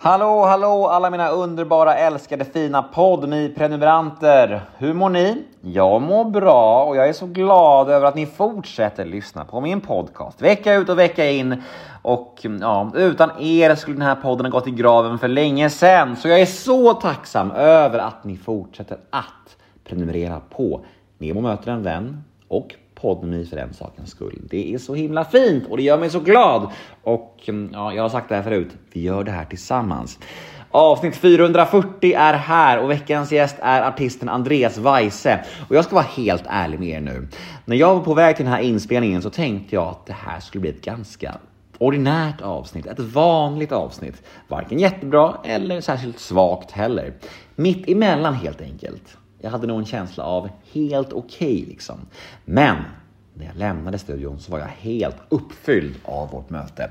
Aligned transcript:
Hallå, 0.00 0.44
hallå 0.44 0.86
alla 0.86 1.10
mina 1.10 1.28
underbara, 1.28 1.94
älskade, 1.94 2.44
fina 2.44 2.82
poddmi-prenumeranter. 2.82 4.60
Hur 4.76 4.94
mår 4.94 5.08
ni? 5.10 5.42
Jag 5.60 6.02
mår 6.02 6.24
bra 6.24 6.84
och 6.84 6.96
jag 6.96 7.08
är 7.08 7.12
så 7.12 7.26
glad 7.26 7.90
över 7.90 8.06
att 8.06 8.14
ni 8.14 8.26
fortsätter 8.26 9.04
lyssna 9.04 9.44
på 9.44 9.60
min 9.60 9.80
podcast 9.80 10.42
vecka 10.42 10.74
ut 10.74 10.88
och 10.88 10.98
vecka 10.98 11.30
in. 11.30 11.62
Och 12.02 12.46
ja, 12.60 12.90
utan 12.94 13.30
er 13.40 13.74
skulle 13.74 13.96
den 13.96 14.06
här 14.06 14.14
podden 14.14 14.46
ha 14.46 14.50
gått 14.50 14.66
i 14.66 14.70
graven 14.70 15.18
för 15.18 15.28
länge 15.28 15.70
sedan. 15.70 16.16
Så 16.16 16.28
jag 16.28 16.40
är 16.40 16.46
så 16.46 16.94
tacksam 16.94 17.50
över 17.50 17.98
att 17.98 18.24
ni 18.24 18.36
fortsätter 18.36 18.98
att 19.10 19.56
prenumerera 19.84 20.40
på 20.50 20.80
Nemo 21.18 21.40
möter 21.40 21.72
en 21.72 21.82
vän 21.82 22.24
och 22.48 22.74
PodMe 23.00 23.44
för 23.44 23.56
den 23.56 23.74
sakens 23.74 24.10
skull. 24.10 24.40
Det 24.50 24.74
är 24.74 24.78
så 24.78 24.94
himla 24.94 25.24
fint 25.24 25.64
och 25.70 25.76
det 25.76 25.82
gör 25.82 25.98
mig 25.98 26.10
så 26.10 26.20
glad. 26.20 26.70
Och 27.02 27.40
mm, 27.46 27.70
ja, 27.72 27.92
jag 27.92 28.02
har 28.02 28.08
sagt 28.08 28.28
det 28.28 28.34
här 28.34 28.42
förut, 28.42 28.76
vi 28.92 29.02
gör 29.02 29.24
det 29.24 29.30
här 29.30 29.44
tillsammans. 29.44 30.18
Avsnitt 30.70 31.16
440 31.16 32.12
är 32.16 32.34
här 32.34 32.78
och 32.78 32.90
veckans 32.90 33.32
gäst 33.32 33.56
är 33.60 33.82
artisten 33.82 34.28
Andreas 34.28 34.78
Weise. 34.78 35.44
Och 35.68 35.76
jag 35.76 35.84
ska 35.84 35.94
vara 35.94 36.06
helt 36.16 36.44
ärlig 36.46 36.80
med 36.80 36.88
er 36.88 37.00
nu. 37.00 37.28
När 37.64 37.76
jag 37.76 37.94
var 37.94 38.04
på 38.04 38.14
väg 38.14 38.36
till 38.36 38.44
den 38.44 38.54
här 38.54 38.60
inspelningen 38.60 39.22
så 39.22 39.30
tänkte 39.30 39.74
jag 39.74 39.88
att 39.88 40.06
det 40.06 40.12
här 40.12 40.40
skulle 40.40 40.60
bli 40.60 40.70
ett 40.70 40.84
ganska 40.84 41.34
ordinärt 41.78 42.40
avsnitt, 42.40 42.86
ett 42.86 43.00
vanligt 43.00 43.72
avsnitt. 43.72 44.22
Varken 44.48 44.78
jättebra 44.78 45.34
eller 45.44 45.80
särskilt 45.80 46.18
svagt 46.18 46.70
heller. 46.70 47.12
Mitt 47.56 47.88
emellan 47.88 48.34
helt 48.34 48.60
enkelt. 48.60 49.16
Jag 49.40 49.50
hade 49.50 49.66
nog 49.66 49.78
en 49.78 49.86
känsla 49.86 50.24
av 50.24 50.48
helt 50.72 51.12
okej 51.12 51.54
okay, 51.54 51.66
liksom. 51.66 51.96
Men 52.44 52.76
när 53.34 53.46
jag 53.46 53.56
lämnade 53.56 53.98
studion 53.98 54.40
så 54.40 54.52
var 54.52 54.58
jag 54.58 54.66
helt 54.66 55.16
uppfylld 55.28 55.94
av 56.04 56.30
vårt 56.30 56.50
möte. 56.50 56.90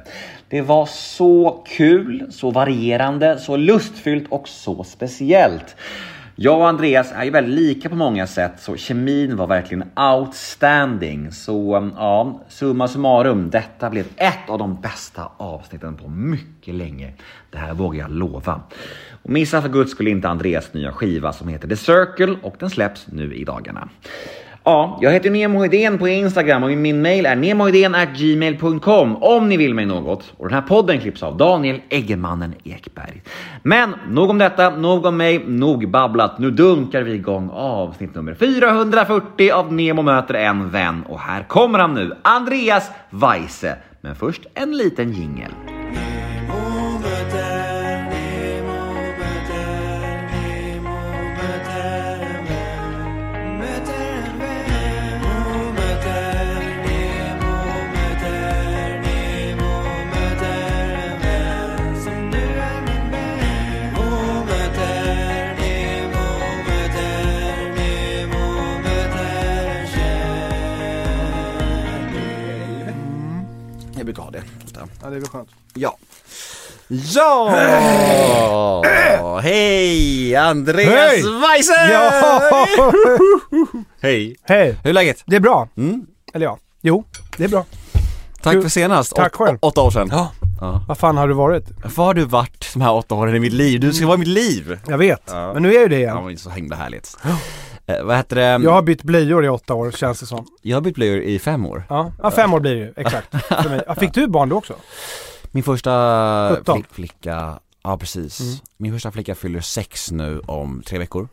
Det 0.50 0.62
var 0.62 0.86
så 0.86 1.64
kul, 1.68 2.28
så 2.32 2.52
varierande, 2.52 3.40
så 3.40 3.58
lustfyllt 3.58 4.26
och 4.30 4.48
så 4.48 4.84
speciellt. 4.84 5.76
Jag 6.40 6.60
och 6.60 6.68
Andreas 6.68 7.12
är 7.12 7.24
ju 7.24 7.30
väldigt 7.30 7.56
lika 7.56 7.90
på 7.90 7.96
många 7.96 8.28
sätt, 8.28 8.54
så 8.58 8.76
kemin 8.76 9.36
var 9.36 9.48
verkligen 9.48 9.84
outstanding. 9.96 11.32
Så 11.32 11.78
um, 11.78 11.94
ja, 11.96 12.42
summa 12.48 12.88
summarum, 12.88 13.50
detta 13.50 13.90
blev 13.90 14.06
ett 14.16 14.50
av 14.50 14.58
de 14.58 14.82
bästa 14.82 15.32
avsnitten 15.38 15.96
på 15.96 16.08
mycket 16.08 16.76
länge. 16.76 17.14
Det 17.52 17.58
här 17.58 17.74
vågar 17.74 18.00
jag 18.00 18.12
lova. 18.12 18.62
Och 19.24 19.30
missa 19.30 19.62
för 19.62 19.70
guds 19.70 19.92
skull 19.92 20.08
inte 20.08 20.30
Andreas 20.30 20.74
nya 20.74 20.92
skiva 20.92 21.34
som 21.34 21.48
heter 21.48 21.68
The 21.68 21.78
Circle 21.78 22.36
och 22.42 22.56
den 22.60 22.70
släpps 22.70 23.08
nu 23.08 23.36
i 23.36 23.44
dagarna. 23.44 23.90
Ja, 24.68 24.98
jag 25.02 25.12
heter 25.12 25.30
Nemo 25.30 25.66
Idén 25.66 25.98
på 25.98 26.08
Instagram 26.08 26.64
och 26.64 26.70
min 26.70 27.02
mail 27.02 27.26
är 27.26 28.16
gmail.com 28.16 29.24
om 29.24 29.50
ni 29.50 29.58
vill 29.58 29.74
mig 29.74 29.86
något. 29.86 30.34
Och 30.38 30.46
den 30.46 30.54
här 30.54 30.62
podden 30.62 31.00
klipps 31.00 31.24
av 31.24 31.38
Daniel 31.38 31.82
Eggemannen 31.90 32.54
Ekberg. 32.64 33.22
Men 33.64 33.96
nog 34.10 34.30
om 34.30 34.38
detta, 34.38 34.70
nog 34.70 35.06
om 35.06 35.18
mig, 35.18 35.44
nog 35.48 35.90
babblat. 35.90 36.40
Nu 36.40 36.52
dunkar 36.52 37.02
vi 37.02 37.14
igång 37.14 37.50
avsnitt 37.54 38.16
nummer 38.16 38.34
440 38.34 39.52
av 39.52 39.74
Nemo 39.74 40.02
möter 40.02 40.34
en 40.34 40.70
vän. 40.70 41.04
Och 41.10 41.20
här 41.20 41.44
kommer 41.44 41.80
han 41.80 41.94
nu, 41.94 42.14
Andreas 42.22 42.92
Weise. 43.10 43.78
Men 44.02 44.16
först 44.16 44.42
en 44.54 44.78
liten 44.78 45.12
jingel. 45.12 45.52
Det. 74.38 74.80
Ja, 75.02 75.10
det 75.10 75.16
är 75.16 75.20
väl 75.20 75.30
skönt. 75.30 75.50
Ja. 75.74 75.98
Ja! 76.90 77.50
Hej! 79.44 80.36
Andreas 80.36 80.90
Hej! 80.94 81.24
Weise! 81.24 81.74
Ja! 81.92 82.66
Hej! 84.02 84.36
Hej! 84.44 84.76
Hur 84.84 84.90
är 84.90 84.94
läget? 84.94 85.24
Det 85.26 85.36
är 85.36 85.40
bra. 85.40 85.70
Mm. 85.78 86.06
Eller 86.34 86.46
ja, 86.46 86.58
jo, 86.82 87.04
det 87.38 87.44
är 87.44 87.48
bra. 87.48 87.66
Tack 88.42 88.54
Du- 88.54 88.62
för 88.62 88.70
senast. 88.70 89.16
tack 89.16 89.26
Åt- 89.42 89.48
själv. 89.48 89.58
Åtta 89.62 89.82
år 89.82 89.92
sedan. 89.92 90.10
Ja. 90.12 90.32
Ja. 90.62 90.82
Vad 90.88 90.98
fan 90.98 91.18
har 91.18 91.28
du 91.28 91.34
varit? 91.34 91.66
Var 91.96 92.06
har 92.06 92.14
du 92.14 92.24
varit 92.26 92.74
de 92.74 92.82
här 92.82 92.94
åtta 92.94 93.16
åren 93.16 93.36
i 93.36 93.40
mitt 93.40 93.54
liv? 93.54 93.80
Du 93.80 93.94
ska 93.94 94.06
vara 94.06 94.16
i 94.16 94.20
mitt 94.20 94.28
liv! 94.28 94.80
Jag 94.88 94.98
vet, 94.98 95.22
Ja. 95.28 95.54
men 95.54 95.64
nu 95.64 95.70
är 95.70 95.74
jag 95.74 95.82
ju 95.84 95.88
det 95.90 95.96
Ja, 95.96 96.00
igen. 96.02 96.16
men 96.16 96.26
det 96.26 96.34
är 96.34 96.38
så 96.38 96.50
himla 96.50 96.76
härligt. 96.76 97.18
Eh, 97.90 98.04
vad 98.04 98.18
heter 98.18 98.36
det? 98.36 98.42
Jag 98.64 98.72
har 98.72 98.82
bytt 98.82 99.04
blöjor 99.04 99.46
i 99.46 99.50
åtta 99.50 99.74
år 99.74 99.92
känns 99.92 100.20
det 100.20 100.26
som. 100.26 100.46
Jag 100.62 100.78
har 100.78 100.82
bytt 100.82 100.96
blöjor 100.96 101.22
i 101.22 101.40
fem 101.40 101.66
år. 101.66 101.84
Ja, 101.90 102.12
ja 102.24 102.32
fem 102.32 102.54
år 102.54 102.60
blir 102.60 102.76
det 102.76 102.82
ju, 102.82 102.94
exakt. 102.96 103.28
För 103.48 103.70
mig. 103.70 103.82
Ja, 103.88 103.96
fick 103.96 104.14
du 104.14 104.28
barn 104.28 104.50
då 104.50 104.56
också? 104.58 104.74
Min 105.52 105.64
första 105.64 106.56
17. 106.58 106.76
flick, 106.76 106.88
flicka, 106.92 107.60
ja 107.84 107.98
precis. 107.98 108.40
Mm. 108.40 108.54
Min 108.78 108.94
första 108.94 109.12
flicka 109.12 109.36
fyller 109.36 109.62
sex 109.62 110.12
nu 110.12 110.40
om 110.40 110.82
tre 110.86 110.98
veckor. 111.00 111.28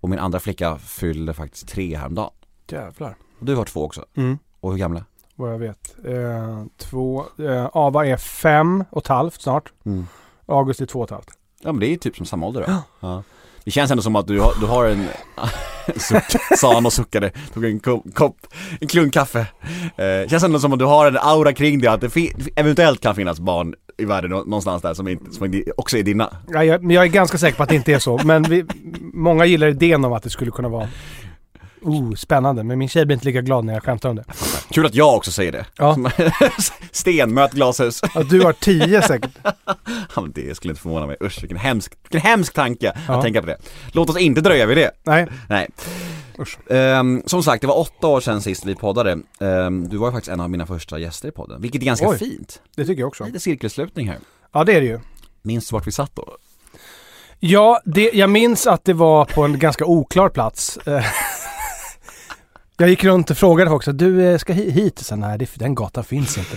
Och 0.00 0.08
min 0.10 0.18
andra 0.18 0.40
flicka 0.40 0.76
fyllde 0.78 1.34
faktiskt 1.34 1.68
tre 1.68 1.96
häromdagen. 1.96 2.30
Jävlar. 2.70 3.16
Och 3.40 3.46
du 3.46 3.54
har 3.54 3.64
två 3.64 3.84
också. 3.84 4.04
Mm, 4.16 4.38
Och 4.60 4.70
hur 4.70 4.78
gamla? 4.78 5.04
vad 5.38 5.52
jag 5.52 5.58
vet. 5.58 5.96
Eh, 6.04 6.64
två, 6.76 7.24
eh, 7.38 7.68
Ava 7.72 8.06
är 8.06 8.16
fem 8.16 8.84
och 8.90 9.02
ett 9.02 9.08
halvt 9.08 9.42
snart. 9.42 9.72
Mm. 9.84 10.06
August 10.46 10.80
är 10.80 10.86
två 10.86 10.98
och 11.00 11.04
ett 11.04 11.10
halvt. 11.10 11.30
Ja 11.60 11.72
men 11.72 11.80
det 11.80 11.86
är 11.86 11.90
ju 11.90 11.96
typ 11.96 12.16
som 12.16 12.26
samma 12.26 12.46
ålder 12.46 12.60
då. 12.66 12.82
Ja. 13.00 13.22
Det 13.66 13.72
känns 13.72 13.90
ändå 13.90 14.02
som 14.02 14.16
att 14.16 14.26
du 14.26 14.40
har, 14.40 14.52
du 14.60 14.66
har 14.66 14.84
en, 14.84 15.08
sa 16.56 16.74
han 16.74 16.86
och 16.86 16.92
suckade, 16.92 17.30
tog 17.54 17.64
en 17.64 17.80
kopp, 18.14 18.36
en 18.80 18.88
klunk 18.88 19.14
kaffe. 19.14 19.46
Eh, 19.96 20.28
känns 20.28 20.42
ändå 20.42 20.58
som 20.58 20.72
att 20.72 20.78
du 20.78 20.84
har 20.84 21.06
en 21.06 21.16
aura 21.16 21.52
kring 21.52 21.80
dig 21.80 21.88
att 21.88 22.00
det 22.00 22.32
eventuellt 22.56 23.00
kan 23.00 23.14
finnas 23.14 23.40
barn 23.40 23.74
i 23.98 24.04
världen 24.04 24.30
någonstans 24.30 24.82
där 24.82 24.94
som, 24.94 25.08
inte, 25.08 25.32
som 25.32 25.62
också 25.76 25.98
är 25.98 26.02
dina. 26.02 26.36
Ja, 26.48 26.64
jag, 26.64 26.92
jag 26.92 27.04
är 27.04 27.08
ganska 27.08 27.38
säker 27.38 27.56
på 27.56 27.62
att 27.62 27.68
det 27.68 27.74
inte 27.74 27.92
är 27.92 27.98
så. 27.98 28.20
Men 28.24 28.42
vi, 28.42 28.64
många 29.12 29.44
gillar 29.44 29.66
idén 29.66 30.04
om 30.04 30.12
att 30.12 30.22
det 30.22 30.30
skulle 30.30 30.50
kunna 30.50 30.68
vara 30.68 30.88
oh, 31.82 32.14
spännande. 32.14 32.64
Men 32.64 32.78
min 32.78 32.88
tjej 32.88 33.06
blir 33.06 33.14
inte 33.16 33.26
lika 33.26 33.40
glad 33.40 33.64
när 33.64 33.72
jag 33.74 33.82
skämtar 33.82 34.08
om 34.08 34.16
det. 34.16 34.24
Kul 34.70 34.86
att 34.86 34.94
jag 34.94 35.14
också 35.16 35.30
säger 35.32 35.52
det. 35.52 35.66
Ja. 35.78 35.96
Sten, 36.92 37.34
möt 37.34 37.52
glashus. 37.52 38.02
Att 38.14 38.30
du 38.30 38.42
har 38.42 38.52
tio 38.52 39.02
säkert. 39.02 39.30
Ja, 40.14 40.22
men 40.22 40.32
det 40.32 40.56
skulle 40.56 40.72
inte 40.72 40.82
förvåna 40.82 41.06
mig. 41.06 41.16
Usch 41.20 41.42
vilken 41.42 41.58
hemsk, 41.58 41.92
vilken 42.02 42.20
hemsk 42.30 42.52
tanke 42.54 42.92
Ja. 43.08 43.14
att 43.14 43.22
tänka 43.22 43.40
på 43.40 43.46
det. 43.46 43.56
Låt 43.92 44.10
oss 44.10 44.18
inte 44.18 44.40
dröja 44.40 44.66
vid 44.66 44.76
det. 44.76 44.90
Nej, 45.04 45.26
Nej. 45.48 45.68
Ehm, 46.70 47.22
som 47.26 47.42
sagt, 47.42 47.60
det 47.60 47.66
var 47.66 47.78
åtta 47.78 48.06
år 48.06 48.20
sedan 48.20 48.42
sist 48.42 48.64
vi 48.64 48.74
poddade. 48.74 49.18
Ehm, 49.40 49.88
du 49.88 49.96
var 49.96 50.08
ju 50.08 50.12
faktiskt 50.12 50.32
en 50.32 50.40
av 50.40 50.50
mina 50.50 50.66
första 50.66 50.98
gäster 50.98 51.28
i 51.28 51.32
podden, 51.32 51.62
vilket 51.62 51.82
är 51.82 51.86
ganska 51.86 52.08
Oj. 52.08 52.18
fint. 52.18 52.60
det 52.76 52.84
tycker 52.84 53.00
jag 53.00 53.08
också. 53.08 53.24
Lite 53.24 53.40
cirkelslutning 53.40 54.08
här. 54.08 54.18
Ja, 54.52 54.64
det 54.64 54.72
är 54.74 54.80
det 54.80 54.86
ju. 54.86 55.00
Minns 55.42 55.68
du 55.68 55.74
vart 55.74 55.86
vi 55.86 55.92
satt 55.92 56.16
då? 56.16 56.36
Ja, 57.40 57.80
det, 57.84 58.10
jag 58.14 58.30
minns 58.30 58.66
att 58.66 58.84
det 58.84 58.92
var 58.92 59.24
på 59.24 59.42
en 59.44 59.58
ganska 59.58 59.84
oklar 59.86 60.28
plats. 60.28 60.78
Jag 62.78 62.88
gick 62.88 63.04
runt 63.04 63.30
och 63.30 63.36
frågade 63.36 63.70
också, 63.70 63.92
du 63.92 64.26
eh, 64.26 64.38
ska 64.38 64.52
hi- 64.52 64.70
hit? 64.70 64.98
Så, 64.98 65.16
nej, 65.16 65.48
den 65.54 65.74
gatan 65.74 66.04
finns 66.04 66.38
inte. 66.38 66.56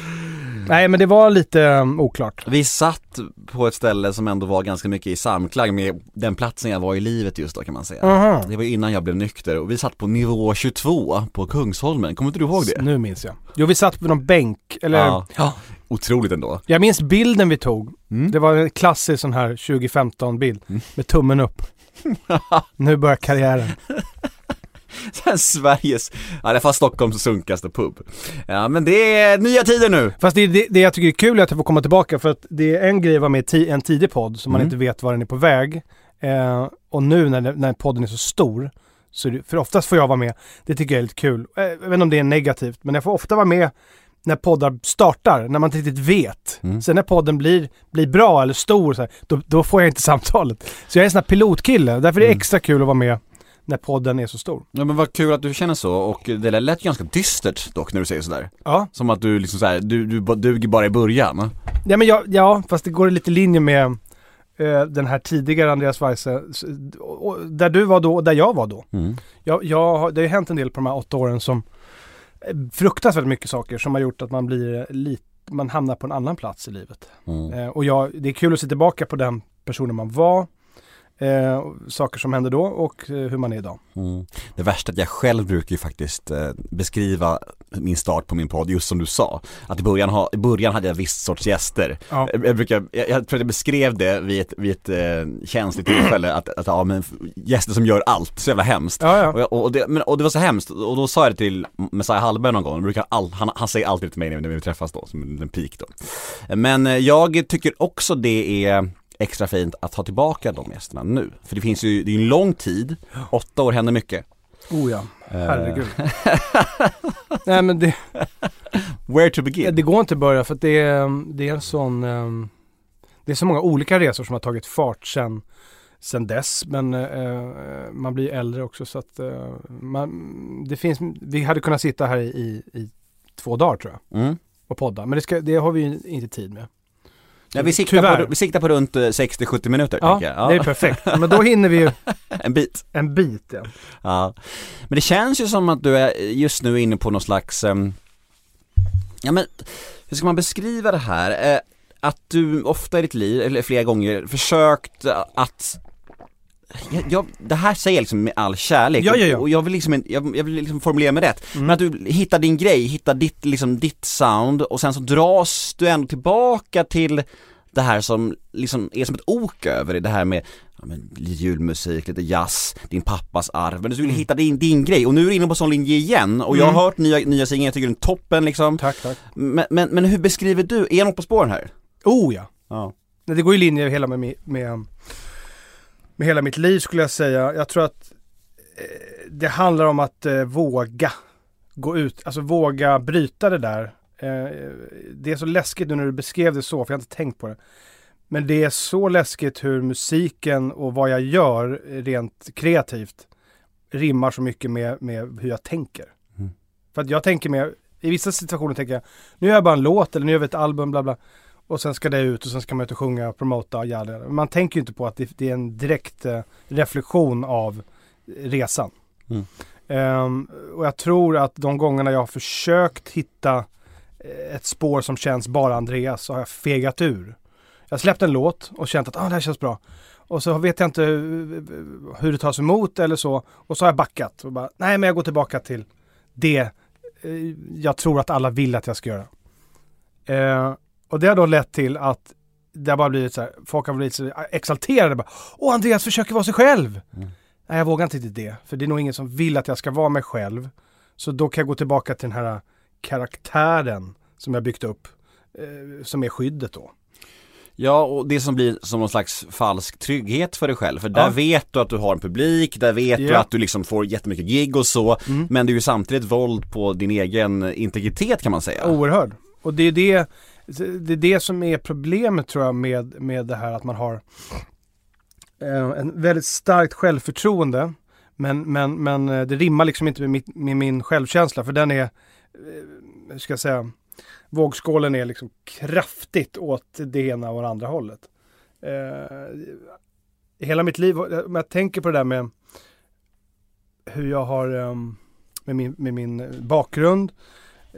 Nej, 0.68 0.88
men 0.88 1.00
det 1.00 1.06
var 1.06 1.30
lite 1.30 1.62
um, 1.62 2.00
oklart. 2.00 2.44
Vi 2.48 2.64
satt 2.64 3.20
på 3.52 3.68
ett 3.68 3.74
ställe 3.74 4.14
som 4.14 4.28
ändå 4.28 4.46
var 4.46 4.64
ganska 4.64 4.90
mycket 4.90 5.08
i 5.08 5.16
samklang 5.16 5.76
med 5.76 6.02
den 6.14 6.36
platsen 6.36 6.72
jag 6.72 6.80
var 6.80 6.96
i 6.96 7.00
livet 7.00 7.38
just 7.38 7.56
då 7.56 7.62
kan 7.64 7.74
man 7.74 7.86
säga. 7.86 8.04
Aha. 8.04 8.44
Det 8.50 8.56
var 8.56 8.64
innan 8.64 8.92
jag 8.92 9.04
blev 9.04 9.16
nykter 9.16 9.58
och 9.58 9.72
vi 9.72 9.78
satt 9.78 9.98
på 9.98 10.08
nivå 10.08 10.54
22 10.54 11.24
på 11.34 11.46
Kungsholmen, 11.46 12.16
kommer 12.16 12.28
inte 12.30 12.40
du 12.40 12.46
ihåg 12.46 12.64
det? 12.66 12.82
Nu 12.82 12.98
minns 12.98 13.26
jag. 13.26 13.36
Jo, 13.56 13.66
vi 13.66 13.76
satt 13.76 14.00
på 14.00 14.08
någon 14.08 14.26
bänk, 14.26 14.58
eller 14.82 14.98
Ja. 15.00 15.26
ja. 15.38 15.54
Otroligt 15.88 16.32
ändå. 16.32 16.62
jag 16.66 16.82
minns 16.82 17.02
bilden 17.02 17.50
vi 17.50 17.58
tog. 17.58 17.94
Mm. 18.12 18.32
Det 18.32 18.40
var 18.40 18.56
en 18.56 18.70
klassisk 18.70 19.22
sån 19.22 19.34
här 19.34 19.50
2015-bild 19.50 20.62
med 20.96 21.08
tummen 21.08 21.40
upp. 21.40 21.62
nu 22.76 22.98
börjar 22.98 23.16
karriären. 23.16 23.70
Här 25.26 25.38
Sveriges, 25.38 26.10
det 26.44 26.50
är 26.50 26.60
fast 26.60 26.78
Stockholms 26.78 27.24
sunkaste 27.24 27.70
pub. 27.70 28.00
Ja 28.48 28.68
men 28.68 28.86
det 28.86 29.14
är 29.18 29.38
nya 29.38 29.64
tider 29.64 29.90
nu. 29.90 30.14
Fast 30.22 30.36
det, 30.36 30.48
det, 30.48 30.68
det 30.70 30.80
jag 30.80 30.94
tycker 30.94 31.08
är 31.08 31.12
kul 31.12 31.40
är 31.40 31.44
att 31.44 31.52
jag 31.52 31.58
får 31.58 31.64
komma 31.64 31.82
tillbaka 31.82 32.20
för 32.20 32.30
att 32.30 32.46
det 32.50 32.76
är 32.76 32.88
en 32.90 33.02
grej 33.02 33.16
att 33.16 33.22
vara 33.22 33.30
med 33.30 33.54
i 33.54 33.70
en 33.70 33.82
tidig 33.82 34.12
podd 34.12 34.40
man 34.46 34.56
Mm. 34.56 34.66
inte 34.68 34.78
vet 34.78 35.04
var 35.04 35.12
den 35.12 35.22
är 35.22 35.26
på 35.26 35.36
väg. 35.36 35.82
Eh, 36.22 36.68
och 36.92 37.04
nu 37.04 37.30
när, 37.30 37.42
när 37.42 37.74
podden 37.74 38.04
är 38.04 38.08
så 38.08 38.18
stor, 38.18 38.72
så 39.12 39.28
är 39.28 39.32
det, 39.32 39.44
för 39.48 39.58
oftast 39.58 39.88
får 39.90 39.98
jag 39.98 40.08
vara 40.08 40.18
med, 40.18 40.34
det 40.66 40.76
tycker 40.76 40.96
jag 40.96 41.00
är 41.00 41.02
lite 41.04 41.14
kul. 41.16 41.46
Eh, 41.58 41.64
jag 41.64 41.78
vet 41.78 41.94
inte 41.94 42.04
om 42.04 42.10
det 42.10 42.20
är 42.20 42.24
negativt, 42.24 42.80
men 42.82 42.96
jag 42.96 43.04
får 43.04 43.12
ofta 43.12 43.36
vara 43.36 43.46
med 43.46 43.70
när 44.26 44.36
poddar 44.36 44.80
startar, 44.84 45.48
när 45.48 45.60
man 45.60 45.68
inte 45.68 45.78
riktigt 45.78 45.98
vet. 46.00 46.60
Mm. 46.64 46.82
Sen 46.82 46.96
när 46.96 47.04
podden 47.04 47.38
blir, 47.38 47.70
blir 47.92 48.08
bra 48.08 48.42
eller 48.42 48.54
stor, 48.54 48.94
så 48.94 49.02
här, 49.02 49.12
då, 49.28 49.42
då 49.46 49.64
får 49.64 49.82
jag 49.82 49.90
inte 49.90 50.02
samtalet. 50.12 50.64
Så 50.88 50.98
jag 50.98 51.02
är 51.02 51.06
en 51.06 51.12
sån 51.12 51.18
här 51.18 51.24
pilotkille, 51.28 51.92
därför 52.00 52.08
är 52.22 52.26
det 52.26 52.28
Mm. 52.32 52.38
extra 52.38 52.60
kul 52.60 52.82
att 52.82 52.86
vara 52.88 52.94
med 52.94 53.18
när 53.70 53.78
podden 53.78 54.20
är 54.20 54.28
så 54.28 54.38
stor. 54.38 54.64
Ja 54.72 54.86
men 54.86 54.96
vad 54.96 55.14
kul 55.14 55.34
att 55.34 55.42
du 55.42 55.54
känner 55.54 55.74
så 55.74 55.94
och 55.94 56.22
det 56.26 56.60
lät 56.60 56.82
ganska 56.84 57.04
dystert 57.04 57.74
dock 57.74 57.94
när 57.94 58.00
du 58.02 58.06
säger 58.06 58.22
sådär. 58.22 58.50
Ja, 58.66 58.88
Som 58.92 59.10
att 59.10 59.22
du 59.22 59.40
liksom 59.40 59.60
såhär, 59.60 59.80
du, 59.80 60.06
du 60.06 60.20
duger 60.36 60.68
bara 60.68 60.86
i 60.86 60.90
början. 60.90 61.50
ja, 61.86 61.98
men 61.98 62.08
jag, 62.08 62.24
ja 62.28 62.64
fast 62.70 62.86
det 62.86 62.92
går 62.92 63.10
lite 63.10 63.32
i 63.32 63.34
linje 63.34 63.60
med 63.60 63.86
eh, 64.58 64.82
den 64.88 65.08
här 65.08 65.20
tidigare 65.20 65.72
Andreas 65.72 66.02
Weise, 66.02 66.44
där 67.46 67.70
du 67.70 67.86
var 67.86 68.00
då 68.00 68.16
och 68.16 68.24
där 68.24 68.34
jag 68.34 68.56
var 68.56 68.68
då. 68.68 68.86
Mm. 68.92 69.18
Jag, 69.44 69.64
jag, 69.64 70.14
det 70.14 70.22
har 70.22 70.24
ju 70.24 70.30
hänt 70.30 70.50
en 70.50 70.56
del 70.56 70.70
på 70.70 70.76
de 70.76 70.86
här 70.86 70.96
åtta 70.96 71.18
åren 71.18 71.40
som 71.40 71.64
eh, 72.42 72.56
fruktansvärt 72.74 73.26
mycket 73.26 73.50
saker 73.50 73.78
som 73.78 73.94
har 73.96 74.02
gjort 74.02 74.22
att 74.22 74.32
man 74.32 74.46
blir 74.46 74.88
lite, 74.90 75.24
man 75.50 75.70
hamnar 75.70 75.96
på 75.96 76.08
en 76.08 76.12
annan 76.12 76.36
plats 76.36 76.68
i 76.68 76.72
livet. 76.72 77.10
Mm. 77.28 77.54
Eh, 77.54 77.68
och 77.68 77.86
jag, 77.86 78.12
det 78.22 78.30
är 78.30 78.34
kul 78.34 78.54
att 78.54 78.60
se 78.60 78.68
tillbaka 78.68 79.06
på 79.06 79.16
den 79.16 79.42
personen 79.66 79.96
man 79.96 80.10
var, 80.10 80.48
eh, 81.20 81.64
saker 81.88 82.20
som 82.20 82.34
hände 82.34 82.50
då 82.50 82.62
och 82.62 83.10
eh, 83.10 83.16
hur 83.16 83.38
man 83.38 83.54
är 83.54 83.58
idag. 83.58 83.80
Mm. 83.96 84.26
Det 84.56 84.64
värsta 84.64 84.90
är 84.90 84.94
att 84.94 84.98
jag 84.98 85.08
själv 85.08 85.46
brukar 85.46 85.72
ju 85.72 85.78
faktiskt 85.78 86.32
eh, 86.32 86.50
beskriva 86.56 87.40
min 87.70 87.96
start 87.96 88.28
på 88.28 88.36
min 88.36 88.48
podd 88.48 88.70
just 88.70 88.88
som 88.88 88.98
du 88.98 89.06
sa. 89.06 89.42
Att 89.68 89.80
i 89.80 89.84
början, 89.84 90.10
ha, 90.10 90.30
i 90.34 90.38
början 90.38 90.74
hade 90.74 90.88
jag 90.88 90.96
viss 90.96 91.14
sorts 91.14 91.48
gäster. 91.48 91.98
Ja. 92.10 92.30
Jag, 92.34 92.46
jag, 92.46 92.56
brukar, 92.56 92.84
jag, 92.92 93.10
jag 93.10 93.28
tror 93.28 93.38
att 93.38 93.42
jag 93.42 93.48
beskrev 93.48 93.98
det 93.98 94.20
vid 94.20 94.42
ett, 94.42 94.54
vid 94.58 94.72
ett 94.72 94.90
eh, 94.90 95.46
känsligt 95.46 95.86
tillfälle, 95.86 96.34
att, 96.34 96.50
att 96.50 96.68
ja, 96.68 96.84
men 96.84 97.04
gäster 97.36 97.74
som 97.74 97.86
gör 97.86 98.04
allt, 98.06 98.40
så 98.40 98.50
jävla 98.50 98.64
hemskt. 98.64 99.02
Ja, 99.02 99.18
ja. 99.18 99.46
Och, 99.46 99.64
och, 99.64 99.72
det, 99.72 99.88
men, 99.88 100.02
och 100.02 100.18
det 100.18 100.24
var 100.24 100.32
så 100.32 100.40
hemskt, 100.40 100.70
och 100.70 100.96
då 100.96 101.08
sa 101.08 101.24
jag 101.24 101.32
det 101.34 101.38
till 101.38 101.68
Messiah 101.92 102.22
Hallberg 102.22 102.54
någon 102.54 102.64
gång, 102.64 102.82
brukar 102.82 103.06
all, 103.10 103.32
han, 103.32 103.52
han 103.56 103.68
säger 103.68 103.88
alltid 103.88 104.12
till 104.12 104.20
mig 104.20 104.42
när 104.42 104.50
vi 104.50 104.62
träffas 104.62 104.92
då, 104.92 105.06
som 105.06 105.42
en 105.42 105.50
peak 105.50 105.72
då. 105.80 105.86
Men 106.56 106.88
eh, 106.88 106.98
jag 106.98 107.48
tycker 107.48 107.74
också 107.78 108.16
det 108.16 108.66
är 108.66 108.90
extra 109.20 109.48
fint 109.48 109.76
att 109.82 109.96
ha 109.96 110.04
tillbaka 110.04 110.52
de 110.52 110.72
gästerna 110.72 111.04
nu. 111.04 111.32
För 111.44 111.56
det 111.56 111.62
finns 111.62 111.84
ju, 111.84 112.04
det 112.04 112.12
är 112.12 112.14
ju 112.16 112.22
en 112.24 112.30
lång 112.30 112.54
tid, 112.54 112.96
åtta 113.32 113.64
år 113.64 113.72
händer 113.72 113.92
mycket. 113.94 114.26
Oh 114.72 114.92
ja, 114.92 115.04
Eh, 115.32 115.38
herregud. 115.40 115.88
Nej 117.46 117.62
men 117.62 117.80
det, 117.80 117.96
Where 119.06 119.30
to 119.30 119.42
begin? 119.42 119.76
det 119.76 119.82
går 119.82 120.00
inte 120.00 120.14
att 120.14 120.20
börja 120.20 120.44
för 120.44 120.56
att 120.56 120.62
det 120.62 120.80
är, 120.80 121.34
det 121.34 121.50
är 121.50 121.54
en 121.54 121.62
sån, 121.62 122.04
ehm, 122.04 122.50
det 123.26 123.32
är 123.32 123.36
så 123.36 123.46
många 123.46 123.62
olika 123.62 124.00
resor 124.00 124.24
som 124.24 124.34
har 124.34 124.40
tagit 124.40 124.66
fart 124.66 125.06
sen, 125.08 125.42
sen 126.00 126.28
dess. 126.28 126.66
Men 126.66 126.94
eh, 126.94 127.52
man 127.92 128.14
blir 128.14 128.30
äldre 128.30 128.64
också 128.64 128.86
så 128.86 129.00
att 129.00 129.20
eh, 129.20 129.54
man, 129.68 130.64
det 130.68 130.76
finns, 130.76 131.00
vi 131.22 131.44
hade 131.44 131.60
kunnat 131.60 131.82
sitta 131.82 132.06
här 132.06 132.18
i, 132.18 132.28
i, 132.28 132.64
i 132.80 132.90
två 133.36 133.56
dagar 133.56 133.78
tror 133.78 133.94
jag 134.10 134.22
Mm. 134.22 134.38
och 134.68 134.78
podda. 134.78 135.06
Men 135.06 135.16
det, 135.18 135.22
ska, 135.22 135.42
det 135.42 135.56
har 135.56 135.72
vi 135.72 135.82
ju 135.82 136.00
inte 136.06 136.28
tid 136.28 136.54
med. 136.54 136.68
Ja, 137.54 137.62
vi, 137.62 137.74
siktar 137.74 137.98
Tyvärr. 137.98 138.24
på, 138.24 138.30
vi 138.30 138.36
siktar 138.36 138.60
på 138.60 138.68
runt 138.70 138.96
eh, 138.96 139.00
60-70 139.00 139.70
minuter 139.70 140.00
Ja, 140.02 140.10
tänker 140.20 140.36
jag. 140.36 140.50
det 140.50 140.56
är 140.56 140.64
perfekt. 140.64 141.02
Men 141.06 141.30
då 141.30 141.42
hinner 141.42 141.70
vi 141.70 141.78
ju 141.78 141.92
en 142.30 142.54
bit. 142.54 142.86
en 142.92 143.16
bit. 143.16 143.54
Ja. 143.54 143.64
Ja. 144.02 144.34
Men 144.88 144.96
det 144.96 145.02
känns 145.02 145.42
ju 145.42 145.48
som 145.48 145.70
att 145.70 145.84
du 145.84 145.98
är 145.98 146.14
just 146.18 146.64
nu 146.64 146.80
inne 146.82 146.98
på 146.98 147.10
någon 147.10 147.22
slags, 147.22 147.64
ehm, 147.64 147.94
ja 149.22 149.32
men, 149.32 149.46
hur 150.08 150.18
ska 150.18 150.26
man 150.26 150.36
beskriva 150.36 150.92
det 150.92 150.98
här? 150.98 151.54
Eh, 151.54 151.60
att 152.00 152.18
du 152.28 152.62
ofta 152.64 153.00
i 153.00 153.02
ditt 153.02 153.14
liv, 153.14 153.42
eller 153.42 153.62
flera 153.62 153.84
gånger, 153.84 154.26
försökt 154.28 155.06
att 155.36 155.80
jag, 156.92 157.04
jag, 157.10 157.26
det 157.38 157.56
här 157.56 157.74
säger 157.74 157.98
jag 157.98 158.02
liksom 158.02 158.24
med 158.24 158.34
all 158.36 158.56
kärlek 158.56 159.06
Ja, 159.06 159.16
ja, 159.16 159.26
ja. 159.26 159.38
Och, 159.38 159.50
jag 159.50 159.62
vill 159.62 159.74
liksom, 159.74 160.04
jag, 160.06 160.36
jag 160.38 160.44
vill 160.44 160.54
liksom 160.54 160.80
formulera 160.82 161.12
mig 161.12 161.24
rätt 161.24 161.46
Mm. 161.56 161.68
Men 161.68 161.74
att 161.74 161.80
du 161.80 162.06
hittar 162.12 162.40
din 162.40 162.58
grej, 162.58 162.82
hittar 162.86 163.14
ditt, 163.14 163.46
liksom 163.46 163.80
ditt 163.80 164.06
sound 164.06 164.62
och 164.62 164.80
sen 164.82 164.94
så 164.94 165.00
dras 165.00 165.76
du 165.78 165.88
ändå 165.88 166.08
tillbaka 166.08 166.84
till 166.84 167.24
det 167.72 167.82
här 167.82 168.02
som 168.02 168.36
liksom 168.54 168.90
är 168.94 169.06
som 169.06 169.16
ett 169.16 169.22
ok 169.28 169.66
över 169.66 169.94
det, 169.94 170.00
det 170.00 170.10
här 170.10 170.26
med 170.26 170.46
ja, 170.80 170.86
men, 170.86 171.10
julmusik, 171.18 172.08
lite 172.08 172.22
jazz, 172.22 172.76
din 172.90 173.02
pappas 173.02 173.50
arv, 173.54 173.82
men 173.82 173.92
du 173.92 173.98
vill 173.98 174.10
hitta 174.10 174.34
din, 174.34 174.60
din 174.60 174.86
grej 174.86 175.06
och 175.06 175.14
nu 175.14 175.22
är 175.22 175.26
du 175.26 175.34
inne 175.34 175.48
på 175.48 175.56
sån 175.56 175.70
linje 175.70 175.96
igen 175.96 176.42
och 176.42 176.58
jag 176.58 176.66
har 176.66 176.72
Mm. 176.72 176.82
hört 176.84 176.98
nya, 176.98 177.18
nya 177.20 177.46
singeln, 177.46 177.66
jag 177.66 177.74
tycker 177.74 177.88
den 177.88 177.96
är 177.96 178.00
toppen 178.00 178.46
liksom 178.46 178.78
Tack, 178.78 179.02
tack. 179.02 179.18
men, 179.36 179.66
men, 179.70 179.90
men 179.90 180.06
hur 180.06 180.18
beskriver 180.18 180.64
du, 180.64 180.88
är 180.92 181.06
något 181.06 181.16
på 181.16 181.22
spåren 181.22 181.52
här? 181.52 181.72
Oh 182.06 182.34
ja. 182.34 182.50
Ja. 182.70 182.94
Det 183.26 183.42
går 183.42 183.56
i 183.56 183.58
linje 183.58 183.90
hela 183.90 184.08
med, 184.08 184.34
med, 184.44 184.86
med 186.20 186.28
hela 186.28 186.42
mitt 186.42 186.58
liv 186.58 186.80
skulle 186.80 187.02
jag 187.02 187.12
säga. 187.12 187.54
Jag 187.54 187.68
tror 187.68 187.84
att 187.84 188.14
eh, 188.78 189.32
det 189.32 189.48
handlar 189.48 189.86
om 189.86 190.00
att 190.00 190.26
eh, 190.26 190.44
våga 190.44 191.12
gå 191.76 191.98
ut, 191.98 192.22
alltså 192.26 192.42
våga 192.42 193.00
bryta 193.00 193.50
det 193.50 193.58
där. 193.58 193.84
Eh, 194.18 194.50
det 195.14 195.32
är 195.32 195.36
så 195.36 195.46
läskigt 195.46 195.88
nu 195.88 195.96
när 195.96 196.06
du 196.06 196.12
beskrev 196.12 196.54
det 196.54 196.62
så, 196.62 196.86
för 196.86 196.94
jag 196.94 196.98
har 196.98 197.02
inte 197.02 197.16
tänkt 197.16 197.38
på 197.38 197.48
det. 197.48 197.58
Men 198.28 198.48
det 198.48 198.64
är 198.64 198.70
så 198.70 199.10
läskigt 199.10 199.64
hur 199.64 199.82
musiken 199.82 200.72
och 200.72 200.94
vad 200.94 201.10
jag 201.10 201.22
gör 201.22 201.82
rent 201.88 202.50
kreativt 202.54 203.28
rimmar 203.92 204.32
så 204.32 204.42
mycket 204.42 204.72
med, 204.72 205.02
med 205.02 205.40
hur 205.42 205.50
jag 205.50 205.64
tänker. 205.64 206.06
Mm. 206.38 206.50
För 206.96 207.02
att 207.02 207.10
jag 207.10 207.24
tänker 207.24 207.50
mer, 207.50 207.76
i 208.00 208.10
vissa 208.10 208.32
situationer 208.32 208.76
tänker 208.76 208.94
jag, 208.94 209.04
nu 209.38 209.48
gör 209.48 209.56
jag 209.56 209.64
bara 209.64 209.74
en 209.74 209.82
låt 209.82 210.16
eller 210.16 210.26
nu 210.26 210.32
gör 210.32 210.40
vi 210.40 210.46
ett 210.46 210.54
album, 210.56 210.92
bla 210.92 211.04
bla. 211.04 211.18
Och 211.70 211.82
sen 211.82 211.94
ska 211.94 212.10
det 212.10 212.22
ut 212.22 212.46
och 212.46 212.52
sen 212.52 212.62
ska 212.62 212.76
man 212.76 212.84
ut 212.84 212.92
och 212.92 212.98
sjunga 212.98 213.30
och 213.30 213.38
promota 213.38 213.78
och 213.78 213.86
jada, 213.86 214.30
Man 214.30 214.48
tänker 214.48 214.78
ju 214.78 214.80
inte 214.80 214.94
på 214.94 215.08
att 215.08 215.16
det, 215.16 215.30
det 215.38 215.50
är 215.50 215.54
en 215.54 215.78
direkt 215.78 216.26
eh, 216.26 216.42
reflektion 216.68 217.44
av 217.44 217.82
resan. 218.38 218.92
Mm. 219.30 219.46
Ehm, 219.88 220.50
och 220.76 220.86
jag 220.86 220.98
tror 220.98 221.38
att 221.38 221.56
de 221.56 221.78
gångerna 221.78 222.12
jag 222.12 222.20
har 222.20 222.28
försökt 222.28 223.10
hitta 223.10 223.58
eh, 224.20 224.56
ett 224.56 224.66
spår 224.66 225.02
som 225.02 225.18
känns 225.18 225.48
bara 225.48 225.76
Andreas 225.76 226.22
så 226.22 226.34
har 226.34 226.40
jag 226.40 226.50
fegat 226.50 227.02
ur. 227.02 227.36
Jag 227.90 227.94
har 227.94 227.98
släppt 227.98 228.22
en 228.22 228.32
låt 228.32 228.72
och 228.78 228.88
känt 228.88 229.08
att 229.08 229.18
ah, 229.18 229.24
det 229.24 229.34
här 229.34 229.42
känns 229.42 229.60
bra. 229.60 229.80
Och 230.16 230.44
så 230.44 230.58
vet 230.58 230.80
jag 230.80 230.88
inte 230.88 231.02
hur, 231.02 231.66
hur 232.20 232.32
det 232.32 232.38
tas 232.38 232.60
emot 232.60 233.00
eller 233.00 233.16
så. 233.16 233.44
Och 233.50 233.78
så 233.78 233.86
har 233.86 233.88
jag 233.88 233.96
backat 233.96 234.44
och 234.44 234.52
bara, 234.52 234.70
nej 234.78 234.98
men 234.98 235.08
jag 235.08 235.16
går 235.16 235.24
tillbaka 235.24 235.60
till 235.60 235.86
det 236.34 236.60
eh, 237.22 237.32
jag 237.76 237.98
tror 237.98 238.20
att 238.20 238.30
alla 238.30 238.50
vill 238.50 238.76
att 238.76 238.88
jag 238.88 238.98
ska 238.98 239.10
göra. 239.10 239.28
Eh, 240.26 240.74
och 241.10 241.20
det 241.20 241.28
har 241.28 241.36
då 241.36 241.46
lett 241.46 241.72
till 241.72 241.98
att 241.98 242.34
det 242.74 242.92
har 242.92 242.98
bara 242.98 243.10
blivit 243.10 243.34
så 243.34 243.42
här, 243.42 243.52
folk 243.66 243.88
har 243.88 243.94
blivit 243.94 244.14
så 244.14 244.32
exalterade. 244.52 245.16
Bara, 245.16 245.28
Åh, 245.58 245.74
Andreas 245.74 246.04
försöker 246.04 246.34
vara 246.34 246.44
sig 246.44 246.54
själv! 246.54 247.02
Mm. 247.16 247.30
Nej, 247.68 247.78
jag 247.78 247.86
vågar 247.86 248.04
inte 248.04 248.18
riktigt 248.18 248.36
det. 248.36 248.56
För 248.66 248.78
det 248.78 248.86
är 248.86 248.88
nog 248.88 249.00
ingen 249.00 249.14
som 249.14 249.36
vill 249.36 249.58
att 249.58 249.68
jag 249.68 249.78
ska 249.78 249.92
vara 249.92 250.10
mig 250.10 250.24
själv. 250.24 250.70
Så 251.16 251.32
då 251.32 251.50
kan 251.50 251.62
jag 251.62 251.68
gå 251.68 251.76
tillbaka 251.76 252.16
till 252.16 252.30
den 252.30 252.38
här 252.38 252.62
karaktären 253.02 254.16
som 254.38 254.54
jag 254.54 254.64
byggt 254.64 254.84
upp. 254.84 255.08
Eh, 255.60 256.04
som 256.04 256.24
är 256.24 256.30
skyddet 256.30 256.74
då. 256.74 256.92
Ja, 257.76 258.04
och 258.06 258.28
det 258.28 258.40
som 258.40 258.56
blir 258.56 258.80
som 258.82 259.00
någon 259.00 259.10
slags 259.10 259.46
falsk 259.50 260.00
trygghet 260.00 260.56
för 260.56 260.68
dig 260.68 260.76
själv, 260.76 261.00
för 261.00 261.10
där 261.10 261.22
Ja. 261.22 261.30
vet 261.30 261.68
du 261.74 261.80
att 261.80 261.90
du 261.90 261.98
har 261.98 262.14
en 262.14 262.20
publik, 262.20 262.80
där 262.80 262.94
vet 262.94 263.18
du 263.18 263.24
Ja. 263.28 263.40
att 263.40 263.52
du 263.52 263.58
liksom 263.58 263.84
får 263.84 264.06
jättemycket 264.06 264.46
gig 264.46 264.76
och 264.76 264.88
så, 264.88 265.18
Mm. 265.28 265.48
men 265.50 265.66
det 265.66 265.72
är 265.72 265.74
ju 265.74 265.82
samtidigt 265.82 266.32
våld 266.32 266.72
på 266.72 266.94
din 266.94 267.12
egen 267.12 267.74
integritet 267.74 268.42
kan 268.42 268.52
man 268.52 268.62
säga. 268.62 268.88
Oerhörd. 268.88 269.36
Och 269.62 269.74
det 269.74 269.84
är 269.84 269.92
det, 269.92 270.30
det 270.78 271.14
är 271.14 271.18
det 271.18 271.40
som 271.40 271.64
är 271.64 271.78
problemet 271.78 272.48
tror 272.48 272.66
jag 272.66 272.76
med, 272.76 273.22
med 273.22 273.46
det 273.46 273.56
här 273.56 273.74
att 273.74 273.84
man 273.84 273.96
har 273.96 274.22
eh, 275.62 276.00
en 276.00 276.22
väldigt 276.22 276.46
starkt 276.46 276.94
självförtroende. 276.94 277.94
Men, 278.36 278.62
men, 278.72 279.04
men 279.04 279.30
eh, 279.30 279.48
det 279.48 279.56
rimmar 279.56 279.86
liksom 279.86 280.08
inte 280.08 280.22
med, 280.22 280.30
mitt, 280.30 280.56
med 280.56 280.78
min 280.78 281.04
självkänsla 281.04 281.64
för 281.64 281.72
den 281.72 281.92
är, 281.92 282.02
eh, 282.02 282.10
hur 283.30 283.38
ska 283.38 283.54
jag 283.54 283.60
säga, 283.60 283.92
vågskålen 284.50 285.16
är 285.16 285.26
liksom 285.26 285.50
kraftigt 285.64 286.58
åt 286.58 287.00
det 287.06 287.20
ena 287.20 287.50
och 287.50 287.62
det 287.62 287.68
andra 287.68 287.88
hållet. 287.88 288.20
Eh, 288.82 289.58
hela 290.60 290.84
mitt 290.84 290.98
liv, 290.98 291.18
eh, 291.18 291.40
om 291.40 291.56
jag 291.56 291.70
tänker 291.70 292.02
på 292.02 292.12
det 292.12 292.18
där 292.18 292.24
med 292.24 292.50
hur 294.06 294.30
jag 294.30 294.46
har, 294.46 294.68
med 295.66 295.76
min, 295.76 295.96
med 295.98 296.14
min 296.14 296.68
bakgrund, 296.68 297.32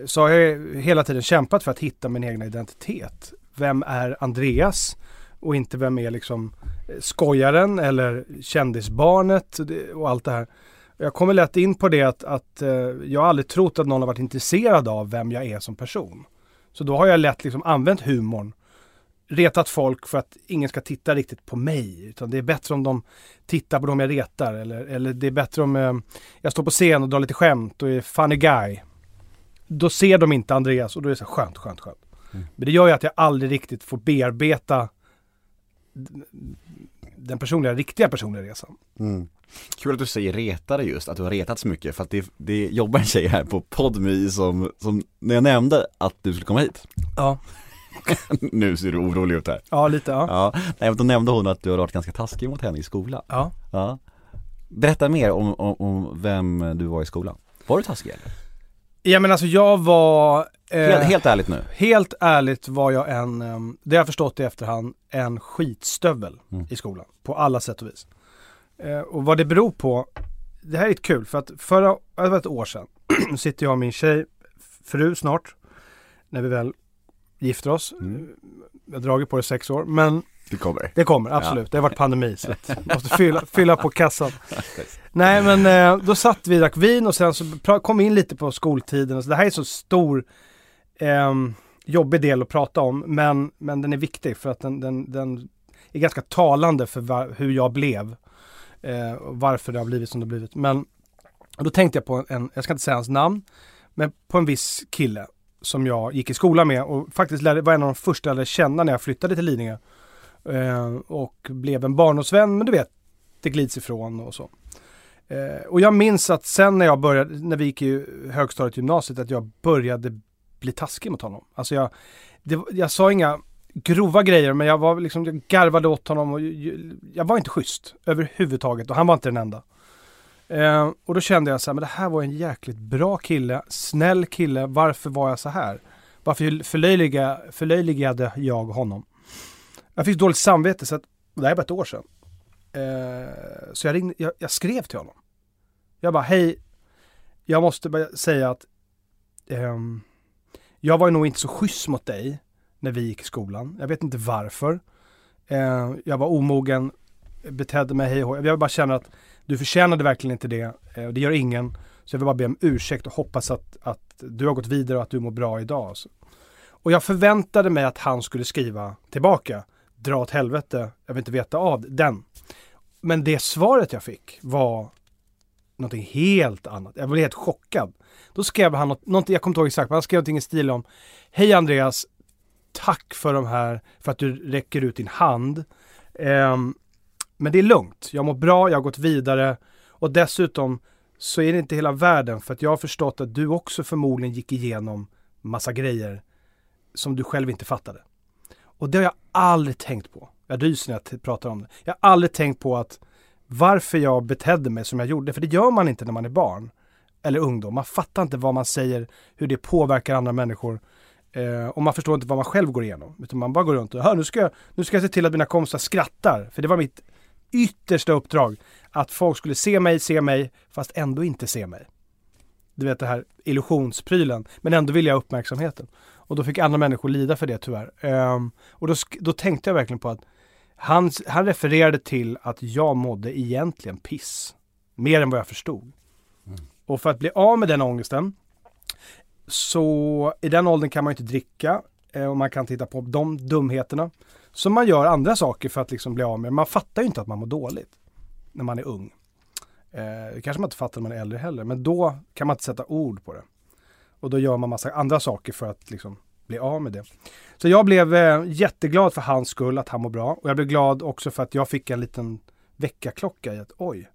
så 0.06 0.22
har 0.22 0.30
jag 0.30 0.76
hela 0.82 1.04
tiden 1.04 1.22
kämpat 1.22 1.64
för 1.64 1.72
att 1.72 1.80
hitta 1.80 2.10
min 2.10 2.24
egen 2.24 2.42
identitet. 2.42 3.34
Vem 3.56 3.84
är 3.88 4.18
Andreas? 4.20 4.98
Och 5.40 5.56
inte 5.56 5.78
vem 5.78 6.00
är 6.00 6.12
liksom 6.12 6.54
eh, 6.90 6.96
skojaren 7.00 7.80
eller 7.80 8.26
kändisbarnet 8.42 9.60
och 9.96 10.10
allt 10.10 10.24
det 10.24 10.32
här. 10.32 10.48
Jag 10.98 11.14
kommer 11.14 11.34
lätt 11.34 11.58
in 11.58 11.76
på 11.76 11.90
det 11.90 12.02
att, 12.02 12.24
att 12.24 12.62
eh, 12.62 12.70
jag 13.06 13.22
har 13.22 13.28
aldrig 13.28 13.48
trott 13.48 13.80
att 13.80 13.88
någon 13.88 14.02
har 14.02 14.08
varit 14.08 14.20
intresserad 14.20 14.88
av 14.88 15.10
vem 15.10 15.32
jag 15.32 15.46
är 15.46 15.60
som 15.60 15.76
person. 15.76 16.26
Så 16.74 16.84
då 16.84 16.98
har 16.98 17.08
jag 17.08 17.20
lätt 17.20 17.44
liksom 17.44 17.64
använt 17.64 18.02
humorn, 18.02 18.54
retat 19.28 19.70
folk 19.70 20.08
för 20.08 20.18
att 20.18 20.38
ingen 20.48 20.70
ska 20.70 20.82
titta 20.82 21.16
riktigt 21.16 21.46
på 21.46 21.56
mig. 21.56 22.06
Utan 22.06 22.30
det 22.30 22.38
är 22.38 22.42
bättre 22.42 22.74
om 22.74 22.84
de 22.84 23.04
tittar 23.46 23.80
på 23.80 23.86
dem 23.86 24.00
jag 24.00 24.10
retar. 24.10 24.54
Eller, 24.54 24.86
eller 24.86 25.14
det 25.14 25.28
är 25.28 25.32
bättre 25.32 25.62
om 25.62 25.76
eh, 25.76 25.94
jag 26.42 26.52
står 26.52 26.64
på 26.64 26.70
scen 26.70 27.04
och 27.04 27.10
drar 27.10 27.20
lite 27.20 27.34
skämt 27.34 27.84
och 27.84 27.90
är 27.90 28.02
funny 28.02 28.36
guy. 28.36 28.80
Då 29.74 29.90
ser 29.90 30.18
de 30.18 30.32
inte 30.32 30.56
Andreas 30.56 30.96
och 30.96 31.02
då 31.02 31.10
är 31.10 31.12
det 31.12 31.16
så 31.16 31.24
här, 31.24 31.32
skönt, 31.32 31.58
skönt, 31.58 31.80
skönt. 31.80 31.98
Mm. 32.34 32.46
Men 32.56 32.66
det 32.66 32.72
gör 32.72 32.88
ju 32.88 32.94
att 32.94 33.04
jag 33.04 33.12
aldrig 33.16 33.52
riktigt 33.52 33.84
får 33.84 33.98
bearbeta 33.98 34.90
den 37.16 37.40
personliga, 37.40 37.74
riktiga 37.74 38.10
personliga 38.10 38.44
resan. 38.44 38.76
Mm. 39.00 39.30
Kul 39.78 39.94
att 39.94 40.00
du 40.00 40.06
säger 40.06 40.34
retare 40.34 40.84
just, 40.84 41.10
att 41.10 41.18
du 41.18 41.24
har 41.24 41.30
retat 41.30 41.60
så 41.60 41.68
mycket 41.68 41.96
för 41.96 42.04
att 42.04 42.10
det, 42.10 42.26
det 42.38 42.68
jobbar 42.68 43.00
en 43.00 43.06
tjej 43.06 43.28
här 43.28 43.44
på 43.44 43.62
Podme 43.62 44.30
som, 44.30 44.72
som, 44.78 45.02
när 45.20 45.36
jag 45.36 45.44
nämnde 45.44 45.86
att 45.98 46.16
du 46.22 46.34
skulle 46.34 46.46
komma 46.46 46.60
hit 46.60 46.88
Ja. 47.18 47.40
Nu 48.52 48.78
ser 48.78 48.92
du 48.92 48.98
orolig 48.98 49.36
ut 49.36 49.48
här 49.48 49.62
Ja, 49.70 49.88
lite 49.88 50.12
ja. 50.12 50.28
Ja, 50.30 50.52
nej 50.56 50.90
men 50.90 50.98
då 50.98 51.04
nämnde 51.04 51.32
hon 51.32 51.48
att 51.48 51.64
du 51.64 51.70
har 51.70 51.78
varit 51.78 51.92
ganska 51.92 52.12
taskig 52.12 52.50
mot 52.50 52.62
henne 52.62 52.78
i 52.78 52.84
skolan 52.84 53.22
Ja. 53.28 53.52
Ja 53.72 54.00
Berätta 54.70 55.10
mer 55.10 55.32
om, 55.32 55.54
om, 55.54 55.76
om 55.80 56.22
vem 56.22 56.78
du 56.78 56.86
var 56.86 57.02
i 57.02 57.06
skolan 57.06 57.38
Var 57.68 57.78
du 57.78 57.84
taskig 57.84 58.10
eller? 58.10 58.41
Ja 59.04 59.20
men 59.20 59.32
alltså 59.32 59.46
jag 59.46 59.78
var... 59.78 60.48
eh, 60.72 60.80
Helt, 60.80 61.04
helt 61.04 61.26
ärligt 61.26 61.48
nu 61.48 61.64
Helt 61.72 62.14
ärligt 62.20 62.68
var 62.68 62.92
jag 62.92 63.10
en, 63.12 63.42
ehm, 63.42 63.78
det 63.84 63.96
har 63.96 64.00
jag 64.00 64.06
förstått 64.08 64.40
i 64.40 64.44
efterhand, 64.44 64.94
en 65.10 65.40
skitstövel 65.40 66.40
Mm. 66.52 66.66
i 66.70 66.76
skolan. 66.76 67.06
På 67.24 67.36
alla 67.36 67.60
sätt 67.60 67.82
och 67.82 67.88
vis. 67.88 68.08
Eh, 68.78 69.00
och 69.00 69.26
vad 69.26 69.38
det 69.38 69.46
beror 69.46 69.72
på, 69.72 70.06
det 70.62 70.78
här 70.78 70.86
är 70.86 70.90
lite 70.90 71.02
kul 71.02 71.26
för 71.26 71.38
att 71.38 71.52
förra, 71.58 71.98
det 72.16 72.30
var 72.30 72.38
ett 72.38 72.46
år 72.46 72.66
sedan, 72.66 72.88
sitter 73.38 73.66
jag 73.66 73.72
och 73.72 73.80
min 73.80 73.92
tjej, 73.92 74.26
fru 74.86 75.16
snart, 75.16 75.56
när 76.30 76.42
vi 76.42 76.50
väl 76.50 76.74
gifter 77.40 77.70
oss. 77.70 77.94
Mm. 78.02 78.30
Jag 78.86 78.94
har 78.94 79.00
dragit 79.02 79.30
på 79.30 79.38
det 79.38 79.44
sex 79.44 79.70
år, 79.70 79.86
men 79.86 80.22
Det 80.52 80.58
kommer 80.58 80.92
det 80.96 81.04
kommer 81.04 81.30
absolut. 81.30 81.72
Det 81.72 81.78
har 81.78 81.82
varit 81.84 81.98
pandemi 81.98 82.36
så 82.38 82.54
måste 82.94 83.10
fylla, 83.18 83.44
fylla 83.46 83.76
på 83.76 83.90
kassan. 83.90 84.32
Nej 85.12 85.44
men 85.44 85.66
eh, 85.66 86.06
då 86.06 86.16
satt 86.16 86.48
vi 86.48 86.58
drack 86.58 86.78
vin 86.78 87.08
och 87.08 87.16
sen 87.16 87.34
så 87.34 87.46
kom 87.80 87.98
vi 87.98 88.04
in 88.04 88.16
lite 88.16 88.36
på 88.36 88.52
skoltiden. 88.52 89.18
och 89.18 89.24
Så 89.24 89.30
det 89.30 89.36
här 89.36 89.46
är 89.46 89.50
så 89.50 89.66
stor 89.66 90.24
ehm, 91.00 91.54
jobbig 91.86 92.22
del 92.22 92.42
att 92.42 92.50
prata 92.50 92.82
om 92.82 93.00
men, 93.08 93.52
men 93.58 93.82
den 93.82 93.94
är 93.94 93.98
viktig 93.98 94.38
för 94.38 94.50
att 94.50 94.60
den, 94.60 94.80
den, 94.80 95.12
den 95.12 95.50
är 95.92 96.00
ganska 96.00 96.22
talande 96.22 96.88
för 96.88 97.02
va- 97.02 97.28
hur 97.38 97.52
jag 97.52 97.72
blev. 97.72 98.16
Eh, 98.82 99.14
och 99.14 99.40
varför 99.40 99.72
det 99.72 99.80
har 99.80 99.86
blivit 99.86 100.10
som 100.10 100.20
det 100.22 100.26
har 100.26 100.30
blivit. 100.30 100.56
Men 100.56 100.86
då 101.58 101.70
tänkte 101.70 101.98
jag 101.98 102.06
på 102.06 102.26
en, 102.30 102.50
jag 102.54 102.64
ska 102.64 102.74
inte 102.74 102.84
säga 102.84 102.96
hans 102.96 103.10
namn, 103.10 103.42
men 103.94 104.12
på 104.28 104.38
en 104.38 104.46
viss 104.46 104.84
kille 104.90 105.28
som 105.62 105.86
jag 105.88 106.14
gick 106.14 106.30
i 106.30 106.34
skolan 106.34 106.68
med 106.68 106.84
och 106.84 107.14
faktiskt 107.14 107.44
lärde, 107.44 107.62
var 107.62 107.74
en 107.74 107.84
av 107.84 107.88
de 107.88 107.96
första 107.96 108.30
jag 108.30 108.36
lärde 108.36 108.46
känna 108.46 108.84
när 108.84 108.94
jag 108.94 109.02
flyttade 109.02 109.36
till 109.36 109.46
Lidingö. 109.46 109.78
Eh, 110.46 110.96
och 111.08 111.48
blev 111.50 111.86
en 111.86 111.96
barndomsvän, 111.96 112.58
men 112.58 112.66
du 112.66 112.72
vet, 112.72 112.90
det 113.42 113.50
glids 113.50 113.78
ifrån 113.78 114.20
och 114.20 114.36
så. 114.36 114.50
Eh, 115.28 115.68
och 115.70 115.82
jag 115.82 115.94
minns 115.94 116.30
att 116.30 116.46
sen 116.46 116.78
när 116.78 116.86
jag 116.86 117.00
började, 117.00 117.40
när 117.40 117.58
vi 117.58 117.66
gick 117.66 117.82
i 117.82 118.06
högstadiet 118.32 118.78
gymnasiet, 118.78 119.20
att 119.20 119.30
jag 119.30 119.52
började 119.62 120.20
bli 120.60 120.72
taskig 120.72 121.12
mot 121.12 121.22
honom. 121.22 121.46
Alltså 121.54 121.76
jag, 121.76 121.90
det, 122.44 122.60
jag 122.72 122.92
sa 122.92 123.12
inga 123.12 123.40
grova 123.74 124.24
grejer, 124.24 124.54
men 124.54 124.68
jag 124.68 124.78
var 124.78 125.00
liksom, 125.00 125.26
jag 125.26 125.42
garvade 125.48 125.88
åt 125.88 126.08
honom 126.08 126.34
och 126.34 126.42
jag, 127.14 127.26
var 127.26 127.38
inte 127.38 127.50
schysst 127.50 127.96
överhuvudtaget 128.06 128.90
och 128.90 128.96
han 128.96 129.08
var 129.08 129.14
inte 129.14 129.30
den 129.30 129.38
enda. 129.38 129.64
Eh, 130.48 130.90
och 131.06 131.14
då 131.14 131.22
kände 131.22 131.52
jag 131.52 131.62
så 131.62 131.72
här, 131.72 131.74
men 131.74 131.82
det 131.82 131.88
här 131.88 132.10
var 132.10 132.24
en 132.24 132.32
jäkligt 132.32 132.78
bra 132.78 133.18
kille, 133.18 133.62
snäll 133.68 134.26
kille, 134.26 134.66
varför 134.66 135.10
var 135.10 135.30
jag 135.30 135.40
så 135.40 135.50
här? 135.50 135.82
Varför 136.24 136.64
förlöjligade 137.52 138.32
jag 138.36 138.64
honom? 138.64 139.06
Jag 139.94 140.06
fick 140.06 140.18
dåligt 140.18 140.38
samvete, 140.38 140.86
så 140.86 140.96
att, 140.96 141.04
det 141.34 141.44
här 141.44 141.52
är 141.52 141.56
bara 141.56 141.62
ett 141.62 141.72
år 141.72 141.86
sedan. 141.86 142.04
Eh, 142.74 143.34
så 143.74 143.88
jag, 143.88 143.96
ringde, 143.96 144.14
jag, 144.18 144.32
jag 144.40 144.52
skrev 144.52 144.82
till 144.82 144.98
honom. 144.98 145.16
Jag 146.00 146.14
bara, 146.14 146.24
hej, 146.24 146.60
jag 147.46 147.62
måste 147.62 147.90
bara 147.90 148.08
säga 148.08 148.50
att 148.50 148.66
eh, 149.48 149.78
jag 150.80 150.98
var 150.98 151.12
nog 151.12 151.28
inte 151.28 151.40
så 151.40 151.48
schysst 151.48 151.88
mot 151.88 152.06
dig 152.06 152.40
när 152.80 152.92
vi 152.92 153.02
gick 153.02 153.22
i 153.22 153.24
skolan. 153.24 153.78
Jag 153.80 153.88
vet 153.88 154.04
inte 154.04 154.18
varför. 154.18 154.80
Eh, 155.48 155.92
jag 156.06 156.18
var 156.18 156.28
omogen, 156.28 156.92
betedde 157.50 157.94
mig 157.94 158.10
hej 158.10 158.24
och 158.24 158.30
hå. 158.30 158.46
Jag 158.46 158.60
bara 158.60 158.70
känner 158.70 158.96
att 158.96 159.10
du 159.46 159.58
förtjänade 159.58 160.04
verkligen 160.04 160.32
inte 160.32 160.48
det. 160.48 160.76
Eh, 160.96 161.06
och 161.06 161.14
det 161.14 161.22
gör 161.22 161.32
ingen. 161.32 161.78
Så 162.06 162.16
jag 162.16 162.20
vill 162.20 162.26
bara 162.26 162.36
be 162.36 162.46
om 162.46 162.58
ursäkt 162.62 163.08
och 163.08 163.14
hoppas 163.14 163.52
att, 163.52 163.78
att 163.82 164.14
du 164.20 164.48
har 164.48 164.54
gått 164.54 164.68
vidare 164.68 164.98
och 164.98 165.04
att 165.04 165.10
du 165.10 165.20
mår 165.20 165.32
bra 165.32 165.62
idag. 165.62 165.98
Så. 165.98 166.10
Och 166.68 166.92
jag 166.92 167.04
förväntade 167.04 167.70
mig 167.70 167.84
att 167.84 167.98
han 167.98 168.22
skulle 168.22 168.46
skriva 168.46 168.96
tillbaka. 169.10 169.64
Dra 170.04 170.16
åt 170.16 170.32
helvete, 170.32 170.92
jag 171.06 171.14
vill 171.14 171.22
inte 171.22 171.32
veta 171.32 171.58
av 171.58 171.86
den. 171.90 172.24
Men 173.02 173.24
det 173.24 173.42
svaret 173.42 173.94
jag 173.94 174.04
fick 174.04 174.40
var 174.42 174.90
någonting 175.78 176.04
helt 176.12 176.68
annat. 176.68 176.94
Jag 176.96 177.10
blev 177.10 177.22
helt 177.22 177.34
chockad. 177.34 177.94
Då 178.34 178.44
skrev 178.44 178.74
han 178.74 178.88
något, 178.88 179.06
någonting, 179.06 179.34
jag 179.34 179.42
kommer 179.42 179.52
inte 179.52 179.60
ihåg 179.60 179.68
exakt, 179.68 179.90
men 179.90 179.96
han 179.96 180.02
skrev 180.02 180.18
någonting 180.18 180.38
i 180.38 180.42
stil 180.42 180.70
om 180.70 180.84
Hej 181.32 181.54
Andreas, 181.54 182.06
tack 182.72 183.14
för 183.14 183.34
de 183.34 183.46
här, 183.46 183.82
för 184.00 184.12
att 184.12 184.18
du 184.18 184.52
räcker 184.52 184.82
ut 184.82 184.96
din 184.96 185.08
hand. 185.08 185.64
Um, 186.14 186.76
men 187.38 187.52
det 187.52 187.60
är 187.60 187.64
lugnt, 187.64 188.10
jag 188.14 188.26
mår 188.26 188.34
bra, 188.34 188.70
jag 188.70 188.78
har 188.78 188.82
gått 188.82 189.00
vidare 189.00 189.58
och 189.88 190.12
dessutom 190.12 190.80
så 191.18 191.42
är 191.42 191.54
det 191.54 191.60
inte 191.60 191.76
hela 191.76 191.92
världen 191.92 192.42
för 192.42 192.54
att 192.54 192.62
jag 192.62 192.70
har 192.70 192.78
förstått 192.78 193.22
att 193.22 193.34
du 193.34 193.48
också 193.48 193.84
förmodligen 193.84 194.34
gick 194.34 194.52
igenom 194.52 195.08
massa 195.42 195.74
grejer 195.74 196.22
som 196.94 197.16
du 197.16 197.24
själv 197.24 197.50
inte 197.50 197.66
fattade. 197.66 198.02
Och 198.82 198.90
det 198.90 198.98
har 198.98 199.04
jag 199.04 199.14
aldrig 199.32 199.78
tänkt 199.78 200.12
på. 200.14 200.30
Jag 200.48 200.64
ryser 200.64 200.92
när 200.92 201.02
jag 201.12 201.22
pratar 201.22 201.50
om 201.50 201.62
det. 201.62 201.68
Jag 201.84 201.96
har 202.00 202.10
aldrig 202.10 202.34
tänkt 202.34 202.60
på 202.60 202.78
att 202.78 203.00
varför 203.48 203.98
jag 203.98 204.24
betedde 204.24 204.70
mig 204.70 204.86
som 204.86 205.00
jag 205.00 205.08
gjorde, 205.08 205.34
för 205.34 205.42
det 205.42 205.48
gör 205.48 205.72
man 205.72 205.88
inte 205.88 206.06
när 206.06 206.12
man 206.12 206.26
är 206.26 206.30
barn 206.30 206.72
eller 207.22 207.40
ungdom. 207.40 207.74
Man 207.74 207.86
fattar 207.86 208.22
inte 208.22 208.38
vad 208.38 208.54
man 208.54 208.66
säger, 208.66 209.08
hur 209.36 209.48
det 209.48 209.58
påverkar 209.58 210.16
andra 210.16 210.32
människor. 210.32 210.80
Eh, 211.32 211.68
och 211.68 211.82
man 211.82 211.94
förstår 211.94 212.16
inte 212.16 212.28
vad 212.28 212.38
man 212.38 212.46
själv 212.46 212.72
går 212.72 212.84
igenom. 212.84 213.16
Utan 213.20 213.40
man 213.40 213.54
bara 213.54 213.64
går 213.64 213.74
runt 213.74 213.96
och, 213.96 214.18
nu 214.18 214.24
ska, 214.24 214.40
jag, 214.40 214.52
nu 214.76 214.84
ska 214.84 214.96
jag 214.98 215.04
se 215.04 215.10
till 215.10 215.26
att 215.26 215.32
mina 215.32 215.46
kompisar 215.46 215.78
skrattar. 215.78 216.50
För 216.54 216.62
det 216.62 216.68
var 216.68 216.78
mitt 216.78 217.02
yttersta 217.52 218.12
uppdrag. 218.12 218.56
Att 218.92 219.12
folk 219.12 219.38
skulle 219.38 219.56
se 219.56 219.80
mig, 219.80 220.00
se 220.00 220.22
mig, 220.22 220.52
fast 220.72 220.92
ändå 220.96 221.24
inte 221.24 221.48
se 221.48 221.68
mig. 221.68 221.88
Du 222.76 222.86
vet 222.86 223.00
det 223.00 223.08
här 223.08 223.26
illusionsprylen. 223.46 224.48
Men 224.62 224.74
ändå 224.74 224.94
vill 224.94 225.06
jag 225.06 225.14
ha 225.14 225.20
uppmärksamheten. 225.20 225.88
Och 226.32 226.38
då 226.38 226.44
fick 226.44 226.58
andra 226.58 226.78
människor 226.78 227.10
lida 227.10 227.36
för 227.36 227.48
det 227.48 227.58
tyvärr. 227.58 227.92
Ehm, 228.02 228.52
och 228.70 228.88
då, 228.88 228.96
då 229.20 229.34
tänkte 229.34 229.70
jag 229.70 229.76
verkligen 229.76 230.00
på 230.00 230.10
att 230.10 230.20
han, 230.76 231.12
han 231.28 231.46
refererade 231.46 232.00
till 232.00 232.38
att 232.42 232.64
jag 232.64 232.96
mådde 232.96 233.40
egentligen 233.40 233.98
piss. 233.98 234.56
Mer 234.96 235.22
än 235.22 235.30
vad 235.30 235.40
jag 235.40 235.48
förstod. 235.48 235.92
Och 236.86 237.02
för 237.02 237.10
att 237.10 237.20
bli 237.20 237.30
av 237.36 237.60
med 237.60 237.68
den 237.68 237.82
ångesten 237.82 238.34
så 239.48 240.34
i 240.42 240.50
den 240.50 240.68
åldern 240.68 240.90
kan 240.90 241.04
man 241.04 241.12
ju 241.12 241.14
inte 241.14 241.32
dricka 241.32 241.82
eh, 242.12 242.26
och 242.26 242.38
man 242.38 242.50
kan 242.50 242.66
titta 242.66 242.86
på 242.86 243.02
de 243.02 243.48
dumheterna. 243.48 244.12
Så 244.52 244.70
man 244.70 244.88
gör 244.88 245.06
andra 245.06 245.36
saker 245.36 245.70
för 245.70 245.82
att 245.82 245.92
liksom 245.92 246.14
bli 246.14 246.24
av 246.24 246.40
med 246.40 246.54
Man 246.54 246.66
fattar 246.66 247.02
ju 247.02 247.06
inte 247.06 247.22
att 247.22 247.28
man 247.28 247.40
mår 247.40 247.48
dåligt 247.48 247.92
när 248.52 248.64
man 248.64 248.80
är 248.80 248.88
ung. 248.88 249.14
Eh, 249.92 250.36
det 250.36 250.42
kanske 250.44 250.62
man 250.62 250.68
inte 250.68 250.78
fattar 250.78 251.02
när 251.02 251.10
man 251.10 251.18
är 251.18 251.22
äldre 251.22 251.38
heller, 251.38 251.64
men 251.64 251.84
då 251.84 252.16
kan 252.34 252.48
man 252.48 252.54
inte 252.54 252.64
sätta 252.64 252.86
ord 252.86 253.26
på 253.26 253.34
det. 253.34 253.42
Och 254.22 254.30
då 254.30 254.40
gör 254.40 254.58
man 254.58 254.70
massa 254.70 254.92
andra 254.92 255.20
saker 255.20 255.54
för 255.54 255.68
att 255.68 255.92
liksom 255.92 256.18
bli 256.48 256.58
av 256.58 256.82
med 256.82 256.92
det. 256.92 257.04
Så 257.58 257.68
jag 257.68 257.86
blev 257.86 258.16
eh, 258.16 258.44
jätteglad 258.46 259.14
för 259.14 259.22
hans 259.22 259.50
skull 259.50 259.78
att 259.78 259.90
han 259.90 260.02
mår 260.02 260.10
bra. 260.10 260.34
Och 260.34 260.50
jag 260.50 260.56
blev 260.56 260.68
glad 260.68 261.02
också 261.02 261.32
för 261.32 261.44
att 261.44 261.56
jag 261.56 261.70
fick 261.70 261.90
en 261.90 262.00
liten 262.00 262.40
väckarklocka 262.76 263.54
i 263.54 263.60
att 263.60 263.72
oj, 263.78 264.12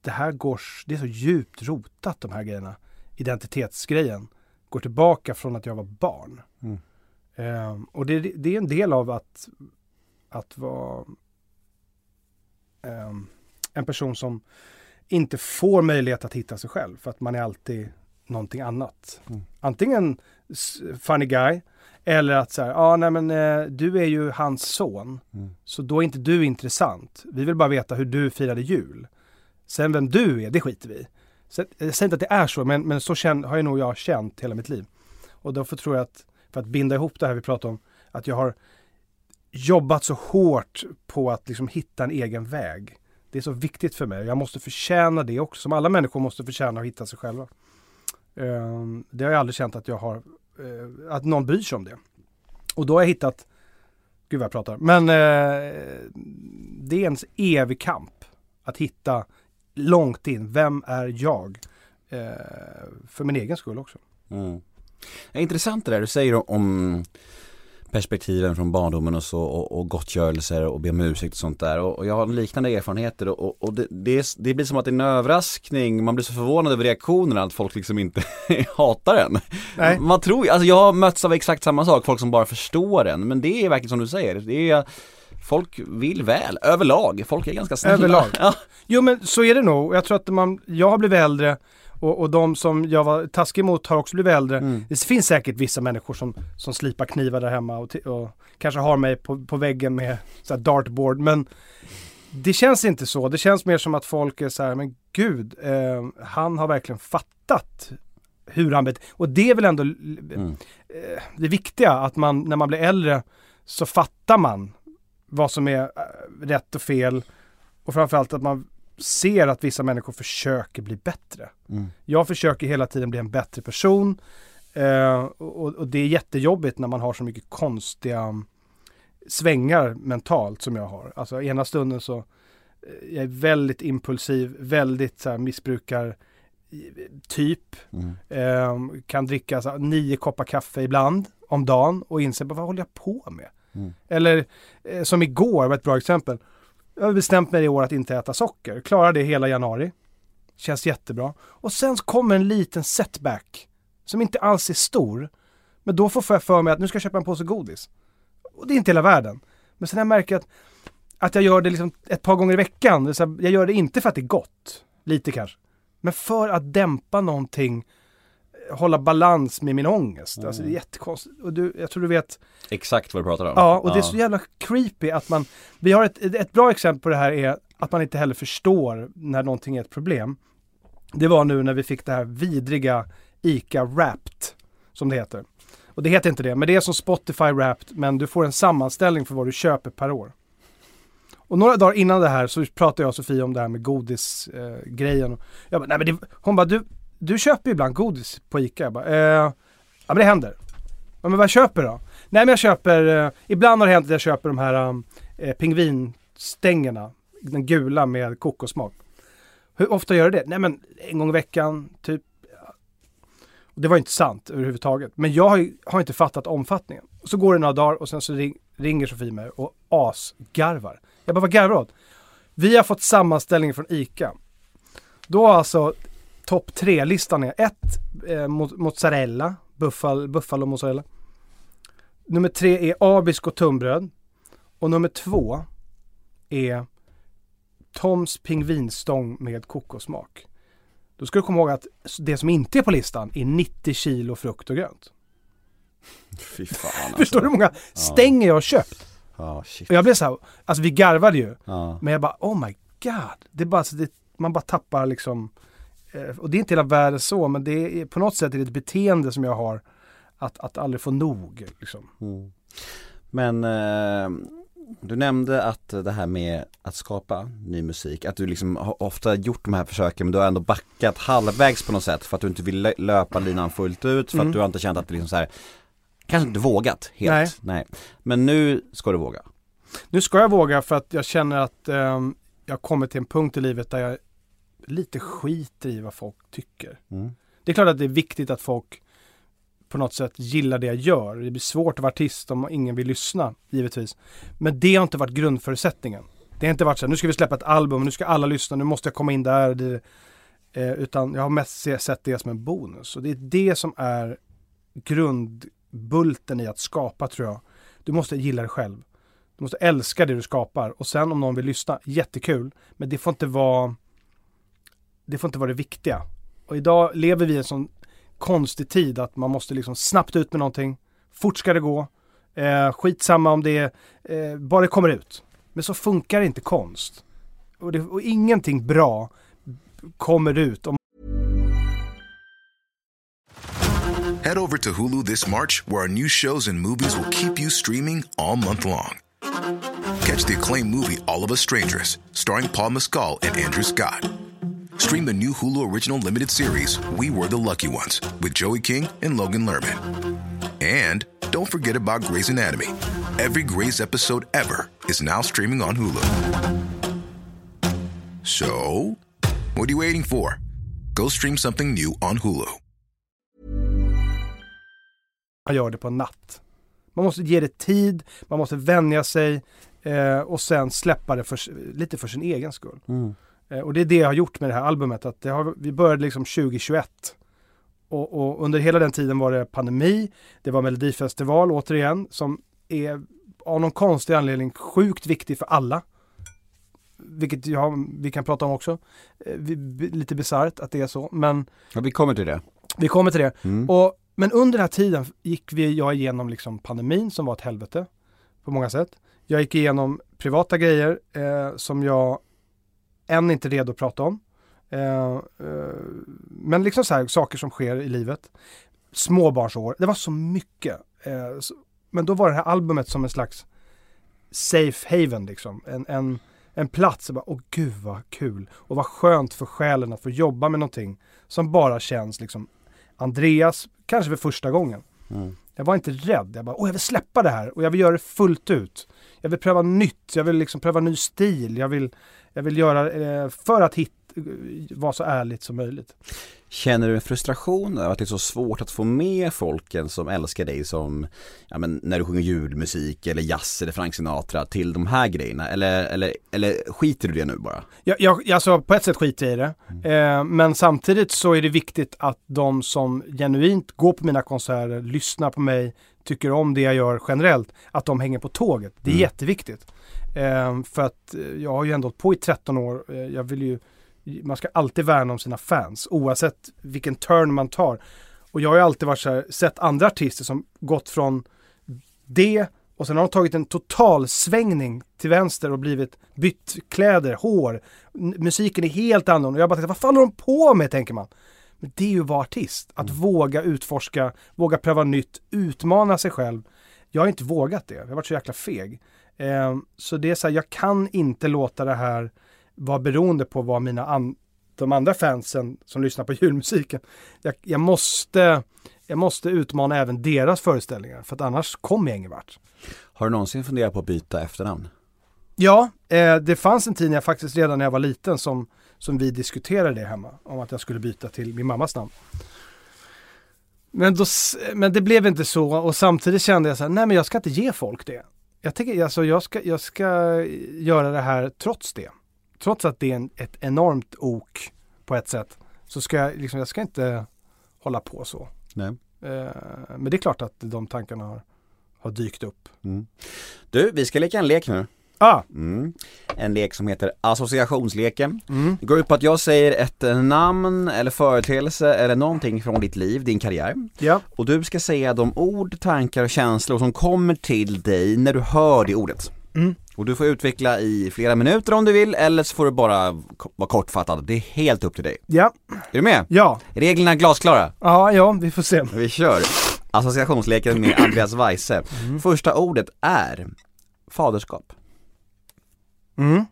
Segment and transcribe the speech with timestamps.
[0.00, 2.76] det här går, det är så djupt rotat de här grejerna.
[3.16, 4.28] Identitetsgrejen.
[4.68, 6.40] Går tillbaka från att jag var barn.
[6.62, 6.78] Mm.
[7.34, 9.48] Ehm, och det, det är en del av att,
[10.28, 11.04] att vara
[12.82, 13.26] ehm,
[13.74, 14.40] en person som
[15.08, 16.96] inte får möjlighet att hitta sig själv.
[16.96, 17.88] För att man är alltid
[18.30, 19.20] någonting annat.
[19.28, 19.40] Mm.
[19.60, 20.16] Antingen
[21.00, 21.60] funny guy
[22.04, 25.20] eller att så här, ah, nej men eh, du är ju hans son.
[25.34, 25.50] Mm.
[25.64, 27.24] Så då är inte du intressant.
[27.32, 29.06] Vi vill bara veta hur du firade jul.
[29.66, 31.06] Sen vem du är, det skiter vi.
[31.48, 33.78] Så, Jag säger inte att det är så, men, men så känn, har ju nog
[33.78, 34.86] jag känt hela mitt liv.
[35.30, 37.78] Och därför tror jag att, för att binda ihop det här vi pratar om,
[38.10, 38.54] att jag har
[39.50, 42.96] jobbat så hårt på att liksom hitta en egen väg.
[43.30, 44.26] Det är så viktigt för mig.
[44.26, 47.48] Jag måste förtjäna det också, som alla människor måste förtjäna att hitta sig själva.
[48.34, 51.84] Ehm, det har jag aldrig känt att jag har, eh, att någon bryr sig om
[51.84, 51.96] det.
[52.74, 53.46] Och då har jag hittat,
[54.28, 55.74] gud vad jag pratar, men eh,
[56.80, 58.24] det är en evig kamp
[58.62, 59.24] att hitta
[59.74, 61.58] långt in, vem är jag?
[62.08, 62.30] Eh,
[63.08, 63.98] för min egen skull också.
[64.30, 64.60] Mm.
[65.32, 67.04] Det är intressant det där du säger om
[67.92, 71.80] perspektiven från barndomen och så och, och gottgörelser och be om ursäkt och sånt där
[71.80, 74.84] och, och jag har liknande erfarenheter och, och, det, det, är, det blir som att
[74.84, 78.22] det är en överraskning, man blir så förvånad över reaktionerna att folk liksom inte
[78.76, 79.38] hatar en.
[79.76, 79.98] Nej.
[80.00, 83.28] Man tror alltså jag har mötts av exakt samma sak, folk som bara förstår en,
[83.28, 84.84] men det är verkligen som du säger, det är
[85.42, 87.22] Folk vill väl, överlag.
[87.26, 87.94] Folk är ganska snälla.
[87.94, 88.26] Överlag.
[88.38, 88.54] Ja.
[88.86, 89.94] Jo men så är det nog.
[89.94, 91.56] Jag tror att man, jag har blivit äldre
[92.00, 94.58] och, och de som jag var taskig mot har också blivit äldre.
[94.58, 94.84] Mm.
[94.88, 98.96] Det finns säkert vissa människor som, som slipar knivar där hemma och, och kanske har
[98.96, 101.18] mig på, på väggen med så dartboard.
[101.18, 101.46] Men
[102.30, 103.28] det känns inte så.
[103.28, 106.98] Det känns mer som att folk är så här, men gud, eh, han har verkligen
[106.98, 107.92] fattat
[108.46, 110.56] hur han bet- Och det är väl ändå Mm.
[110.88, 113.22] eh, det viktiga, att man när man blir äldre
[113.64, 114.72] så fattar man
[115.26, 117.22] vad som är eh, rätt och fel.
[117.84, 118.66] Och framförallt att man
[119.00, 121.48] ser att vissa människor försöker bli bättre.
[121.68, 121.86] Mm.
[122.04, 124.20] Jag försöker hela tiden bli en bättre person.
[124.72, 128.44] Eh, och, och det är jättejobbigt när man har så mycket konstiga
[129.26, 131.12] svängar mentalt som jag har.
[131.16, 136.16] Alltså ena stunden så eh, jag är väldigt impulsiv, väldigt så här, missbrukar
[137.28, 137.76] typ.
[137.90, 138.16] Mm.
[138.28, 142.80] Eh, kan dricka så här, nio koppar kaffe ibland om dagen och inse vad håller
[142.80, 143.48] jag på med?
[143.72, 143.94] Mm.
[144.08, 144.44] Eller
[144.84, 146.38] eh, som igår var ett bra exempel.
[147.00, 148.80] Jag har bestämt mig i år att inte äta socker.
[148.80, 149.92] Klarar det hela januari.
[150.56, 151.34] Känns jättebra.
[151.40, 153.68] Och sen kommer en liten setback.
[154.04, 155.28] Som inte alls är stor.
[155.84, 157.90] Men då får jag för mig att nu ska jag köpa en påse godis.
[158.54, 159.40] Och det är inte hela världen.
[159.78, 160.46] Men sen har jag märkt att,
[161.18, 163.14] att jag gör det liksom ett par gånger i veckan.
[163.18, 164.84] Jag gör det inte för att det är gott.
[165.04, 165.58] Lite kanske.
[166.00, 167.84] Men för att dämpa någonting.
[168.72, 170.44] Hålla balans med min ångest.
[170.44, 171.42] Alltså det är jättekonstigt.
[171.42, 172.38] Och du, jag tror du vet
[172.70, 173.52] Exakt vad du pratar om.
[173.56, 175.44] Ja, och det är så jävla creepy att man...
[175.78, 179.10] Vi har ett, ett bra exempel på det här är att man inte heller förstår
[179.14, 180.36] när någonting är ett problem.
[181.12, 183.06] Det var nu när vi fick det här vidriga
[183.42, 184.44] ICA Wrapped,
[184.92, 185.44] som det heter.
[185.86, 188.52] Och det heter inte det, men det är som Spotify Wrapped, men du får en
[188.52, 190.32] sammanställning för vad du köper per år.
[191.36, 193.82] Och några dagar innan det här så pratade jag och Sofie om det här med
[193.82, 195.32] godisgrejen.
[195.32, 196.82] Eh, jag bara, nej men det, hon bara, du,
[197.20, 198.84] du köper ju ibland godis på ICA.
[198.84, 199.54] Jag bara, eh, ja
[200.06, 200.54] men det händer.
[201.22, 202.00] Ja, men vad köper du då?
[202.28, 205.48] Nej men jag köper, eh, ibland har det hänt att jag köper de här eh,
[205.48, 207.10] eh pingvinstängerna.
[207.42, 208.92] Den gula med kokossmak.
[209.76, 210.44] Hur ofta gör du det?
[210.46, 212.22] Nej men en gång i veckan, typ.
[213.74, 215.12] Det var inte sant överhuvudtaget.
[215.14, 217.04] Men jag har, ju- har inte fattat omfattningen.
[217.24, 221.00] Så går det några dagar och sen så ring, ringer Sofie mig och asgarvar.
[221.24, 221.92] Jag bara, vad garvar du åt?
[222.54, 224.32] Vi har fått sammanställning från ICA.
[225.26, 225.94] Då har alltså
[226.50, 231.04] topp tre-listan är ett, eh, mo- mozzarella, buffalo, buffalo mozzarella.
[232.26, 234.10] Nummer tre är abisk och tunnbröd.
[234.78, 235.64] Och nummer två
[236.48, 236.86] är
[237.92, 240.46] Toms pingvinstång med kokossmak.
[241.16, 241.86] Då ska du komma ihåg att
[242.18, 245.12] det som inte är på listan är 90 kilo frukt och grönt.
[246.56, 247.16] Fy fan alltså.
[247.16, 249.06] Förstår du hur många stänger jag har köpt?
[249.36, 249.88] Ja, shit.
[249.90, 251.56] Och jag blev så här, alltså vi garvade ju.
[251.64, 251.98] Ja.
[252.02, 253.46] Men jag bara, oh my god.
[253.50, 255.50] Det är bara så det, man bara tappar liksom.
[256.12, 258.58] Eh, och det är inte hela världen så, men det är på något sätt är
[258.58, 259.82] det ett beteende som jag har.
[260.38, 261.64] Att, att aldrig få nog.
[261.80, 262.10] Liksom.
[262.20, 262.52] Mm.
[263.30, 264.30] Men eh,
[265.00, 269.34] du nämnde att det här med att skapa ny musik, att du liksom har ofta
[269.34, 272.40] gjort de här försöken men du har ändå backat halvvägs på något sätt för att
[272.40, 274.46] du inte vill lö- löpa linan fullt ut för Mm.
[274.48, 275.48] att du har inte känt att det liksom så här
[276.26, 277.86] Kanske inte vågat helt, nej.
[278.22, 279.42] Men nu ska du våga.
[280.10, 282.34] Nu ska jag våga för att jag känner att ehm,
[282.66, 284.18] jag kommit till en punkt i livet där jag
[284.86, 287.00] lite skiter i vad folk tycker.
[287.10, 287.30] Mm.
[287.64, 289.02] Det är klart att det är viktigt att folk
[289.88, 291.36] på något sätt gillar det jag gör.
[291.36, 294.16] Det blir svårt att vara artist om ingen vill lyssna, givetvis.
[294.58, 296.24] Men det har inte varit grundförutsättningen.
[296.58, 298.46] Det har inte varit så här, nu ska vi släppa ett album, nu ska alla
[298.46, 300.00] lyssna, nu måste jag komma in där.
[300.72, 303.16] Eh, utan jag har mest se- sett det som en bonus.
[303.16, 304.36] Och det är det som är
[304.94, 307.60] grundbulten i att skapa, tror jag.
[308.04, 309.02] Du måste gilla det själv.
[309.56, 311.00] Du måste älska det du skapar.
[311.00, 312.70] Och sen om någon vill lyssna, jättekul.
[312.92, 313.96] Men det får inte vara
[315.30, 316.22] det får inte vara det viktiga.
[316.66, 317.88] Och idag lever vi i en sån
[318.38, 320.96] konstig tid att man måste liksom snabbt ut med någonting.
[321.32, 322.08] Fort ska det gå.
[322.54, 323.90] Eh, skitsamma om det är,
[324.24, 325.42] eh, bara det kommer ut.
[325.72, 327.24] Men så funkar inte konst.
[327.78, 329.30] Och, det, och ingenting bra
[330.16, 330.96] kommer ut om
[334.42, 337.70] Head over to Hulu this March, where our new shows and movies will keep you
[337.70, 339.18] streaming all month long.
[340.24, 344.26] Catch the acclaimed movie All of Us Strangers, starring Paul Mescal and Andrew Scott.
[345.00, 349.08] Stream the new Hulu original limited series We Were the Lucky Ones with Joey King
[349.22, 349.98] and Logan Lerman.
[350.82, 352.88] And don't forget about Grey's Anatomy.
[353.38, 356.22] Every Grey's episode ever is now streaming on Hulu.
[358.42, 359.16] So,
[359.74, 360.58] what are you waiting for?
[361.14, 362.68] Go stream something new on Hulu.
[365.66, 366.60] man gör det på en natt.
[367.14, 369.62] Man måste ge det tid, man måste vänja sig
[370.02, 371.58] eh, och sen släppa det för,
[371.94, 373.00] lite för sin egen skull.
[373.08, 373.34] Mm.
[373.70, 375.26] Eh, och det är det jag har gjort med det här albumet.
[375.26, 377.36] Att har, vi började liksom 2021.
[378.08, 380.30] Och, och under hela den tiden var det pandemi,
[380.62, 383.22] det var Melodifestival återigen, som är
[383.64, 386.02] av någon konstig anledning sjukt viktig för alla.
[387.16, 388.98] Vilket jag, vi kan prata om också.
[389.46, 389.76] Eh, vi,
[390.08, 392.60] lite bisarrt att det är så, men Ja, vi kommer till det.
[392.98, 393.52] vi kommer till det.
[393.62, 393.90] Mm.
[393.90, 397.60] Och, men under den här tiden gick vi, jag igenom liksom pandemin som var ett
[397.60, 398.06] helvete
[398.64, 399.08] på många sätt.
[399.46, 402.38] Jag gick igenom privata grejer eh, som jag
[403.30, 404.40] än inte redo att prata om.
[404.90, 405.94] Eh, eh,
[406.50, 408.50] men liksom så här, saker som sker i livet.
[409.12, 411.00] Småbarnsår, det var så mycket.
[411.22, 411.74] Eh, så,
[412.10, 413.66] men då var det här albumet som en slags
[414.50, 415.80] safe haven liksom.
[415.86, 416.38] En, en,
[416.74, 418.70] en plats, jag bara, åh gud vad kul.
[418.72, 422.68] Och vad skönt för själen att få jobba med någonting som bara känns liksom
[423.16, 425.02] Andreas, kanske för första gången.
[425.30, 425.56] Mm.
[425.74, 426.52] Jag var inte rädd.
[426.54, 429.08] Jag bara, åh jag vill släppa det här och jag vill göra det fullt ut.
[429.40, 431.78] Jag vill pröva nytt, jag vill liksom pröva ny stil.
[431.78, 432.10] Jag vill,
[432.52, 434.19] jag vill göra eh, för att hitta
[434.90, 436.14] vara så ärligt som möjligt.
[436.68, 440.28] Känner du en frustration över att det är så svårt att få med folken som
[440.28, 441.26] älskar dig som,
[441.68, 445.68] ja men när du sjunger julmusik eller jazz eller Frank Sinatra till de här grejerna?
[445.68, 447.84] Eller, eller, eller skiter du det nu bara?
[448.04, 449.56] Jag, jag, alltså på ett sätt skiter jag i
[450.02, 450.14] det.
[450.16, 455.00] Eh, men samtidigt så är det viktigt att de som genuint går på mina konserter,
[455.02, 458.92] lyssnar på mig, tycker om det jag gör generellt, att de hänger på tåget.
[459.02, 459.20] Det är Mm.
[459.20, 459.86] jätteviktigt.
[460.36, 463.04] Eh, för att eh, jag har ju ändå hållit på i 13 år.
[463.08, 463.78] Eh, jag vill ju,
[464.24, 468.00] man ska alltid värna om sina fans oavsett vilken turn man tar.
[468.50, 471.44] Och jag har ju alltid varit så här, sett andra artister som gått från
[472.26, 472.66] det
[473.00, 477.80] och sen har de tagit en total svängning till vänster och blivit bytt kläder, hår.
[478.12, 479.56] Musiken är helt annorlunda.
[479.56, 481.26] Och jag bara tänkte, vad fan håller de på med tänker man.
[481.78, 482.90] Men det är ju att vara artist.
[482.94, 486.62] Att våga utforska, våga pröva nytt, utmana sig själv.
[487.10, 487.94] Jag har inte vågat det.
[487.94, 489.00] Jag har varit så jäkla feg.
[489.36, 492.30] Eh, så det är så här, jag kan inte låta det här
[492.74, 494.34] vara beroende på vad mina an-
[494.74, 497.00] de andra fansen som lyssnar på julmusiken.
[497.42, 498.62] Jag, jag, måste,
[499.06, 502.58] jag måste utmana även deras föreställningar för att annars kommer jag ingen vart.
[503.12, 504.88] Har du någonsin funderat på att byta efternamn?
[505.56, 508.66] Ja, eh, det fanns en tid när jag faktiskt redan när jag var liten som,
[508.98, 510.34] som vi diskuterade det hemma.
[510.42, 512.10] Om att jag skulle byta till min mammas namn.
[513.90, 514.24] Men, då,
[514.74, 517.38] men det blev inte så och samtidigt kände jag så här, nej men jag ska
[517.38, 518.22] inte ge folk det.
[518.60, 520.06] Jag tänker, alltså jag ska, jag ska
[520.70, 522.08] göra det här trots det.
[522.62, 524.72] Trots att det är en, ett enormt ok
[525.04, 525.58] på ett sätt.
[525.86, 527.26] Så ska jag, liksom, jag ska inte
[527.82, 528.48] hålla på så.
[528.74, 528.88] Nej.
[529.22, 529.50] Eh,
[529.98, 531.42] men det är klart att de tankarna har,
[531.98, 532.68] har dykt upp.
[532.84, 533.06] Mm.
[533.70, 534.86] Du, vi ska leka en lek nu.
[535.18, 535.42] Ah!
[535.50, 535.92] Mm.
[536.36, 538.40] En lek som heter associationsleken.
[538.48, 538.76] Mm.
[538.80, 542.96] Det går ut på att jag säger ett namn eller företeelse eller någonting från ditt
[542.96, 543.74] liv, din karriär.
[543.98, 548.32] Ja, Och du ska säga de ord, tankar och känslor som kommer till dig när
[548.32, 549.32] du hör det ordet.
[549.54, 549.74] Mm.
[550.00, 553.12] Och du får utveckla i flera minuter om du vill, eller så får du bara
[553.56, 554.24] vara kortfattad.
[554.24, 555.16] Det är helt upp till dig.
[555.26, 556.26] ja, Är du med?
[556.28, 557.72] ja, Reglerna är glasklara.
[557.80, 558.82] ja, ja, vi får se.
[558.94, 559.42] Vi kör.
[559.90, 561.82] Associationsleken med Andreas Weise.
[562.22, 563.48] Första ordet är
[564.10, 564.72] faderskap.
[566.18, 566.44] Mm.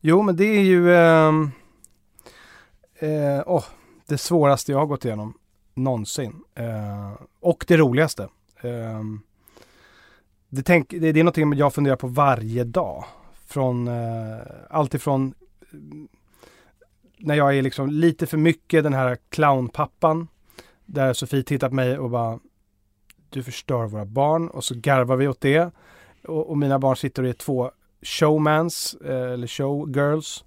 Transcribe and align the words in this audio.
Jo, 0.00 0.22
men 0.22 0.36
det 0.36 0.44
är 0.44 0.62
ju 0.62 0.96
ehm, 0.96 1.50
eh, 2.98 3.42
åh, 3.46 3.64
det 4.06 4.18
svåraste 4.18 4.72
jag 4.72 4.78
har 4.78 4.86
gått 4.86 5.04
igenom 5.04 5.34
någonsin. 5.74 6.32
Eh, 6.54 7.12
och 7.40 7.64
det 7.68 7.76
roligaste. 7.76 8.28
Det, 10.54 10.62
tänk, 10.62 10.90
det, 10.90 11.12
det 11.12 11.20
är 11.20 11.24
någonting 11.24 11.52
jag 11.52 11.74
funderar 11.74 11.96
på 11.96 12.06
varje 12.06 12.64
dag. 12.64 13.04
Från 13.46 13.88
eh, 13.88 14.38
alltifrån 14.70 15.34
eh, 15.60 15.78
när 17.18 17.34
jag 17.34 17.58
är 17.58 17.62
liksom 17.62 17.90
lite 17.90 18.26
för 18.26 18.36
mycket 18.36 18.84
den 18.84 18.92
här 18.92 19.16
clownpappan. 19.28 20.28
Där 20.86 21.12
Sofie 21.12 21.42
tittar 21.42 21.68
på 21.68 21.74
mig 21.74 21.98
och 21.98 22.10
bara 22.10 22.38
Du 23.30 23.42
förstör 23.42 23.86
våra 23.86 24.04
barn 24.04 24.48
och 24.48 24.64
så 24.64 24.74
garvar 24.74 25.16
vi 25.16 25.28
åt 25.28 25.40
det. 25.40 25.70
Och, 26.24 26.50
och 26.50 26.58
mina 26.58 26.78
barn 26.78 26.96
sitter 26.96 27.22
och 27.22 27.28
är 27.28 27.32
två 27.32 27.70
showmans 28.02 28.96
eh, 29.04 29.32
eller 29.32 29.46
showgirls. 29.46 30.44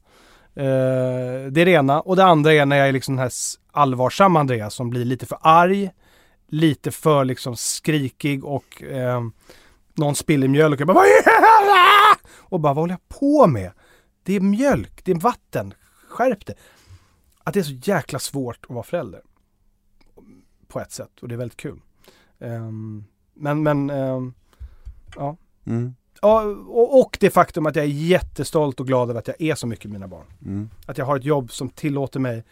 Eh, 0.56 1.52
det 1.52 1.62
är 1.62 1.66
det 1.66 1.72
ena. 1.72 2.02
Och 2.02 2.16
det 2.16 2.26
andra 2.26 2.54
är 2.54 2.66
när 2.66 2.78
jag 2.78 2.88
är 2.88 2.94
liksom 2.94 3.16
den 3.16 3.24
här 3.24 3.32
allvarsamma 3.72 4.40
Andreas 4.40 4.74
som 4.74 4.90
blir 4.90 5.06
lite 5.06 5.26
för 5.26 5.38
arg. 5.42 5.90
Lite 6.48 6.92
för 6.92 7.26
liksom 7.26 7.56
skrikig 7.56 8.46
och 8.46 8.84
eh, 8.84 9.22
någon 9.98 10.16
spiller 10.16 10.48
mjölk 10.48 10.74
och 10.76 10.80
jag 10.82 10.88
bara 10.88 10.94
"Vad 10.94 11.06
är 11.06 11.24
det?" 11.24 12.20
Och 12.30 12.60
bara 12.60 12.74
vad 12.74 12.84
håller 12.84 12.94
jag 12.94 13.20
på 13.20 13.48
med? 13.48 13.72
Det 14.24 14.34
är 14.36 14.40
mjölk, 14.40 15.06
det 15.06 15.12
är 15.12 15.16
vatten. 15.16 15.74
Skärp 16.10 16.46
det. 16.46 16.54
Att 17.44 17.54
det 17.54 17.60
är 17.60 17.64
så 17.64 17.92
jäkla 17.92 18.20
svårt 18.20 18.66
att 18.70 18.70
vara 18.76 18.84
förälder. 18.84 19.22
På 20.68 20.80
ett 20.80 20.92
sätt 20.92 21.20
och 21.22 21.28
det 21.28 21.36
är 21.36 21.38
väldigt 21.38 21.58
kul. 21.58 21.80
Ehm, 22.40 23.04
men 23.34 23.64
men 23.64 23.90
ehm, 23.90 24.34
ja, 25.16 25.38
Mm. 25.66 25.96
Ja, 26.22 26.42
och, 26.68 27.00
och 27.00 27.18
det 27.20 27.30
faktum 27.30 27.66
att 27.66 27.76
jag 27.76 27.86
är 27.86 27.90
jättestolt 27.90 28.80
och 28.80 28.88
glad 28.88 29.10
över 29.10 29.20
att 29.20 29.28
jag 29.28 29.42
är 29.42 29.56
så 29.56 29.68
mycket 29.68 29.86
med 29.86 29.94
mina 29.94 30.08
barn. 30.08 30.26
Mm. 30.46 30.70
Att 30.86 30.98
jag 30.98 31.06
har 31.06 31.18
ett 31.18 31.26
jobb 31.26 31.52
som 31.52 31.70
tillåter 31.70 32.20
mig 32.20 32.44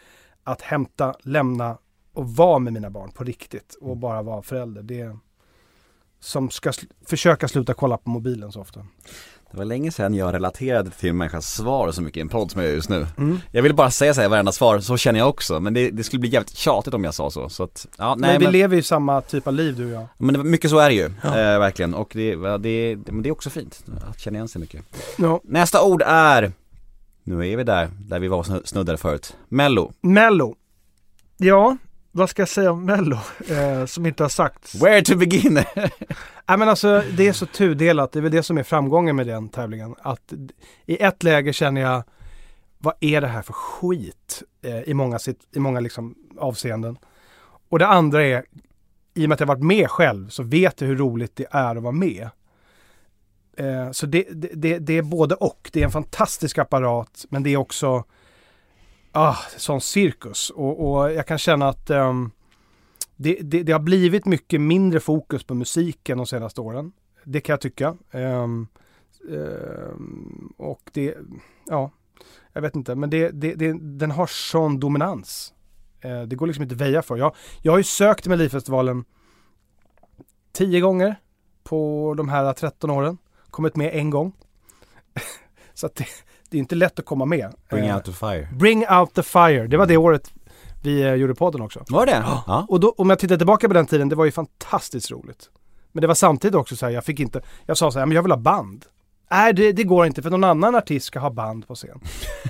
att 0.44 0.62
hämta, 0.62 1.14
lämna 1.20 1.78
och 2.12 2.28
vara 2.30 2.58
med 2.58 2.72
mina 2.72 2.90
barn 2.90 3.10
på 3.12 3.24
riktigt 3.24 3.74
och 3.80 3.96
bara 3.96 4.22
vara 4.22 4.42
förälder. 4.42 4.82
Det 4.82 5.16
som 6.26 6.50
ska 6.50 6.70
sl- 6.70 6.90
försöka 7.06 7.48
sluta 7.48 7.74
kolla 7.74 7.96
på 7.96 8.10
mobilen 8.10 8.52
så 8.52 8.60
ofta. 8.60 8.80
Det 9.50 9.56
var 9.58 9.64
länge 9.64 9.90
sedan 9.90 10.14
jag 10.14 10.34
relaterade 10.34 10.90
till 10.90 11.08
en 11.10 11.16
människas 11.16 11.54
svar 11.54 11.92
så 11.92 12.02
mycket 12.02 12.16
i 12.16 12.20
en 12.20 12.28
podd 12.28 12.50
som 12.50 12.60
jag 12.60 12.68
gör 12.70 12.74
just 12.76 12.88
nu. 12.88 13.06
Mm. 13.18 13.38
Jag 13.50 13.62
vill 13.62 13.74
bara 13.74 13.90
säga 13.90 14.14
så 14.14 14.20
här 14.20 14.28
varenda 14.28 14.52
svar, 14.52 14.80
så 14.80 14.96
känner 14.96 15.18
jag 15.20 15.28
också, 15.28 15.60
men 15.60 15.74
det, 15.74 15.90
det 15.90 16.04
skulle 16.04 16.20
bli 16.20 16.28
jävligt 16.30 16.56
tjatigt 16.56 16.94
om 16.94 17.04
jag 17.04 17.14
sa 17.14 17.30
så, 17.30 17.48
så 17.48 17.62
att, 17.62 17.86
ja, 17.98 18.14
nej 18.18 18.30
men 18.30 18.38
vi 18.38 18.44
men, 18.44 18.52
lever 18.52 18.76
ju 18.76 18.82
samma 18.82 19.20
typ 19.20 19.46
av 19.46 19.54
liv 19.54 19.76
du 19.76 19.84
och 19.84 19.90
jag. 19.92 20.06
men 20.18 20.34
det- 20.34 20.44
mycket 20.44 20.70
så 20.70 20.78
är 20.78 20.88
det 20.88 20.94
ju, 20.94 21.10
Ja. 21.22 21.28
eh, 21.28 21.58
verkligen, 21.58 21.94
och 21.94 22.10
det, 22.12 22.34
det, 22.34 22.94
det, 22.94 23.12
men 23.12 23.22
det 23.22 23.28
är 23.28 23.32
också 23.32 23.50
fint 23.50 23.84
att 24.10 24.20
känna 24.20 24.36
igen 24.36 24.48
sig 24.48 24.60
mycket. 24.60 24.82
Ja. 25.18 25.40
Nästa 25.44 25.82
ord 25.82 26.02
är, 26.06 26.52
nu 27.22 27.52
är 27.52 27.56
vi 27.56 27.64
där, 27.64 27.90
där 28.00 28.18
vi 28.18 28.28
var 28.28 28.42
snu- 28.42 28.64
snuddade 28.64 28.98
förut, 28.98 29.36
mello. 29.48 29.92
Mello. 30.00 30.54
Ja, 31.36 31.76
vad 32.16 32.30
ska 32.30 32.42
jag 32.42 32.48
säga 32.48 32.72
om 32.72 32.84
Mello 32.84 33.18
eh, 33.48 33.86
som 33.86 34.06
inte 34.06 34.24
har 34.24 34.28
sagts? 34.28 34.74
Where 34.74 35.02
to 35.02 35.16
begin? 35.16 35.54
Nej 36.48 36.58
men 36.58 36.68
alltså 36.68 37.02
det 37.16 37.28
är 37.28 37.32
så 37.32 37.46
tudelat, 37.46 38.12
det 38.12 38.18
är 38.18 38.20
väl 38.20 38.32
det 38.32 38.42
som 38.42 38.58
är 38.58 38.62
framgången 38.62 39.16
med 39.16 39.26
den 39.26 39.48
tävlingen. 39.48 39.94
Att 39.98 40.32
i 40.86 41.02
ett 41.02 41.22
läge 41.22 41.52
känner 41.52 41.80
jag, 41.80 42.02
vad 42.78 42.94
är 43.00 43.20
det 43.20 43.26
här 43.26 43.42
för 43.42 43.52
skit? 43.52 44.42
Eh, 44.62 44.80
I 44.80 44.94
många, 44.94 45.18
i 45.52 45.58
många 45.58 45.80
liksom 45.80 46.14
avseenden. 46.38 46.98
Och 47.68 47.78
det 47.78 47.86
andra 47.86 48.22
är, 48.22 48.44
i 49.14 49.24
och 49.24 49.28
med 49.28 49.34
att 49.34 49.40
jag 49.40 49.46
varit 49.46 49.64
med 49.64 49.90
själv 49.90 50.28
så 50.28 50.42
vet 50.42 50.80
jag 50.80 50.88
hur 50.88 50.96
roligt 50.96 51.36
det 51.36 51.46
är 51.50 51.76
att 51.76 51.82
vara 51.82 51.92
med. 51.92 52.30
Eh, 53.56 53.90
så 53.92 54.06
det, 54.06 54.26
det, 54.30 54.50
det, 54.54 54.78
det 54.78 54.98
är 54.98 55.02
både 55.02 55.34
och. 55.34 55.70
Det 55.72 55.80
är 55.80 55.84
en 55.84 55.90
fantastisk 55.90 56.58
apparat 56.58 57.26
men 57.28 57.42
det 57.42 57.50
är 57.50 57.56
också 57.56 58.04
ah, 59.16 59.36
sån 59.56 59.80
cirkus. 59.80 60.50
Och, 60.50 60.90
och 60.90 61.12
jag 61.12 61.26
kan 61.26 61.38
känna 61.38 61.68
att 61.68 61.90
um, 61.90 62.30
det, 63.16 63.38
det, 63.42 63.62
det 63.62 63.72
har 63.72 63.80
blivit 63.80 64.24
mycket 64.24 64.60
mindre 64.60 65.00
fokus 65.00 65.44
på 65.44 65.54
musiken 65.54 66.16
de 66.18 66.26
senaste 66.26 66.60
åren. 66.60 66.92
Det 67.24 67.40
kan 67.40 67.52
jag 67.52 67.60
tycka. 67.60 67.96
Um, 68.10 68.68
um, 69.28 70.54
och 70.58 70.90
det, 70.92 71.14
ja, 71.66 71.90
jag 72.52 72.62
vet 72.62 72.76
inte, 72.76 72.94
men 72.94 73.10
det, 73.10 73.30
det, 73.30 73.54
det, 73.54 73.72
den 73.80 74.10
har 74.10 74.26
sån 74.26 74.80
dominans. 74.80 75.54
Uh, 76.04 76.22
det 76.22 76.36
går 76.36 76.46
liksom 76.46 76.62
inte 76.62 76.74
att 76.74 76.80
väja 76.80 77.02
för. 77.02 77.16
Jag, 77.16 77.34
jag 77.62 77.72
har 77.72 77.78
ju 77.78 77.84
sökt 77.84 78.26
Melodifestivalen 78.26 79.04
tio 80.52 80.80
gånger 80.80 81.16
på 81.64 82.14
de 82.16 82.28
här 82.28 82.52
13 82.52 82.90
åren. 82.90 83.18
Kommit 83.50 83.76
med 83.76 83.94
en 83.94 84.10
gång. 84.10 84.32
Så 85.74 85.86
att 85.86 85.94
det, 85.94 86.06
det 86.50 86.56
är 86.56 86.58
inte 86.58 86.74
lätt 86.74 86.98
att 86.98 87.04
komma 87.04 87.24
med. 87.24 87.52
Bring 87.70 87.86
Eh, 87.86 87.96
out 87.96 88.04
the 88.04 88.12
fire. 88.12 88.48
Bring 88.52 88.86
out 88.88 89.14
the 89.14 89.22
fire. 89.22 89.66
Det 89.66 89.76
var 89.76 89.86
det 89.86 89.96
året 89.96 90.30
vi 90.82 91.02
eh, 91.02 91.14
gjorde 91.14 91.34
podden 91.34 91.60
också. 91.62 91.84
Var 91.88 92.06
det? 92.06 92.24
Ja. 92.46 92.66
Och 92.68 92.80
då, 92.80 92.94
om 92.96 93.10
jag 93.10 93.18
tittar 93.18 93.36
tillbaka 93.36 93.68
på 93.68 93.74
den 93.74 93.86
tiden, 93.86 94.08
det 94.08 94.16
var 94.16 94.24
ju 94.24 94.30
fantastiskt 94.30 95.10
roligt. 95.10 95.50
Men 95.92 96.00
det 96.00 96.06
var 96.06 96.14
samtidigt 96.14 96.54
också 96.54 96.76
så 96.76 96.86
här, 96.86 96.92
jag 96.92 97.04
fick 97.04 97.20
inte, 97.20 97.40
jag 97.66 97.76
sa 97.76 97.90
så 97.90 97.98
här, 97.98 98.06
men 98.06 98.14
jag 98.14 98.22
vill 98.22 98.32
ha 98.32 98.38
band. 98.38 98.84
Nej, 99.30 99.52
det, 99.52 99.72
det 99.72 99.84
går 99.84 100.06
inte 100.06 100.22
för 100.22 100.30
någon 100.30 100.44
annan 100.44 100.74
artist 100.74 101.06
ska 101.06 101.18
ha 101.18 101.30
band 101.30 101.68
på 101.68 101.74
scen. 101.74 102.00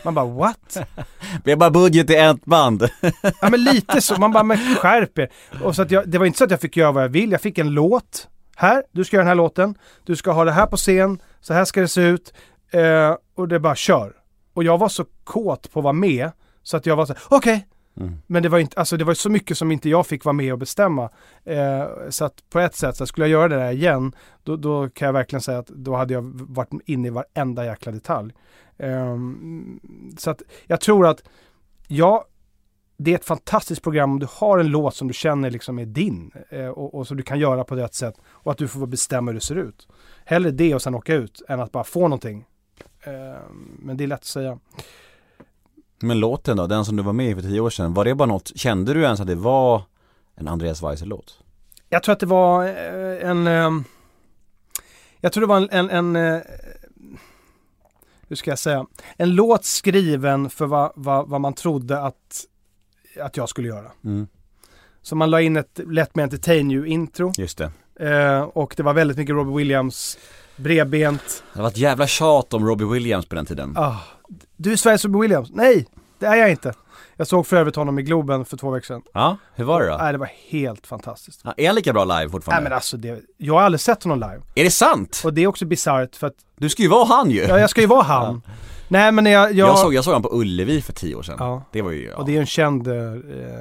Man 0.04 0.14
bara 0.14 0.26
what? 0.26 0.76
Vi 1.44 1.50
har 1.50 1.58
bara 1.58 1.70
budget 1.70 2.10
i 2.10 2.14
ett 2.14 2.44
band. 2.44 2.88
Ja 3.40 3.50
men 3.50 3.64
lite 3.64 4.00
så, 4.00 4.20
man 4.20 4.32
bara 4.32 4.42
men 4.42 4.58
skärp 4.58 5.18
er. 5.18 5.30
Och 5.62 5.76
så 5.76 5.82
att 5.82 5.90
jag, 5.90 6.08
det 6.08 6.18
var 6.18 6.26
inte 6.26 6.38
så 6.38 6.44
att 6.44 6.50
jag 6.50 6.60
fick 6.60 6.76
göra 6.76 6.92
vad 6.92 7.02
jag 7.04 7.08
vill, 7.08 7.32
jag 7.32 7.40
fick 7.40 7.58
en 7.58 7.70
låt. 7.70 8.28
Här, 8.56 8.82
du 8.92 9.04
ska 9.04 9.16
göra 9.16 9.24
den 9.24 9.28
här 9.28 9.34
låten, 9.34 9.74
du 10.04 10.16
ska 10.16 10.32
ha 10.32 10.44
det 10.44 10.52
här 10.52 10.66
på 10.66 10.76
scen, 10.76 11.18
så 11.40 11.54
här 11.54 11.64
ska 11.64 11.80
det 11.80 11.88
se 11.88 12.00
ut. 12.00 12.34
Eh, 12.70 13.16
och 13.34 13.48
det 13.48 13.60
bara 13.60 13.76
kör. 13.76 14.16
Och 14.54 14.64
jag 14.64 14.78
var 14.78 14.88
så 14.88 15.04
kåt 15.24 15.72
på 15.72 15.80
att 15.80 15.84
vara 15.84 15.92
med, 15.92 16.30
så 16.62 16.76
att 16.76 16.86
jag 16.86 16.96
var 16.96 17.06
så 17.06 17.14
okej. 17.28 17.66
Men 18.26 18.42
det 18.42 18.48
var 18.48 18.58
inte, 18.58 18.78
alltså 18.78 18.96
det 18.96 19.04
var 19.04 19.14
så 19.14 19.30
mycket 19.30 19.58
som 19.58 19.72
inte 19.72 19.88
jag 19.88 20.06
fick 20.06 20.24
vara 20.24 20.32
med 20.32 20.52
och 20.52 20.58
bestämma. 20.58 21.10
Eh, 21.44 21.84
så 22.08 22.24
att 22.24 22.50
på 22.50 22.60
ett 22.60 22.74
sätt, 22.74 22.96
så 22.96 23.06
skulle 23.06 23.24
jag 23.26 23.30
göra 23.30 23.48
det 23.48 23.56
där 23.56 23.72
igen, 23.72 24.12
då, 24.42 24.56
då 24.56 24.88
kan 24.88 25.06
jag 25.06 25.12
verkligen 25.12 25.40
säga 25.40 25.58
att 25.58 25.66
då 25.66 25.94
hade 25.94 26.14
jag 26.14 26.22
varit 26.34 26.70
inne 26.86 27.08
i 27.08 27.10
varenda 27.10 27.64
jäkla 27.64 27.92
detalj. 27.92 28.34
Ehm, 28.78 29.80
så 30.18 30.30
att 30.30 30.42
jag 30.66 30.80
tror 30.80 31.06
att, 31.06 31.22
ja, 31.88 32.24
det 32.96 33.10
är 33.10 33.14
ett 33.14 33.24
fantastiskt 33.24 33.82
program 33.82 34.10
om 34.10 34.18
du 34.18 34.26
har 34.30 34.58
en 34.58 34.66
låt 34.66 34.94
som 34.94 35.08
du 35.08 35.14
känner 35.14 35.50
liksom 35.50 35.78
är 35.78 35.86
din 35.86 36.30
eh, 36.50 36.68
och, 36.68 36.94
och 36.94 37.06
som 37.06 37.16
du 37.16 37.22
kan 37.22 37.38
göra 37.38 37.64
på 37.64 37.76
rätt 37.76 37.94
sätt 37.94 38.14
och 38.26 38.52
att 38.52 38.58
du 38.58 38.68
får 38.68 38.86
bestämma 38.86 39.30
hur 39.30 39.34
det 39.34 39.44
ser 39.44 39.56
ut. 39.56 39.88
Hellre 40.24 40.50
det 40.50 40.74
och 40.74 40.82
sen 40.82 40.94
åka 40.94 41.14
ut 41.14 41.42
än 41.48 41.60
att 41.60 41.72
bara 41.72 41.84
få 41.84 42.00
någonting. 42.00 42.44
Ehm, 43.06 43.78
men 43.78 43.96
det 43.96 44.04
är 44.04 44.08
lätt 44.08 44.18
att 44.18 44.24
säga. 44.24 44.58
Men 45.98 46.20
låten 46.20 46.56
då, 46.56 46.66
den 46.66 46.84
som 46.84 46.96
du 46.96 47.02
var 47.02 47.12
med 47.12 47.30
i 47.30 47.34
för 47.34 47.42
tio 47.42 47.60
år 47.60 47.70
sedan, 47.70 47.94
var 47.94 48.04
det 48.04 48.14
bara 48.14 48.28
något, 48.28 48.52
kände 48.56 48.94
du 48.94 49.02
ens 49.02 49.20
att 49.20 49.26
det 49.26 49.34
var 49.34 49.82
en 50.34 50.48
Andreas 50.48 50.82
Weise-låt? 50.82 51.40
Jag 51.88 52.02
tror 52.02 52.12
att 52.12 52.20
det 52.20 52.26
var 52.26 52.64
eh, 52.64 53.30
en... 53.30 53.46
ehm, 53.46 53.84
jag 55.20 55.32
tror 55.32 55.40
det 55.40 55.46
var 55.46 55.56
en... 55.56 55.70
en, 55.70 55.90
en 55.90 56.16
eh, 56.16 56.42
hur 58.28 58.36
ska 58.36 58.50
jag 58.50 58.58
säga? 58.58 58.86
En 59.16 59.34
låt 59.34 59.64
skriven 59.64 60.50
för 60.50 60.66
vad, 60.66 60.92
vad, 60.94 61.28
vad 61.28 61.40
man 61.40 61.54
trodde 61.54 62.00
att, 62.00 62.44
att 63.20 63.36
jag 63.36 63.48
skulle 63.48 63.68
göra. 63.68 63.90
Mm. 64.04 64.26
Så 65.02 65.16
man 65.16 65.30
la 65.30 65.40
in 65.40 65.56
ett 65.56 65.80
Let 65.86 66.14
Me 66.14 66.22
Entertain 66.22 66.70
You-intro. 66.70 67.32
Just 67.36 67.58
det. 67.58 67.70
Eh, 68.10 68.42
och 68.42 68.74
det 68.76 68.82
var 68.82 68.94
väldigt 68.94 69.16
mycket 69.16 69.34
Robbie 69.34 69.56
Williams, 69.56 70.18
bredbent. 70.56 71.42
Det 71.54 71.60
var 71.62 71.68
ett 71.68 71.76
jävla 71.76 72.06
tjat 72.06 72.54
om 72.54 72.66
Robbie 72.66 72.84
Williams 72.84 73.26
på 73.26 73.34
den 73.34 73.46
tiden. 73.46 73.74
Ah, 73.76 73.94
du 74.56 74.72
är 74.72 74.76
Sveriges 74.76 75.04
Robbie 75.04 75.18
Williams? 75.20 75.48
Nej, 75.52 75.86
det 76.18 76.26
är 76.26 76.36
jag 76.36 76.50
inte. 76.50 76.72
Jag 77.16 77.26
såg 77.26 77.46
för 77.46 77.56
övrigt 77.56 77.76
honom 77.76 77.98
i 77.98 78.02
Globen 78.02 78.44
för 78.44 78.56
två 78.56 78.70
veckor 78.70 78.86
sedan. 78.86 79.02
Ja, 79.14 79.36
hur 79.54 79.64
var 79.64 79.80
det 79.82 79.88
då? 79.90 79.96
Nej, 79.96 80.12
det 80.12 80.18
var 80.18 80.30
helt 80.48 80.86
fantastiskt. 80.86 81.40
Ja, 81.44 81.54
är 81.56 81.66
han 81.66 81.74
lika 81.76 81.92
bra 81.92 82.04
live 82.04 82.16
Nej 82.18 82.28
fortfarande? 82.30 82.62
men 82.62 82.72
alltså, 82.72 82.96
det, 82.96 83.20
jag 83.36 83.54
har 83.54 83.60
aldrig 83.62 83.80
sett 83.80 84.02
honom 84.02 84.20
live. 84.20 84.40
Är 84.54 84.64
det 84.64 84.70
sant? 84.70 85.22
Och 85.24 85.34
det 85.34 85.42
är 85.42 85.46
också 85.46 85.64
bisarrt 85.64 86.16
för 86.16 86.26
att, 86.26 86.34
Du 86.58 86.68
ska 86.68 86.82
ju 86.82 86.88
vara 86.88 87.04
han 87.04 87.30
ju! 87.30 87.40
ja 87.42 87.58
jag 87.60 87.70
ska 87.70 87.80
ju 87.80 87.86
vara 87.86 88.02
han. 88.02 88.42
Nej 88.88 89.12
men 89.12 89.26
jag, 89.26 89.52
jag, 89.52 89.68
Jag, 89.68 89.78
såg, 89.78 89.94
jag 89.94 90.04
såg 90.04 90.12
han 90.12 90.22
på 90.22 90.30
Ullevi 90.32 90.82
för 90.82 90.92
tio 90.92 91.14
år 91.14 91.22
sedan. 91.22 91.36
Ja. 91.38 91.62
Det 91.72 91.82
var 91.82 91.90
ju, 91.90 92.04
ja, 92.06 92.16
och 92.16 92.26
det 92.26 92.36
är 92.36 92.40
en 92.40 92.46
känd... 92.46 92.88
Eh, 92.88 92.94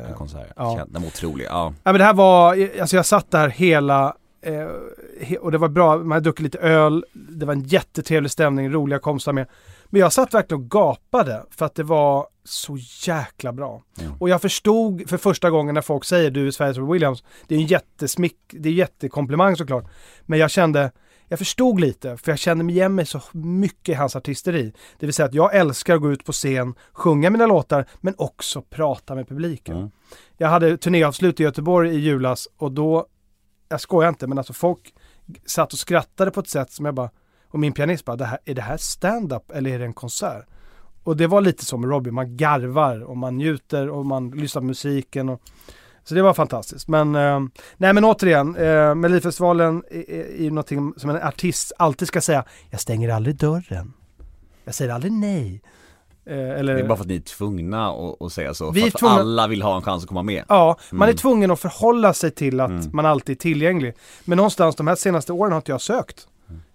en 0.09 0.13
konsert. 0.17 0.51
ja. 0.55 0.75
Känd, 0.77 0.93
Den 0.93 1.01
var 1.01 1.07
otrolig, 1.09 1.45
ja. 1.45 1.73
Ja 1.83 1.91
men 1.91 1.99
det 1.99 2.03
här 2.03 2.13
var, 2.13 2.69
alltså 2.81 2.95
jag 2.95 3.05
satt 3.05 3.31
där 3.31 3.49
hela, 3.49 4.15
eh, 4.45 5.37
och 5.39 5.51
det 5.51 5.57
var 5.57 5.69
bra, 5.69 5.97
man 5.97 6.11
hade 6.11 6.23
druckit 6.23 6.43
lite 6.43 6.57
öl, 6.57 7.05
det 7.13 7.45
var 7.45 7.53
en 7.53 7.63
jättetrevlig 7.63 8.31
stämning, 8.31 8.71
roliga 8.71 8.99
kompisar 8.99 9.33
med. 9.33 9.47
Men 9.85 10.01
jag 10.01 10.13
satt 10.13 10.33
verkligen 10.33 10.63
och 10.63 10.71
gapade 10.71 11.43
för 11.49 11.65
att 11.65 11.75
det 11.75 11.83
var 11.83 12.27
så 12.43 12.77
jäkla 13.07 13.53
bra. 13.53 13.83
Och 14.19 14.29
jag 14.29 14.41
förstod 14.41 15.09
för 15.09 15.17
första 15.17 15.49
gången 15.49 15.75
när 15.75 15.81
folk 15.81 16.05
säger 16.05 16.31
du 16.31 16.47
är 16.47 16.51
Sveriges 16.51 16.77
Robbie 16.77 16.93
Williams, 16.93 17.23
det 17.47 17.55
är 17.55 17.59
en 17.59 17.65
jättesmick, 17.65 18.37
det 18.49 18.69
är 18.69 18.71
en 18.71 18.77
jättekomplimang 18.77 19.55
såklart. 19.55 19.85
Men 20.25 20.39
jag 20.39 20.51
kände, 20.51 20.91
jag 21.27 21.39
förstod 21.39 21.79
lite, 21.79 22.17
för 22.17 22.31
jag 22.31 22.39
kände 22.39 22.63
mig 22.63 22.75
igen 22.75 22.95
mig 22.95 23.05
så 23.05 23.21
mycket 23.31 23.89
i 23.89 23.93
hans 23.93 24.15
artisteri. 24.15 24.73
Det 24.99 25.05
vill 25.05 25.13
säga 25.13 25.25
att 25.25 25.33
jag 25.33 25.55
älskar 25.55 25.95
att 25.95 26.01
gå 26.01 26.11
ut 26.11 26.25
på 26.25 26.31
scen, 26.31 26.73
sjunga 26.93 27.29
mina 27.29 27.45
låtar, 27.45 27.85
men 28.01 28.13
också 28.17 28.61
prata 28.61 29.15
med 29.15 29.27
publiken. 29.27 29.77
Mm. 29.77 29.91
Jag 30.37 30.47
hade 30.47 30.77
turnéavslut 30.77 31.39
i 31.39 31.43
Göteborg 31.43 31.95
i 31.95 31.99
julas 31.99 32.47
och 32.57 32.71
då, 32.71 33.05
jag 33.69 33.81
skojar 33.81 34.09
inte, 34.09 34.27
men 34.27 34.37
alltså 34.37 34.53
folk 34.53 34.93
satt 35.45 35.73
och 35.73 35.79
skrattade 35.79 36.31
på 36.31 36.39
ett 36.39 36.49
sätt 36.49 36.71
som 36.71 36.85
jag 36.85 36.95
bara, 36.95 37.09
och 37.49 37.59
min 37.59 37.73
pianist 37.73 38.05
bara, 38.05 38.15
det 38.15 38.25
här, 38.25 38.39
är 38.45 38.55
det 38.55 38.61
här 38.61 38.77
stand-up 38.77 39.51
eller 39.51 39.71
är 39.71 39.79
det 39.79 39.85
en 39.85 39.93
konsert? 39.93 40.45
Och 41.03 41.17
det 41.17 41.27
var 41.27 41.41
lite 41.41 41.65
som 41.65 41.81
med 41.81 41.89
Robbie, 41.89 42.11
man 42.11 42.37
garvar 42.37 43.03
och 43.03 43.17
man 43.17 43.37
njuter 43.37 43.89
och 43.89 44.05
man 44.05 44.31
lyssnar 44.31 44.61
på 44.61 44.65
musiken. 44.65 45.29
Och, 45.29 45.41
så 46.03 46.15
det 46.15 46.21
var 46.21 46.33
fantastiskt. 46.33 46.87
Men, 46.87 47.15
eh, 47.15 47.39
nej 47.77 47.93
men 47.93 48.05
återigen, 48.05 48.55
eh, 48.55 48.95
Melodifestivalen 48.95 49.83
är, 49.91 50.09
är, 50.09 50.23
är 50.23 50.43
ju 50.43 50.49
någonting 50.49 50.93
som 50.97 51.09
en 51.09 51.21
artist 51.21 51.71
alltid 51.77 52.07
ska 52.07 52.21
säga, 52.21 52.45
jag 52.69 52.79
stänger 52.79 53.09
aldrig 53.09 53.35
dörren. 53.35 53.93
Jag 54.63 54.75
säger 54.75 54.91
aldrig 54.91 55.11
nej. 55.11 55.61
Eh, 56.27 56.59
eller, 56.59 56.73
Det 56.73 56.79
är 56.79 56.87
bara 56.87 56.95
för 56.97 57.03
att 57.03 57.07
ni 57.09 57.15
är 57.15 57.19
tvungna 57.19 57.89
att, 58.19 58.33
säga 58.33 58.53
så, 58.53 58.71
Vi 58.71 58.81
för 58.81 58.87
att 58.87 58.93
tvungna- 58.97 59.15
alla 59.19 59.47
vill 59.47 59.61
ha 59.61 59.75
en 59.75 59.81
chans 59.81 60.03
att 60.03 60.09
komma 60.09 60.23
med. 60.23 60.43
Ja, 60.49 60.77
man 60.91 61.01
är 61.01 61.05
Mm. 61.11 61.17
tvungen 61.17 61.51
att 61.51 61.59
förhålla 61.59 62.13
sig 62.13 62.31
till 62.31 62.59
att 62.59 62.69
Mm. 62.69 62.89
man 62.93 63.05
alltid 63.05 63.35
är 63.35 63.39
tillgänglig. 63.39 63.93
Men 64.25 64.35
någonstans 64.37 64.75
de 64.75 64.87
här 64.87 64.95
senaste 64.95 65.33
åren 65.33 65.51
har 65.51 65.57
inte 65.57 65.71
jag 65.71 65.81
sökt. 65.81 66.27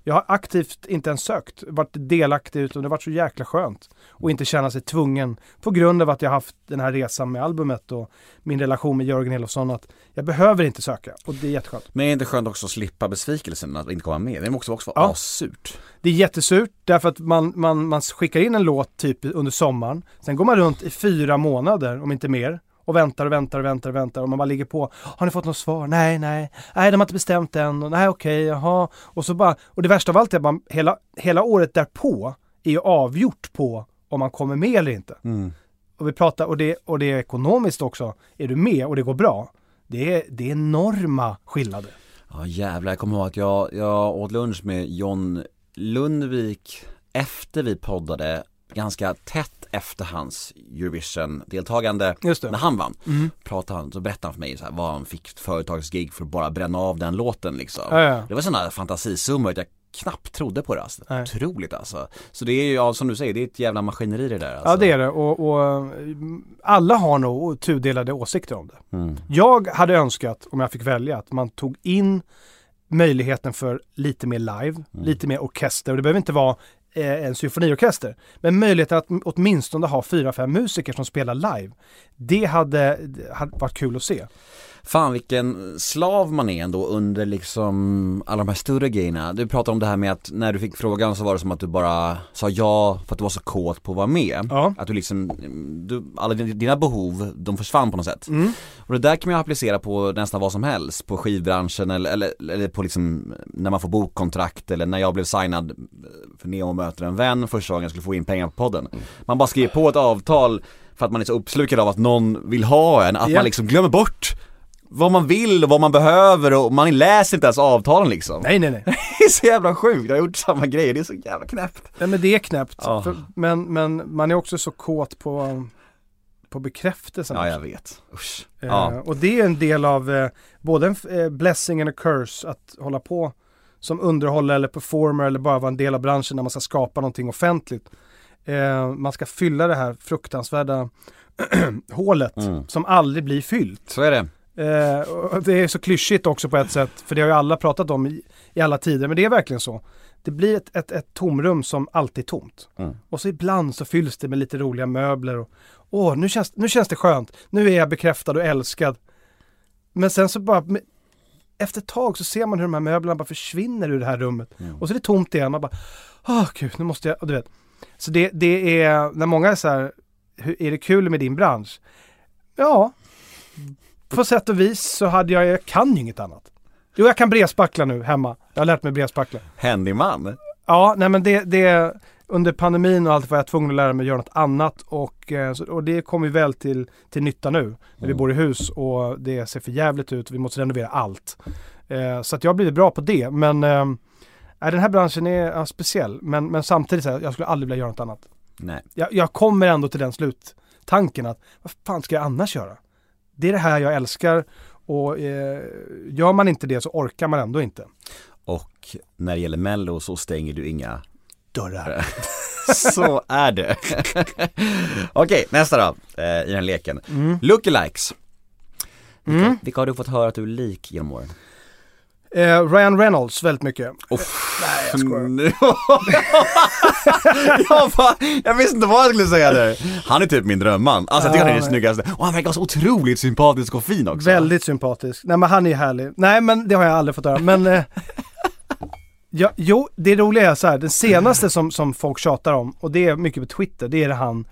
Jag 0.04 0.14
har 0.14 0.24
aktivt 0.28 0.86
inte 0.86 1.10
ens 1.10 1.22
sökt, 1.22 1.64
varit 1.66 1.90
delaktig 1.92 2.60
utan 2.60 2.82
det 2.82 2.86
har 2.86 2.90
varit 2.90 3.02
så 3.02 3.10
jäkla 3.10 3.44
skönt. 3.44 3.88
Och 4.08 4.30
inte 4.30 4.44
känna 4.44 4.70
sig 4.70 4.80
tvungen 4.80 5.36
på 5.60 5.70
grund 5.70 6.02
av 6.02 6.10
att 6.10 6.22
jag 6.22 6.30
haft 6.30 6.56
den 6.66 6.80
här 6.80 6.92
resan 6.92 7.32
med 7.32 7.42
albumet 7.44 7.92
och 7.92 8.10
min 8.42 8.58
relation 8.60 8.96
med 8.96 9.06
Jörgen 9.06 9.32
Elofsson 9.32 9.70
att 9.70 9.86
jag 10.14 10.24
behöver 10.24 10.64
inte 10.64 10.82
söka 10.82 11.14
och 11.26 11.34
det 11.34 11.46
är 11.46 11.50
jätteskönt. 11.50 11.88
Men 11.92 12.04
är 12.04 12.08
det 12.08 12.12
inte 12.12 12.24
skönt 12.24 12.48
också 12.48 12.66
att 12.66 12.70
slippa 12.72 13.08
besvikelsen 13.08 13.76
att 13.76 13.90
inte 13.90 14.02
komma 14.04 14.18
med? 14.18 14.42
Det 14.42 14.50
måste 14.50 14.72
också 14.72 14.92
vara 14.96 15.06
Ja. 15.06 15.12
assurt. 15.12 15.78
Det 16.00 16.08
är 16.08 16.12
jättesurt 16.12 16.70
därför 16.84 17.08
att 17.08 17.18
man, 17.18 17.52
man, 17.56 17.86
man 17.86 18.00
skickar 18.00 18.40
in 18.40 18.54
en 18.54 18.62
låt 18.62 18.96
typ 18.96 19.18
under 19.22 19.50
sommaren. 19.52 20.02
Sen 20.20 20.36
går 20.36 20.44
man 20.44 20.56
runt 20.56 20.82
i 20.82 20.90
fyra 20.90 21.36
månader, 21.36 22.02
om 22.02 22.12
inte 22.12 22.28
mer. 22.28 22.60
Och 22.84 22.96
väntar 22.96 23.26
och 23.26 23.32
väntar 23.32 23.58
och 23.58 23.64
väntar 23.64 23.90
och 23.90 23.96
väntar 23.96 24.22
och 24.22 24.28
man 24.28 24.38
bara 24.38 24.44
ligger 24.44 24.64
på. 24.64 24.90
Har 24.92 25.26
ni 25.26 25.32
fått 25.32 25.44
något 25.44 25.56
svar? 25.56 25.86
Nej, 25.86 26.18
nej. 26.18 26.50
Nej, 26.74 26.90
de 26.90 27.00
har 27.00 27.04
inte 27.04 27.12
bestämt 27.12 27.56
än. 27.56 27.82
Och, 27.82 27.90
nej, 27.90 28.08
okej, 28.08 28.42
jaha. 28.42 28.88
Och 28.94 29.24
så 29.26 29.34
bara, 29.34 29.56
och 29.64 29.82
det 29.82 29.88
värsta 29.88 30.12
av 30.12 30.16
allt 30.16 30.34
är 30.34 30.38
att 30.38 30.42
man 30.42 30.60
hela, 30.70 30.96
hela 31.16 31.42
året 31.42 31.74
därpå 31.74 32.34
är 32.62 32.70
ju 32.70 32.78
avgjort 32.78 33.52
på 33.52 33.86
om 34.08 34.20
man 34.20 34.30
kommer 34.30 34.56
med 34.56 34.74
eller 34.74 34.92
inte. 34.92 35.14
Mm. 35.24 35.52
Och 35.96 36.08
vi 36.08 36.12
pratar, 36.12 36.44
och 36.44 36.56
det, 36.56 36.76
och 36.84 36.98
det 36.98 37.12
är 37.12 37.18
ekonomiskt 37.18 37.82
också. 37.82 38.14
Är 38.36 38.48
du 38.48 38.56
med 38.56 38.86
och 38.86 38.96
det 38.96 39.02
går 39.02 39.14
bra, 39.14 39.52
det 39.86 40.14
är, 40.14 40.22
det 40.28 40.48
är 40.48 40.52
enorma 40.52 41.36
skillnader. 41.44 41.90
Ja 42.32 42.46
jävlar, 42.46 42.92
jag 42.92 42.98
kommer 42.98 43.16
ihåg 43.16 43.26
att 43.26 43.36
jag, 43.36 43.68
jag 43.72 44.16
åt 44.16 44.32
lunch 44.32 44.64
med 44.64 44.88
John 44.88 45.44
Lundvik 45.74 46.86
efter 47.12 47.62
vi 47.62 47.76
poddade 47.76 48.42
ganska 48.74 49.14
tätt 49.14 49.66
efter 49.70 50.04
hans 50.04 50.52
Eurovision-deltagande 50.56 52.14
när 52.22 52.58
han 52.58 52.76
vann. 52.76 52.94
Mm. 53.06 53.30
Pratade 53.44 53.80
han, 53.80 53.92
så 53.92 54.00
berättade 54.00 54.26
han 54.26 54.34
för 54.34 54.40
mig 54.40 54.56
så 54.56 54.64
här, 54.64 54.72
vad 54.72 54.92
han 54.92 55.04
fick 55.04 55.28
för 55.28 55.44
företagsgig 55.44 56.12
för 56.12 56.24
att 56.24 56.30
bara 56.30 56.50
bränna 56.50 56.78
av 56.78 56.98
den 56.98 57.16
låten 57.16 57.54
liksom. 57.54 57.84
Ja, 57.90 58.02
ja. 58.02 58.22
Det 58.28 58.34
var 58.34 58.40
sådana 58.40 58.70
fantasisummor 58.70 59.50
att 59.50 59.56
jag 59.56 59.66
knappt 59.92 60.32
trodde 60.32 60.62
på 60.62 60.74
det 60.74 60.82
alltså. 60.82 61.02
Nej. 61.08 61.22
Otroligt 61.22 61.72
alltså. 61.72 62.08
Så 62.32 62.44
det 62.44 62.52
är 62.52 62.64
ju, 62.64 62.72
ja, 62.72 62.94
som 62.94 63.08
du 63.08 63.16
säger, 63.16 63.34
det 63.34 63.40
är 63.40 63.46
ett 63.46 63.58
jävla 63.58 63.82
maskineri 63.82 64.28
det 64.28 64.38
där 64.38 64.54
alltså. 64.54 64.70
Ja 64.70 64.76
det 64.76 64.90
är 64.90 64.98
det 64.98 65.08
och, 65.08 65.50
och 65.50 65.76
mm, 65.76 66.44
alla 66.62 66.94
har 66.94 67.18
nog 67.18 67.60
tudelade 67.60 68.12
åsikter 68.12 68.56
om 68.56 68.68
det. 68.68 68.96
Mm. 68.96 69.16
Jag 69.28 69.68
hade 69.68 69.94
önskat, 69.94 70.46
om 70.52 70.60
jag 70.60 70.72
fick 70.72 70.82
välja, 70.82 71.18
att 71.18 71.32
man 71.32 71.48
tog 71.48 71.76
in 71.82 72.22
möjligheten 72.88 73.52
för 73.52 73.82
lite 73.94 74.26
mer 74.26 74.38
live, 74.38 74.84
lite 74.90 75.26
mer 75.26 75.42
orkester. 75.42 75.92
Och 75.92 75.96
det 75.96 76.02
behöver 76.02 76.18
inte 76.18 76.32
vara 76.32 76.56
Eh, 76.92 77.24
en 77.24 77.34
symfoniorkester. 77.34 78.16
Men 78.40 78.58
möjligheten 78.58 78.98
att 78.98 79.06
åtminstone 79.24 79.86
ha 79.86 80.02
fyra, 80.02 80.32
fem 80.32 80.52
musiker 80.52 80.92
som 80.92 81.04
spelar 81.04 81.34
live. 81.34 81.72
Det 82.16 82.44
hade, 82.44 82.96
det 82.96 83.34
hade 83.34 83.58
varit 83.58 83.74
kul 83.74 83.96
att 83.96 84.02
se. 84.02 84.26
Fan 84.84 85.12
vilken 85.12 85.74
slav 85.78 86.32
man 86.32 86.48
är 86.50 86.64
ändå 86.64 86.86
under 86.86 87.26
liksom 87.26 88.22
alla 88.26 88.38
de 88.38 88.48
här 88.48 88.54
större 88.54 88.88
grejerna. 88.88 89.32
Du 89.32 89.46
pratade 89.46 89.72
om 89.72 89.78
det 89.78 89.86
här 89.86 89.96
med 89.96 90.12
att 90.12 90.30
när 90.32 90.52
du 90.52 90.58
fick 90.58 90.76
frågan 90.76 91.16
så 91.16 91.24
var 91.24 91.32
det 91.32 91.38
som 91.40 91.50
att 91.52 91.60
du 91.60 91.66
bara 91.66 92.16
sa 92.32 92.48
ja 92.48 93.00
för 93.06 93.14
att 93.14 93.18
du 93.18 93.22
var 93.22 93.28
så 93.28 93.40
kåt 93.40 93.82
på 93.82 93.92
att 93.92 93.96
vara 93.96 94.06
med. 94.06 94.46
Ja. 94.50 94.74
Att 94.78 94.86
du 94.86 94.92
liksom, 94.92 95.30
du, 95.88 96.04
alla 96.16 96.34
dina 96.34 96.76
behov, 96.76 97.32
de 97.36 97.56
försvann 97.56 97.90
på 97.90 97.96
något 97.96 98.06
sätt. 98.06 98.28
Mm. 98.28 98.52
Och 98.78 98.92
det 98.92 98.98
där 98.98 99.16
kan 99.16 99.30
man 99.30 99.38
ju 99.38 99.40
applicera 99.40 99.78
på 99.78 100.12
nästan 100.12 100.40
vad 100.40 100.52
som 100.52 100.62
helst, 100.62 101.06
på 101.06 101.16
skivbranschen 101.16 101.90
eller, 101.90 102.12
eller, 102.12 102.32
eller 102.52 102.68
på 102.68 102.82
liksom 102.82 103.34
när 103.46 103.70
man 103.70 103.80
får 103.80 103.88
bokkontrakt 103.88 104.70
eller 104.70 104.86
när 104.86 104.98
jag 104.98 105.14
blev 105.14 105.24
signad 105.24 105.72
för 106.38 106.48
Neo 106.48 106.72
möter 106.72 107.04
en 107.04 107.16
vän 107.16 107.48
första 107.48 107.72
gången 107.74 107.82
jag 107.82 107.90
skulle 107.90 108.02
få 108.02 108.14
in 108.14 108.24
pengar 108.24 108.46
på 108.46 108.52
podden. 108.52 108.88
Man 109.20 109.38
bara 109.38 109.46
skriver 109.46 109.68
på 109.68 109.88
ett 109.88 109.96
avtal 109.96 110.62
för 110.94 111.06
att 111.06 111.12
man 111.12 111.20
är 111.20 111.24
så 111.24 111.32
uppslukad 111.32 111.80
av 111.80 111.88
att 111.88 111.98
någon 111.98 112.50
vill 112.50 112.64
ha 112.64 113.04
en, 113.08 113.16
att 113.16 113.28
Ja. 113.30 113.34
man 113.38 113.44
liksom 113.44 113.66
glömmer 113.66 113.88
bort 113.88 114.32
vad 114.92 115.12
man 115.12 115.26
vill 115.26 115.64
och 115.64 115.70
vad 115.70 115.80
man 115.80 115.92
behöver 115.92 116.52
och 116.54 116.72
man 116.72 116.98
läser 116.98 117.36
inte 117.36 117.46
ens 117.46 117.58
avtalen 117.58 118.08
liksom. 118.08 118.42
Nej, 118.42 118.58
nej, 118.58 118.70
nej. 118.70 118.82
Det 119.18 119.24
är 119.24 119.28
så 119.28 119.46
jävla 119.46 119.74
sjukt, 119.74 120.08
jag 120.08 120.16
har 120.16 120.24
gjort 120.26 120.36
samma 120.36 120.66
grej, 120.66 120.92
det 120.92 121.00
är 121.00 121.04
så 121.04 121.14
jävla 121.14 121.46
knäppt. 121.46 121.82
nej 121.98 122.08
men 122.08 122.20
det 122.20 122.34
är 122.34 122.38
knäppt. 122.38 122.76
Ja. 122.82 123.02
För, 123.02 123.16
men, 123.36 123.62
men 123.72 124.16
man 124.16 124.30
är 124.30 124.34
också 124.34 124.58
så 124.58 124.70
kåt 124.70 125.18
på, 125.18 125.64
på 126.48 126.60
bekräftelsen. 126.60 127.36
Ja 127.36 127.48
jag 127.48 127.60
vet, 127.60 128.02
usch. 128.14 128.46
Eh, 128.60 128.68
Ja. 128.68 129.02
Och 129.06 129.16
det 129.16 129.40
är 129.40 129.44
en 129.44 129.58
del 129.58 129.84
av 129.84 130.10
eh, 130.10 130.28
både 130.60 130.86
en 130.86 130.96
eh, 131.20 131.28
blessing 131.28 131.80
and 131.80 131.90
a 131.90 131.92
curse 131.96 132.48
att 132.48 132.74
hålla 132.78 133.00
på 133.00 133.32
som 133.80 134.00
underhållare 134.00 134.56
eller 134.56 134.68
performer 134.68 135.24
eller 135.24 135.38
bara 135.38 135.58
vara 135.58 135.68
en 135.68 135.76
del 135.76 135.94
av 135.94 136.00
branschen 136.00 136.36
när 136.36 136.42
man 136.42 136.50
ska 136.50 136.60
skapa 136.60 137.00
någonting 137.00 137.28
offentligt. 137.28 137.90
Eh, 138.44 138.88
man 138.88 139.12
ska 139.12 139.26
fylla 139.26 139.66
det 139.66 139.74
här 139.74 139.96
fruktansvärda 140.00 140.88
hålet 141.92 142.36
Mm. 142.36 142.68
som 142.68 142.84
aldrig 142.84 143.24
blir 143.24 143.40
fyllt. 143.42 143.90
Så 143.90 144.02
är 144.02 144.10
det. 144.10 144.28
Eh, 144.54 145.38
det 145.44 145.52
är 145.52 145.68
så 145.68 145.78
klyschigt 145.78 146.26
också 146.26 146.48
på 146.48 146.56
ett 146.56 146.70
sätt, 146.70 146.90
för 147.06 147.14
det 147.14 147.20
har 147.20 147.28
ju 147.28 147.34
alla 147.34 147.56
pratat 147.56 147.90
om 147.90 148.06
i, 148.06 148.22
i 148.54 148.60
alla 148.60 148.78
tider, 148.78 149.08
men 149.08 149.16
det 149.16 149.24
är 149.24 149.30
verkligen 149.30 149.60
så. 149.60 149.80
Det 150.22 150.30
blir 150.30 150.56
ett, 150.56 150.76
ett, 150.76 150.92
ett 150.92 151.14
tomrum 151.14 151.62
som 151.62 151.88
alltid 151.92 152.24
är 152.24 152.26
tomt. 152.26 152.68
Mm. 152.76 152.96
Och 153.08 153.20
så 153.20 153.28
ibland 153.28 153.74
så 153.74 153.84
fylls 153.84 154.16
det 154.16 154.28
med 154.28 154.38
lite 154.38 154.58
roliga 154.58 154.86
möbler 154.86 155.38
och 155.38 155.50
åh, 155.90 156.16
nu 156.16 156.28
känns, 156.28 156.56
nu 156.56 156.68
känns 156.68 156.88
det 156.88 156.96
skönt. 156.96 157.32
Nu 157.50 157.70
är 157.70 157.76
jag 157.76 157.88
bekräftad 157.88 158.32
och 158.32 158.44
älskad. 158.44 158.96
Men 159.92 160.10
sen 160.10 160.28
så 160.28 160.40
bara, 160.40 160.64
efter 161.58 161.80
ett 161.80 161.86
tag 161.86 162.18
så 162.18 162.24
ser 162.24 162.46
man 162.46 162.58
hur 162.58 162.64
de 162.64 162.74
här 162.74 162.80
möblerna 162.80 163.14
bara 163.14 163.24
försvinner 163.24 163.90
ur 163.90 164.00
det 164.00 164.06
här 164.06 164.18
rummet. 164.18 164.54
Och 164.80 164.88
så 164.88 164.92
är 164.92 164.98
det 164.98 165.04
tomt 165.04 165.34
igen. 165.34 165.52
Man 165.52 165.60
bara, 165.60 165.72
åh 166.28 166.48
gud, 166.54 166.72
nu 166.78 166.84
måste 166.84 167.08
jag, 167.08 167.16
och 167.20 167.26
du 167.26 167.34
vet. 167.34 167.48
Så 167.96 168.10
det, 168.10 168.30
det 168.32 168.82
är, 168.82 169.10
när 169.14 169.26
många 169.26 169.48
är 169.48 169.54
så 169.54 169.68
här, 169.68 169.92
hur, 170.36 170.62
är 170.62 170.70
det 170.70 170.78
kul 170.78 171.10
med 171.10 171.20
din 171.20 171.36
bransch? 171.36 171.80
Ja, 172.56 172.92
på 174.10 174.24
sätt 174.24 174.48
och 174.48 174.60
vis 174.60 174.80
så 174.80 175.06
hade 175.06 175.32
jag, 175.32 175.46
jag 175.46 175.64
kan 175.64 175.94
ju 175.94 176.00
inget 176.00 176.20
annat. 176.20 176.42
Jo, 176.96 177.06
jag 177.06 177.16
kan 177.16 177.30
brevspackla 177.30 177.84
nu 177.84 178.02
hemma. 178.02 178.36
Jag 178.54 178.60
har 178.60 178.66
lärt 178.66 178.82
mig 178.82 178.92
brevspackla. 178.92 179.40
Handyman. 179.56 180.36
Ja, 180.66 180.94
nej 180.96 181.08
men 181.08 181.22
det, 181.22 181.44
det 181.44 181.94
under 182.26 182.52
pandemin 182.52 183.06
och 183.06 183.12
allt 183.12 183.30
var 183.30 183.38
jag 183.38 183.46
tvungen 183.46 183.70
att 183.70 183.76
lära 183.76 183.92
mig 183.92 184.04
att 184.04 184.08
göra 184.08 184.16
något 184.16 184.28
annat 184.32 184.82
och, 184.86 185.32
eh, 185.32 185.50
och 185.60 185.84
det 185.84 186.02
kommer 186.02 186.26
ju 186.26 186.32
väl 186.32 186.54
till, 186.54 186.90
till 187.10 187.22
nytta 187.22 187.50
nu 187.50 187.76
när 187.96 188.08
vi 188.08 188.14
bor 188.14 188.30
i 188.30 188.34
hus 188.34 188.70
och 188.70 189.20
det 189.20 189.46
ser 189.46 189.60
för 189.60 189.70
jävligt 189.70 190.12
ut 190.12 190.28
och 190.28 190.34
vi 190.34 190.38
måste 190.38 190.60
renovera 190.60 190.86
allt. 190.86 191.36
Eh, 191.88 192.22
så 192.22 192.36
att 192.36 192.44
jag 192.44 192.48
har 192.48 192.54
blivit 192.54 192.74
bra 192.74 192.90
på 192.90 193.00
det 193.00 193.30
men 193.30 193.64
eh, 193.64 193.84
den 194.58 194.78
här 194.78 194.88
branschen 194.88 195.26
är 195.26 195.46
ja, 195.46 195.66
speciell 195.66 196.18
men, 196.22 196.46
men 196.46 196.62
samtidigt 196.62 197.04
så 197.04 197.10
här, 197.10 197.20
jag 197.20 197.32
skulle 197.32 197.46
aldrig 197.46 197.68
vilja 197.68 197.80
göra 197.80 197.90
något 197.90 198.00
annat. 198.00 198.28
Nej. 198.56 198.82
Jag, 198.94 199.12
jag 199.12 199.32
kommer 199.32 199.66
ändå 199.66 199.88
till 199.88 200.00
den 200.00 200.12
sluttanken 200.12 201.26
att 201.26 201.40
vad 201.62 201.72
fan 201.86 202.02
ska 202.02 202.14
jag 202.14 202.24
annars 202.24 202.56
göra? 202.56 202.76
Det 203.40 203.48
är 203.48 203.52
det 203.52 203.58
här 203.58 203.80
jag 203.80 203.94
älskar 203.94 204.44
och 204.86 205.18
eh, 205.18 205.62
gör 206.10 206.32
man 206.32 206.48
inte 206.48 206.66
det 206.66 206.80
så 206.80 206.90
orkar 206.90 207.28
man 207.28 207.40
ändå 207.40 207.62
inte. 207.62 207.84
Och 208.44 208.96
när 209.16 209.34
det 209.34 209.40
gäller 209.40 209.56
mello 209.56 210.00
så 210.00 210.16
stänger 210.16 210.52
du 210.52 210.68
inga 210.68 211.02
Dörrar. 211.52 212.06
Så 212.74 213.22
är 213.28 213.52
det. 213.52 213.76
Okej, 215.12 215.44
nästa 215.50 215.76
då, 215.76 216.22
eh, 216.22 216.42
i 216.48 216.52
den 216.52 216.66
leken. 216.66 217.00
Mm. 217.08 217.38
Lookalikes. 217.42 218.14
Vilka, 219.24 219.44
Mm. 219.44 219.58
vilka 219.62 219.80
har 219.80 219.86
du 219.86 219.94
fått 219.94 220.08
höra 220.08 220.28
att 220.28 220.34
du 220.34 220.42
är 220.42 220.46
lik 220.46 220.92
genom 220.92 221.12
åren? 221.12 221.28
Eh, 222.36 222.68
Ryan 222.68 222.98
Reynolds 222.98 223.42
väldigt 223.42 223.62
mycket. 223.62 223.86
Nej 224.10 224.20
jag 224.90 225.00
skojar. 225.00 225.52
jag, 227.68 227.90
bara, 227.96 228.14
jag 228.44 228.54
visste 228.54 228.74
inte 228.76 228.86
vad 228.86 229.04
jag 229.04 229.08
skulle 229.14 229.26
säga 229.26 229.52
där. 229.52 229.76
Han 230.06 230.22
är 230.22 230.26
typ 230.26 230.44
min 230.44 230.58
drömman. 230.58 231.06
Alltså 231.08 231.28
jag 231.28 231.32
tycker 231.32 231.44
han 231.44 231.54
är 231.56 231.60
den 231.60 231.68
snyggaste. 231.68 232.02
Och 232.18 232.24
han 232.24 232.34
verkar 232.34 232.52
så 232.52 232.60
otroligt 232.62 233.18
sympatisk 233.18 233.74
och 233.74 233.84
fin 233.84 234.08
också. 234.08 234.30
Väldigt 234.30 234.64
sympatisk. 234.64 235.24
Nej 235.24 235.36
men 235.36 235.48
han 235.50 235.66
är 235.66 235.74
härlig. 235.74 236.12
Nej 236.16 236.40
men 236.40 236.68
det 236.68 236.74
har 236.74 236.84
jag 236.84 236.92
aldrig 236.92 237.14
fått 237.14 237.24
höra. 237.24 237.38
Men 237.38 237.66
eh, 237.66 237.82
ja, 239.30 239.50
jo, 239.56 239.88
det 239.96 240.16
roliga 240.16 240.50
är 240.50 240.54
så 240.54 240.66
här. 240.66 240.78
Den 240.78 240.90
senaste 240.90 241.50
som, 241.50 241.70
som 241.70 241.94
folk 241.94 242.18
tjatar 242.18 242.52
om 242.52 242.74
och 242.80 242.90
det 242.90 243.06
är 243.06 243.16
mycket 243.16 243.42
på 243.42 243.54
Twitter. 243.56 243.88
Det 243.88 244.04
är 244.04 244.08
det 244.08 244.14
han 244.14 244.44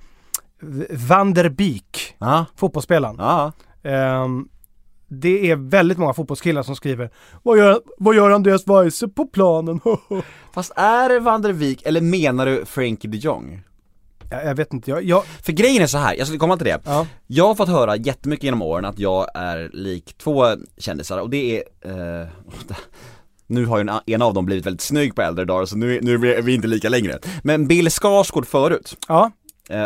Van 0.90 1.34
der 1.34 1.48
Beek, 1.48 2.14
Ja, 2.18 2.44
fotbollsspelaren. 2.56 3.16
ja. 3.18 3.52
Ehm, 3.84 4.48
det 5.08 5.50
är 5.50 5.56
väldigt 5.56 5.98
många 5.98 6.12
fotbollskillar 6.14 6.62
som 6.62 6.76
skriver 6.76 7.10
Vad 7.42 7.58
gör, 7.58 7.80
vad 7.98 8.14
gör 8.16 8.30
Andreas 8.30 8.66
Weise 8.68 9.08
på 9.08 9.26
planen? 9.26 9.80
Fast 10.54 10.72
är 10.76 11.08
det 11.08 11.20
Van 11.20 11.42
der 11.42 11.52
Wijk 11.52 11.82
eller 11.84 12.00
menar 12.00 12.46
du 12.46 12.64
Frankie 12.64 13.10
de 13.10 13.16
Jong? 13.16 13.62
jag, 14.30 14.44
jag 14.46 14.54
vet 14.54 14.72
inte, 14.72 14.90
jag, 14.90 15.04
jag 15.04 15.24
För 15.26 15.52
grejen 15.52 15.82
är 15.82 15.86
så 15.86 15.98
här, 15.98 16.14
jag 16.14 16.26
skulle 16.26 16.38
komma 16.38 16.56
till 16.56 16.66
det. 16.66 16.80
ja. 16.84 17.06
Jag 17.26 17.46
har 17.46 17.54
fått 17.54 17.68
höra 17.68 17.96
jättemycket 17.96 18.44
genom 18.44 18.62
åren 18.62 18.84
att 18.84 18.98
jag 18.98 19.26
är 19.34 19.70
lik 19.72 20.14
två 20.18 20.44
kändisar 20.78 21.18
och 21.18 21.30
det 21.30 21.56
är, 21.56 21.62
eh, 22.22 22.28
nu 23.46 23.64
har 23.66 23.78
ju 23.78 23.80
en, 23.80 23.90
en 24.06 24.22
av 24.22 24.34
dem 24.34 24.46
blivit 24.46 24.66
väldigt 24.66 24.80
snygg 24.80 25.14
på 25.14 25.22
äldre 25.22 25.44
dagar 25.44 25.66
så 25.66 25.76
nu, 25.76 25.96
är- 25.96 26.02
nu 26.02 26.34
är 26.34 26.42
vi 26.42 26.54
inte 26.54 26.68
lika 26.68 26.88
längre. 26.88 27.18
Men 27.42 27.66
Bill 27.68 27.90
Skarsgård 27.90 28.46
förut, 28.46 28.96
ja, 29.08 29.30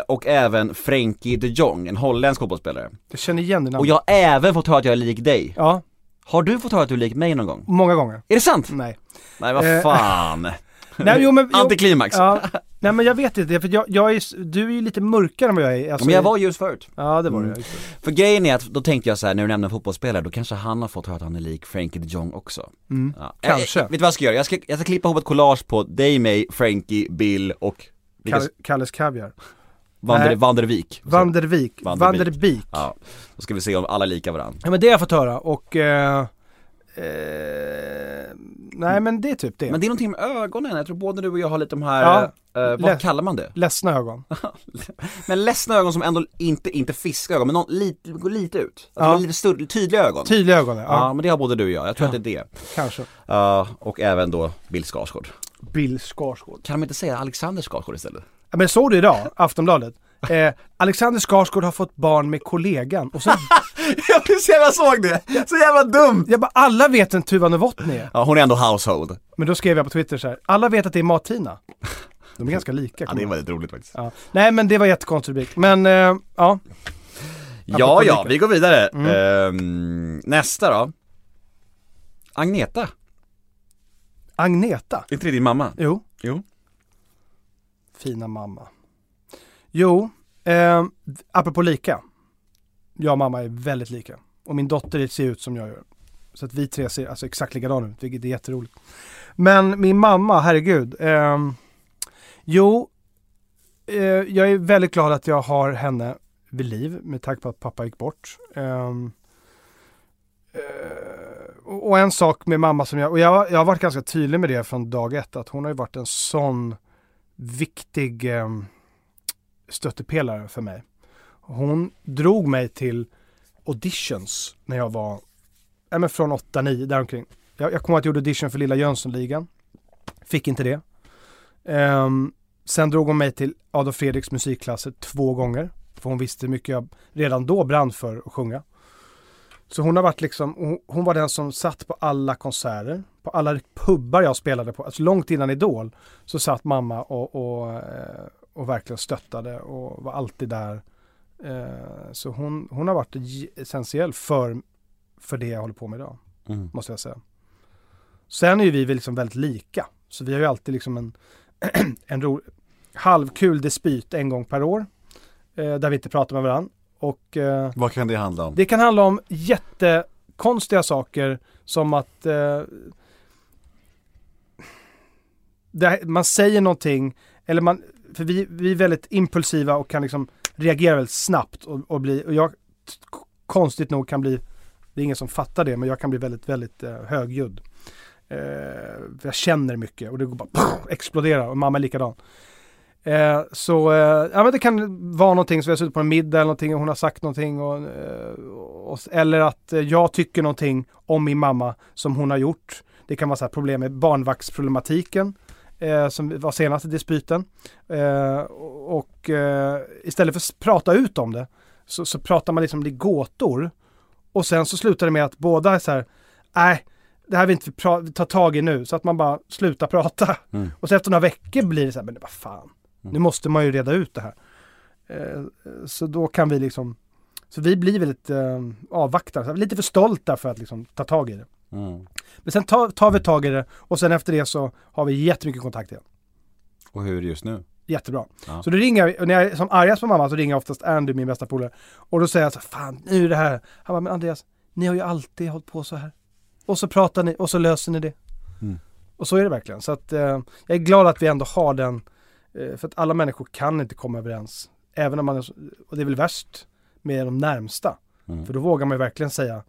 och 0.08 0.26
även 0.26 0.74
Frankie 0.74 1.36
de 1.36 1.46
Jong, 1.48 1.88
en 1.88 1.96
holländsk 1.96 2.38
fotbollsspelare. 2.40 2.90
jag 3.10 3.18
känner 3.20 3.42
igen 3.42 3.64
det 3.64 3.68
Och 3.68 3.72
namnet. 3.72 3.88
jag 3.88 3.94
har 3.94 4.04
även 4.34 4.54
fått 4.54 4.66
höra 4.66 4.78
att 4.78 4.84
jag 4.84 4.92
är 4.92 4.96
lik 4.96 5.24
dig. 5.24 5.52
Ja, 5.56 5.82
Har 6.24 6.42
du 6.42 6.58
fått 6.58 6.72
höra 6.72 6.82
att 6.82 6.88
du 6.88 6.94
är 6.94 6.98
lik 6.98 7.14
mig 7.14 7.34
någon 7.34 7.46
gång? 7.46 7.64
många 7.66 7.94
gånger. 7.94 8.14
Är 8.28 8.34
det 8.34 8.40
sant? 8.40 8.68
Nej. 8.72 8.98
Nej 9.38 9.52
vad 9.54 9.76
Eh, 9.76 9.82
fan. 9.82 10.42
Nej, 10.96 11.16
jo, 11.20 11.32
men, 11.32 11.50
jo, 11.52 11.58
Antiklimax. 11.58 12.16
Ja, 12.16 12.40
nej 12.80 12.92
men 12.92 13.06
jag 13.06 13.14
vet 13.14 13.38
inte, 13.38 13.60
för 13.60 13.68
jag, 13.68 13.84
jag 13.88 14.14
är, 14.14 14.44
du 14.44 14.66
är 14.66 14.70
ju 14.70 14.80
lite 14.80 15.00
mörkare 15.00 15.48
än 15.48 15.54
vad 15.54 15.64
jag 15.64 15.76
är. 15.78 15.92
Alltså, 15.92 16.06
Men 16.06 16.14
jag 16.14 16.22
var 16.22 16.36
ljus 16.36 16.56
förut. 16.58 16.88
Ja 16.96 17.22
det 17.22 17.30
var 17.30 17.40
Mm. 17.40 17.54
det. 17.54 17.62
För 18.02 18.10
grejen 18.10 18.46
är 18.46 18.54
att, 18.54 18.62
då 18.62 18.80
tänkte 18.80 19.08
jag 19.08 19.18
så 19.18 19.26
här 19.26 19.34
när 19.34 19.42
du 19.42 19.48
nämnde 19.48 19.68
fotbollsspelare, 19.70 20.22
då 20.22 20.30
kanske 20.30 20.54
han 20.54 20.82
har 20.82 20.88
fått 20.88 21.06
höra 21.06 21.16
att 21.16 21.22
han 21.22 21.36
är 21.36 21.40
lik 21.40 21.66
Frankie 21.66 22.02
de 22.02 22.08
Jong 22.08 22.32
också. 22.32 22.70
Mm. 22.90 23.14
Ja. 23.18 23.34
Kanske. 23.40 23.80
Eh, 23.80 23.84
vet 23.84 23.92
du 23.92 23.98
vad 23.98 24.06
jag 24.06 24.14
ska 24.14 24.24
göra? 24.24 24.34
Jag 24.34 24.46
ska, 24.46 24.56
jag 24.66 24.78
ska 24.78 24.84
klippa 24.84 25.08
ihop 25.08 25.18
ett 25.18 25.24
collage 25.24 25.66
på 25.66 25.82
dig, 25.82 26.18
mig, 26.18 26.46
Frankie, 26.52 27.10
Bill 27.10 27.52
och 27.58 27.86
Kalles 28.62 28.90
Kaviar. 28.90 29.32
Vander. 30.04 30.36
Vandervik. 30.36 31.00
Van 31.04 31.32
der 31.32 31.46
Beek. 31.46 31.80
Van 31.82 31.98
Van 31.98 32.12
der 32.12 32.24
der 32.24 32.30
Beek. 32.32 32.40
Beek. 32.40 32.64
Ja, 32.70 32.94
då 33.36 33.42
ska 33.42 33.54
vi 33.54 33.60
se 33.60 33.76
om 33.76 33.84
alla 33.86 34.04
är 34.04 34.08
lika 34.08 34.32
varandra. 34.32 34.58
Ja 34.62 34.70
men 34.70 34.80
det 34.80 34.86
har 34.86 34.90
jag 34.92 35.00
fått 35.00 35.10
höra 35.10 35.38
och 35.38 35.76
eh, 35.76 36.26
eh, 36.94 38.36
Nej 38.74 39.00
men 39.00 39.20
det 39.20 39.30
är 39.30 39.34
typ 39.34 39.58
det. 39.58 39.70
Men 39.70 39.80
det 39.80 39.86
är 39.86 39.88
någonting 39.88 40.10
med 40.10 40.20
ögonen, 40.20 40.76
jag 40.76 40.86
tror 40.86 40.96
både 40.96 41.22
du 41.22 41.28
och 41.28 41.38
jag 41.38 41.48
har 41.48 41.58
lite 41.58 41.70
de 41.70 41.82
här, 41.82 42.32
Ja. 42.54 42.62
eh, 42.72 42.76
vad 42.78 43.00
kallar 43.00 43.22
man 43.22 43.36
det? 43.36 43.50
Ledsna 43.54 43.92
ögon. 43.96 44.24
Men 45.28 45.44
ledsna 45.44 45.74
ögon 45.76 45.92
som 45.92 46.02
ändå 46.02 46.24
inte, 46.38 46.70
inte 46.70 46.92
fiskögon, 46.92 47.46
men 47.46 47.54
någon, 47.54 47.66
lite, 47.74 48.10
går 48.12 48.30
lite 48.30 48.58
ut. 48.58 48.90
Alltså 48.94 49.12
Ja. 49.12 49.18
lite 49.18 49.32
större, 49.32 49.66
tydliga 49.66 50.04
ögon. 50.04 50.26
Tydliga 50.26 50.58
ögon 50.58 50.76
ja. 50.76 50.82
Ja, 50.88 51.12
men 51.14 51.22
det 51.22 51.28
har 51.28 51.36
både 51.36 51.54
du 51.54 51.64
och 51.64 51.70
jag, 51.70 51.88
jag 51.88 51.96
tror 51.96 52.08
Ja. 52.12 52.16
att 52.16 52.24
det 52.24 52.30
är 52.30 52.34
det. 52.38 52.44
Kanske. 52.74 53.02
Ja, 53.26 53.68
och 53.78 54.00
även 54.00 54.30
då 54.30 54.50
Bill 54.68 54.84
Skarsgård. 54.84 55.28
Bill 55.60 55.98
Skarsgård. 56.00 56.62
Kan 56.64 56.80
de 56.80 56.82
inte 56.84 56.94
säga 56.94 57.18
Alexander 57.18 57.62
Skarsgård 57.62 57.94
istället? 57.94 58.22
Ja, 58.50 58.56
men 58.58 58.68
såg 58.68 58.90
du 58.90 58.96
idag, 58.98 59.16
Aftonbladet? 59.36 59.94
Eh, 60.30 60.54
Alexander 60.76 61.20
Skarsgård 61.20 61.64
har 61.64 61.72
fått 61.72 61.96
barn 61.96 62.30
med 62.30 62.44
kollegan 62.44 63.08
och 63.08 63.22
så, 63.22 63.30
jag 64.08 64.24
precis 64.24 64.48
jag 64.48 64.74
såg 64.74 65.02
det! 65.02 65.20
Så 65.48 65.56
jävla 65.56 65.84
dumt! 65.84 66.24
jag 66.28 66.40
bara, 66.40 66.50
alla 66.54 66.88
vet 66.88 67.14
vem 67.14 67.22
Tuva 67.22 67.48
Novotny 67.48 67.96
är. 67.96 68.10
Ja, 68.14 68.24
hon 68.24 68.38
är 68.38 68.42
ändå 68.42 68.54
household. 68.54 69.18
Men 69.36 69.46
då 69.46 69.54
skrev 69.54 69.76
jag 69.76 69.86
på 69.86 69.90
Twitter 69.90 70.18
så 70.18 70.28
här, 70.28 70.38
alla 70.46 70.68
vet 70.68 70.86
att 70.86 70.92
det 70.92 70.98
är 70.98 71.02
Mat-Tina. 71.02 71.58
De 72.36 72.48
är 72.48 72.52
ganska 72.52 72.72
lika. 72.72 73.04
Ja, 73.04 73.12
det 73.14 73.22
ihåg. 73.22 73.30
väldigt 73.30 73.48
roligt 73.48 73.70
faktiskt. 73.70 73.94
ja. 73.96 74.10
Nej 74.32 74.52
men 74.52 74.68
det 74.68 74.78
var 74.78 74.86
jättekonstig 74.86 75.30
rubrik. 75.30 75.56
Men 75.56 75.86
eh, 75.86 76.16
ja, 76.36 76.58
Ja, 77.66 78.02
ja, 78.04 78.26
vi 78.28 78.38
går 78.38 78.48
vidare. 78.48 78.88
Ehm, 78.88 80.20
nästa 80.24 80.70
då. 80.70 80.92
Agneta. 82.32 82.88
Agneta? 84.36 85.04
Är 85.08 85.12
inte 85.14 85.26
det 85.26 85.30
din 85.30 85.42
mamma? 85.42 85.72
Jo. 85.78 86.04
Jo. 86.22 86.42
Fina 87.98 88.28
mamma. 88.28 88.68
Jo, 89.74 90.10
eh, 90.44 90.84
apropå 91.32 91.62
lika. 91.62 92.00
Jag 92.94 93.12
och 93.12 93.18
mamma 93.18 93.42
är 93.42 93.48
väldigt 93.48 93.90
lika. 93.90 94.18
Och 94.44 94.56
min 94.56 94.68
dotter 94.68 95.06
ser 95.06 95.24
ut 95.24 95.40
som 95.40 95.56
jag 95.56 95.68
gör. 95.68 95.82
Så 96.34 96.46
att 96.46 96.54
vi 96.54 96.68
tre 96.68 96.88
ser 96.88 97.06
alltså 97.06 97.26
exakt 97.26 97.54
likadana 97.54 97.88
ut, 97.88 98.02
vilket 98.02 98.24
är 98.24 98.28
jätteroligt. 98.28 98.74
Men 99.34 99.80
min 99.80 99.98
mamma, 99.98 100.40
herregud. 100.40 100.94
Eh, 101.00 101.38
jo, 102.44 102.88
eh, 103.86 103.96
jag 104.04 104.50
är 104.50 104.58
väldigt 104.58 104.94
glad 104.94 105.12
att 105.12 105.26
jag 105.26 105.42
har 105.42 105.72
henne 105.72 106.14
vid 106.50 106.66
liv 106.66 107.00
med 107.02 107.22
tanke 107.22 107.42
på 107.42 107.48
att 107.48 107.60
pappa 107.60 107.84
gick 107.84 107.98
bort. 107.98 108.38
Ehm, 108.54 109.12
eh, 110.52 111.64
och 111.64 111.88
och 111.88 111.98
en 111.98 112.10
sak 112.10 112.46
med 112.46 112.60
mamma 112.60 112.86
som 112.86 112.98
jag, 112.98 113.10
och 113.10 113.18
jag, 113.18 113.50
jag 113.50 113.58
har 113.58 113.64
varit 113.64 113.80
ganska 113.80 114.02
tydlig 114.02 114.40
med 114.40 114.50
det 114.50 114.64
från 114.64 114.90
dag 114.90 115.14
ett, 115.14 115.36
att 115.36 115.48
hon 115.48 115.64
har 115.64 115.70
ju 115.70 115.76
varit 115.76 115.96
en 115.96 116.06
sån 116.06 116.74
viktig 117.36 118.36
eh, 118.36 118.48
stöttepelare 119.72 120.48
för 120.48 120.62
mig. 120.62 120.82
Hon 121.40 121.90
drog 122.02 122.48
mig 122.48 122.68
till 122.68 123.06
auditions 123.66 124.56
när 124.64 124.76
jag 124.76 124.92
var, 124.92 125.20
ja 125.90 125.98
men 125.98 126.08
från 126.08 126.32
8-9 126.32 126.86
däromkring. 126.86 127.24
Jag, 127.56 127.72
jag 127.72 127.82
kommer 127.82 127.98
att 127.98 128.04
jag 128.04 128.10
gjorde 128.10 128.18
audition 128.18 128.50
för 128.50 128.58
Lilla 128.58 128.74
Jönssonligan. 128.74 129.48
Fick 130.24 130.48
inte 130.48 130.62
det. 130.64 130.80
Um, 131.64 132.32
sen 132.64 132.90
drog 132.90 133.06
hon 133.06 133.18
mig 133.18 133.32
till 133.32 133.54
Adolf 133.70 133.96
Fredriks 133.96 134.30
musikklasser 134.30 134.90
två 134.90 135.34
gånger. 135.34 135.70
För 135.94 136.10
hon 136.10 136.18
visste 136.18 136.46
hur 136.46 136.50
mycket 136.50 136.68
jag 136.68 136.88
redan 137.12 137.46
då 137.46 137.64
brann 137.64 137.92
för 137.92 138.22
att 138.26 138.32
sjunga. 138.32 138.62
Så 139.68 139.82
hon 139.82 139.96
har 139.96 140.02
varit 140.02 140.20
liksom, 140.20 140.54
hon, 140.54 140.78
hon 140.86 141.04
var 141.04 141.14
den 141.14 141.28
som 141.28 141.52
satt 141.52 141.86
på 141.86 141.96
alla 142.00 142.34
konserter, 142.34 143.02
på 143.22 143.30
alla 143.30 143.60
pubbar 143.74 144.22
jag 144.22 144.36
spelade 144.36 144.72
på, 144.72 144.84
alltså 144.84 145.02
långt 145.02 145.30
innan 145.30 145.50
Idol, 145.50 145.96
så 146.24 146.38
satt 146.38 146.64
mamma 146.64 147.02
och, 147.02 147.34
och, 147.34 147.72
eh, 147.72 148.26
och 148.52 148.68
verkligen 148.68 148.98
stöttade 148.98 149.60
och 149.60 150.04
var 150.04 150.12
alltid 150.12 150.48
där. 150.48 150.82
Eh, 151.44 152.12
Så 152.12 152.30
hon, 152.30 152.68
hon 152.70 152.88
har 152.88 152.94
varit 152.94 153.16
essentiell 153.56 154.12
för, 154.12 154.56
för 155.20 155.36
det 155.38 155.46
jag 155.46 155.60
håller 155.60 155.74
på 155.74 155.88
med 155.88 155.96
idag, 155.96 156.16
Mm. 156.48 156.70
måste 156.72 156.92
jag 156.92 157.00
säga. 157.00 157.20
Sen 158.28 158.60
är 158.60 158.64
ju 158.64 158.70
vi 158.70 158.94
liksom 158.94 159.14
väldigt 159.14 159.34
lika, 159.34 159.86
så 160.08 160.24
vi 160.24 160.32
har 160.32 160.40
ju 160.40 160.46
alltid 160.46 160.72
liksom 160.72 160.96
en, 160.96 161.12
en 162.06 162.22
ro, 162.22 162.40
halvkul 162.94 163.60
dispyt 163.60 164.14
en 164.14 164.28
gång 164.28 164.44
per 164.44 164.62
år, 164.62 164.86
eh, 165.54 165.74
där 165.74 165.90
vi 165.90 165.96
inte 165.96 166.08
pratar 166.08 166.36
med 166.36 166.42
varandra. 166.42 166.70
Och 166.98 167.36
eh, 167.36 167.70
Vad 167.76 167.92
kan 167.92 168.08
det 168.08 168.16
handla 168.16 168.44
om? 168.46 168.54
det 168.54 168.64
kan 168.64 168.80
handla 168.80 169.02
om 169.02 169.20
jättekonstiga 169.28 170.82
saker 170.82 171.38
som 171.64 171.94
att 171.94 172.26
det, 175.70 176.00
man 176.04 176.24
säger 176.24 176.60
någonting, 176.60 177.16
eller 177.46 177.62
man, 177.62 177.82
för 178.14 178.24
vi, 178.24 178.46
vi 178.50 178.70
är 178.70 178.76
väldigt 178.76 179.06
impulsiva 179.10 179.76
och 179.76 179.90
kan 179.90 180.02
liksom 180.02 180.28
reagera 180.54 180.94
väldigt 180.94 181.10
snabbt 181.10 181.64
och, 181.64 181.80
och 181.90 182.00
bli, 182.00 182.24
och 182.26 182.34
jag 182.34 182.52
konstigt 183.46 183.90
nog 183.90 184.08
kan 184.08 184.20
bli, 184.20 184.40
det 184.94 185.00
är 185.00 185.04
ingen 185.04 185.16
som 185.16 185.28
fattar 185.28 185.64
det, 185.64 185.76
men 185.76 185.88
jag 185.88 186.00
kan 186.00 186.10
bli 186.10 186.18
väldigt, 186.18 186.48
väldigt 186.48 186.82
eh, 186.82 186.94
högljudd. 186.94 187.60
Eh, 188.28 188.38
jag 189.22 189.34
känner 189.34 189.76
mycket 189.76 190.10
och 190.10 190.18
det 190.18 190.26
går 190.26 190.36
bara 190.36 190.48
explodera 190.90 191.50
och 191.50 191.56
mamma 191.56 191.78
är 191.78 191.82
likadan. 191.82 192.14
Eh, 193.04 193.40
så, 193.52 193.92
eh, 193.92 194.30
ja 194.32 194.42
men 194.42 194.52
det 194.52 194.58
kan 194.58 195.16
vara 195.16 195.34
någonting 195.34 195.62
som 195.62 195.70
vi 195.70 195.72
har 195.72 195.76
suttit 195.76 195.94
på 195.94 196.00
en 196.00 196.08
middag 196.08 196.38
eller 196.38 196.44
någonting 196.44 196.74
och 196.74 196.78
hon 196.78 196.88
har 196.88 196.94
sagt 196.94 197.22
någonting 197.22 197.60
och, 197.60 197.76
eh, 197.76 198.32
och, 198.84 198.98
eller 199.10 199.40
att 199.40 199.72
eh, 199.72 199.80
jag 199.80 200.12
tycker 200.12 200.42
någonting 200.42 200.88
om 200.92 201.24
min 201.24 201.38
mamma 201.38 201.74
som 201.94 202.16
hon 202.16 202.30
har 202.30 202.38
gjort. 202.38 202.82
Det 203.06 203.16
kan 203.16 203.28
vara 203.28 203.36
så 203.36 203.44
här 203.44 203.50
problem 203.50 203.80
med 203.80 203.92
barnvaktsproblematiken 203.92 205.34
eh, 205.82 206.08
som 206.08 206.38
var 206.38 206.52
senaste 206.52 206.88
dispyten. 206.88 207.44
Eh, 207.88 208.38
och 208.86 209.30
eh, 209.30 209.80
istället 210.04 210.34
för 210.34 210.40
att 210.40 210.58
prata 210.58 210.94
ut 210.94 211.18
om 211.18 211.32
det 211.32 211.46
så, 211.86 212.04
så 212.04 212.18
pratar 212.18 212.52
man 212.52 212.62
liksom 212.62 212.86
i 212.86 212.90
gåtor 212.90 213.70
och 214.32 214.46
sen 214.46 214.66
så 214.66 214.76
slutar 214.76 215.06
det 215.06 215.10
med 215.10 215.24
att 215.24 215.38
båda 215.38 215.74
är 215.74 215.78
så 215.78 215.90
här, 215.90 216.06
nej, 216.54 216.84
det 217.26 217.36
här 217.36 217.46
vill 217.46 217.54
inte 217.54 218.00
vi 218.02 218.12
ta 218.12 218.24
tag 218.24 218.56
i 218.56 218.62
nu, 218.62 218.84
så 218.84 218.96
att 218.96 219.04
man 219.04 219.16
bara 219.16 219.38
slutar 219.48 219.86
prata. 219.86 220.36
Mm. 220.50 220.70
Och 220.80 220.88
så 220.88 220.94
efter 220.94 221.10
några 221.10 221.20
veckor 221.20 221.62
blir 221.62 221.86
det 221.86 221.92
så 221.92 221.98
här, 221.98 222.06
men 222.06 222.18
vad 222.20 222.30
fan, 222.30 222.70
nu 223.00 223.18
måste 223.18 223.48
man 223.48 223.64
ju 223.64 223.72
reda 223.72 223.92
ut 223.92 224.14
det 224.14 224.20
här. 224.20 224.34
Eh, 225.06 225.42
så 225.86 226.06
då 226.06 226.26
kan 226.26 226.48
vi 226.48 226.58
liksom, 226.58 226.96
så 227.48 227.60
vi 227.60 227.76
blir 227.76 227.98
väldigt 227.98 228.30
eh, 228.30 228.60
avvaktande, 228.90 229.54
lite 229.54 229.76
för 229.76 229.82
stolta 229.82 230.36
för 230.36 230.48
att 230.48 230.58
liksom 230.58 230.84
ta 230.84 231.04
tag 231.04 231.30
i 231.30 231.32
det. 231.32 231.46
Mm. 231.72 232.06
Men 232.38 232.52
sen 232.52 232.64
tar, 232.64 232.88
tar 232.88 233.10
vi 233.10 233.20
tag 233.20 233.44
i 233.44 233.48
det 233.48 233.64
och 233.72 234.00
sen 234.00 234.12
efter 234.12 234.32
det 234.32 234.46
så 234.46 234.70
har 234.76 235.04
vi 235.04 235.14
jättemycket 235.14 235.62
kontakt 235.62 235.92
igen. 235.92 236.04
Och 236.92 237.02
hur 237.02 237.16
är 237.16 237.20
det 237.20 237.26
just 237.26 237.44
nu? 237.44 237.64
Jättebra. 237.86 238.24
Ja. 238.46 238.62
Så 238.62 238.70
då 238.70 238.76
ringer 238.76 239.06
jag, 239.06 239.28
när 239.28 239.34
jag 239.34 239.52
är 239.52 239.56
som 239.56 239.68
argast 239.70 240.00
på 240.00 240.06
mamma 240.06 240.28
så 240.28 240.36
ringer 240.36 240.52
jag 240.52 240.58
oftast 240.58 240.82
Andy, 240.82 241.14
min 241.14 241.26
bästa 241.26 241.46
polare. 241.46 241.70
Och 241.96 242.20
då 242.20 242.28
säger 242.28 242.46
jag 242.46 242.52
så 242.52 242.58
här, 242.58 242.66
fan 242.66 243.02
nu 243.04 243.24
är 243.24 243.28
det 243.28 243.36
här. 243.36 243.60
Han 243.82 243.94
bara, 243.94 244.00
men 244.00 244.12
Andreas, 244.12 244.44
ni 244.74 244.86
har 244.86 244.94
ju 244.94 245.00
alltid 245.00 245.48
hållit 245.48 245.66
på 245.66 245.84
så 245.84 245.96
här. 245.96 246.12
Och 246.66 246.78
så 246.78 246.88
pratar 246.88 247.22
ni 247.22 247.36
och 247.38 247.50
så 247.50 247.58
löser 247.58 247.92
ni 247.92 248.00
det. 248.00 248.12
Mm. 248.62 248.78
Och 249.16 249.28
så 249.28 249.36
är 249.36 249.42
det 249.42 249.48
verkligen. 249.48 249.80
Så 249.80 249.92
att 249.92 250.12
eh, 250.12 250.20
jag 250.66 250.76
är 250.76 250.76
glad 250.76 251.06
att 251.06 251.22
vi 251.22 251.26
ändå 251.26 251.44
har 251.44 251.74
den. 251.74 252.02
Eh, 252.54 252.76
för 252.76 252.88
att 252.88 252.94
alla 252.96 253.14
människor 253.14 253.48
kan 253.52 253.80
inte 253.80 253.94
komma 253.94 254.18
överens. 254.18 254.70
Även 254.94 255.18
om 255.18 255.26
man 255.26 255.36
är, 255.36 255.50
och 255.88 255.96
det 255.96 256.02
är 256.02 256.04
väl 256.06 256.16
värst 256.16 256.66
med 257.02 257.26
de 257.26 257.38
närmsta. 257.38 257.98
Mm. 258.28 258.46
För 258.46 258.52
då 258.52 258.60
vågar 258.60 258.86
man 258.86 258.94
ju 258.94 258.98
verkligen 258.98 259.30
säga, 259.30 259.64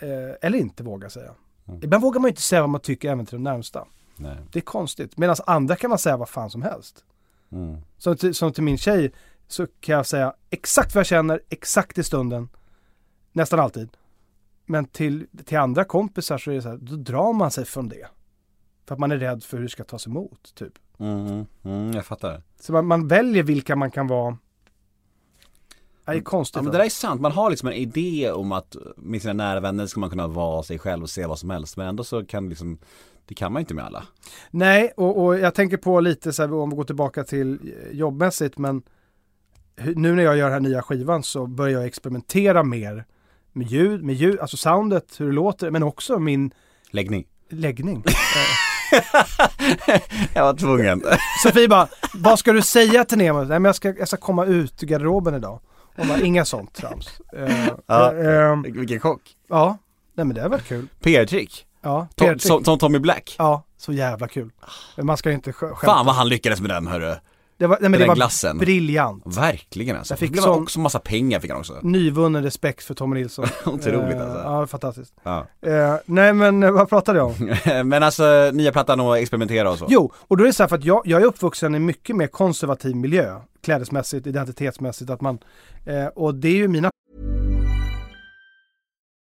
eh, 0.00 0.34
eller 0.42 0.58
inte 0.58 0.82
våga 0.82 1.10
säga. 1.10 1.34
Mm. 1.68 1.80
Ibland 1.82 2.02
vågar 2.02 2.20
man 2.20 2.28
ju 2.28 2.32
inte 2.32 2.42
säga 2.42 2.60
vad 2.60 2.70
man 2.70 2.80
tycker 2.80 3.10
även 3.10 3.26
till 3.26 3.36
de 3.36 3.42
närmsta. 3.42 3.86
Nej. 4.16 4.36
Det 4.52 4.58
är 4.58 4.62
konstigt. 4.62 5.18
Medan 5.18 5.36
andra 5.46 5.76
kan 5.76 5.90
man 5.90 5.98
säga 5.98 6.16
vad 6.16 6.28
fan 6.28 6.50
som 6.50 6.62
helst. 6.62 7.04
Mm. 7.52 7.76
Som 7.98 8.16
till, 8.16 8.34
som 8.34 8.52
till 8.52 8.62
min 8.62 8.78
tjej 8.78 9.12
så 9.48 9.66
kan 9.80 9.94
jag 9.96 10.06
säga 10.06 10.34
exakt 10.50 10.94
vad 10.94 11.00
jag 11.00 11.06
känner, 11.06 11.40
exakt 11.48 11.98
i 11.98 12.02
stunden. 12.02 12.48
Nästan 13.32 13.60
alltid. 13.60 13.88
Men 14.66 14.84
till, 14.84 15.26
till 15.44 15.58
andra 15.58 15.84
kompisar 15.84 16.38
så 16.38 16.50
är 16.50 16.54
det 16.54 16.62
så 16.62 16.68
här, 16.68 16.76
då 16.76 16.96
drar 16.96 17.32
man 17.32 17.50
sig 17.50 17.64
från 17.64 17.88
det. 17.88 18.06
För 18.86 18.94
att 18.94 18.98
man 18.98 19.12
är 19.12 19.16
rädd 19.16 19.44
för 19.44 19.56
hur 19.56 19.64
det 19.64 19.70
ska 19.70 19.84
tas 19.84 20.06
emot, 20.06 20.54
typ. 20.54 20.72
Mm. 20.98 21.46
Mm. 21.62 21.92
Jag 21.92 22.06
fattar. 22.06 22.42
Så 22.60 22.72
man, 22.72 22.86
man 22.86 23.08
väljer 23.08 23.42
vilka 23.42 23.76
man 23.76 23.90
kan 23.90 24.06
vara. 24.06 24.38
Ja, 26.06 26.12
Det 26.12 26.18
är 26.18 26.22
konstigt. 26.22 26.56
Ja, 26.56 26.62
men 26.62 26.72
det 26.72 26.78
där 26.78 26.84
är 26.84 26.88
sant, 26.88 27.20
man 27.20 27.32
har 27.32 27.50
liksom 27.50 27.68
en 27.68 27.74
idé 27.74 28.30
om 28.32 28.52
att 28.52 28.76
med 28.96 29.22
sina 29.22 29.32
nära 29.32 29.60
vänner 29.60 29.86
ska 29.86 30.00
man 30.00 30.10
kunna 30.10 30.26
vara 30.26 30.62
sig 30.62 30.78
själv 30.78 31.02
och 31.02 31.10
se 31.10 31.26
vad 31.26 31.38
som 31.38 31.50
helst 31.50 31.76
Men 31.76 31.86
ändå 31.86 32.04
så 32.04 32.24
kan 32.24 32.48
liksom 32.48 32.78
Det 33.26 33.34
kan 33.34 33.52
man 33.52 33.60
inte 33.60 33.74
med 33.74 33.84
alla 33.84 34.02
Nej, 34.50 34.92
och, 34.96 35.24
och 35.24 35.38
jag 35.38 35.54
tänker 35.54 35.76
på 35.76 36.00
lite 36.00 36.32
så 36.32 36.42
här, 36.42 36.52
om 36.54 36.70
vi 36.70 36.76
går 36.76 36.84
tillbaka 36.84 37.24
till 37.24 37.52
eh, 37.52 37.96
jobbmässigt, 37.96 38.58
men 38.58 38.82
nu 39.96 40.14
när 40.14 40.22
jag 40.22 40.36
gör 40.36 40.44
den 40.44 40.52
här 40.52 40.60
nya 40.70 40.82
skivan 40.82 41.22
så 41.22 41.46
börjar 41.46 41.78
jag 41.80 41.86
experimentera 41.86 42.62
mer 42.62 43.04
med 43.52 43.66
ljud, 43.66 44.04
med 44.04 44.14
ljud, 44.14 44.40
alltså 44.40 44.56
soundet, 44.56 45.20
hur 45.20 45.26
det 45.26 45.32
låter, 45.32 45.70
men 45.70 45.82
också 45.82 46.18
min 46.18 46.50
Läggning 46.90 47.26
läggning. 47.48 48.04
Eh, 49.88 50.00
Jag 50.34 50.42
var 50.44 50.54
tvungen 50.54 51.02
Sofie 51.42 51.68
bara, 51.68 51.88
vad 52.14 52.38
ska 52.38 52.52
du 52.52 52.62
säga 52.62 53.04
till 53.04 53.18
Nemo? 53.18 53.38
Nej 53.38 53.48
men 53.48 53.64
jag 53.64 53.74
ska, 53.76 53.94
jag 53.98 54.08
ska 54.08 54.16
komma 54.16 54.44
ut 54.44 54.82
ur 54.82 54.86
garderoben 54.86 55.34
idag. 55.34 55.60
Hon 55.96 56.08
bara, 56.08 56.20
inga 56.20 56.44
sånt 56.44 56.74
trams. 56.74 57.08
Eh, 57.36 57.66
Ja. 57.86 58.12
eh, 58.12 58.30
eh, 58.50 58.56
Vilken 58.62 59.00
chock 59.00 59.20
ja, 59.48 59.78
nej 60.14 60.26
men 60.26 60.34
det 60.34 60.48
varit 60.48 60.64
kul. 60.68 60.88
PR-trick 61.00 61.66
Ja, 61.82 62.06
Tom, 62.14 62.26
PR-trick. 62.28 62.42
som, 62.42 62.64
som 62.64 62.78
Tommy 62.78 62.98
Black 62.98 63.34
Ja, 63.38 63.62
så 63.76 63.92
jävla 63.92 64.28
kul. 64.28 64.50
Man 65.02 65.16
ska 65.16 65.28
ju 65.28 65.34
inte 65.34 65.50
sk- 65.50 65.54
skämta. 65.74 65.86
Fan 65.86 66.06
vad 66.06 66.14
han 66.14 66.28
lyckades 66.28 66.60
med 66.60 66.70
den 66.70 66.86
hörru 66.86 67.14
det 67.58 67.66
var, 67.66 67.78
nej, 67.80 67.82
men 67.82 67.92
det 67.92 67.98
den 67.98 68.08
var 68.08 68.14
glassen. 68.14 68.58
briljant. 68.58 69.36
Verkligen 69.38 69.96
alltså 69.96 70.12
Jag 70.12 70.18
fick 70.18 70.40
sån- 70.40 70.62
också 70.62 70.80
massa 70.80 70.98
pengar 70.98 71.40
fick 71.40 71.50
han 71.50 71.60
också 71.60 71.74
Nyvunnen 71.82 72.42
respekt 72.42 72.84
för 72.84 72.94
Tommy 72.94 73.14
Nilsson. 73.20 73.44
Otroligt 73.66 73.86
Eh, 74.16 74.22
alltså 74.22 74.38
Ja, 74.44 74.66
fantastiskt. 74.66 75.14
ja. 75.22 75.46
Eh, 75.62 75.94
nej 76.06 76.32
men 76.32 76.62
eh, 76.62 76.70
vad 76.70 76.88
pratade 76.88 77.18
jag 77.18 77.26
om? 77.26 77.56
Men 77.88 78.02
alltså 78.02 78.50
nya 78.52 78.72
plattan 78.72 79.00
och 79.00 79.18
experimentera 79.18 79.70
och 79.70 79.78
så 79.78 79.86
Jo, 79.88 80.12
och 80.16 80.36
då 80.36 80.44
är 80.44 80.46
det 80.46 80.52
så 80.52 80.62
här 80.62 80.68
för 80.68 80.76
att 80.76 80.84
jag, 80.84 81.02
jag 81.04 81.20
är 81.22 81.26
uppvuxen 81.26 81.74
i 81.74 81.78
mycket 81.78 82.16
mer 82.16 82.26
konservativ 82.26 82.96
miljö. 82.96 83.40
Klädesmässigt, 83.62 84.26
identitetsmässigt, 84.26 85.10
att 85.10 85.20
man... 85.20 85.38
Eh, 85.84 86.06
och 86.06 86.34
det 86.34 86.48
är 86.48 86.54
ju 86.56 86.68
mina 86.68 86.90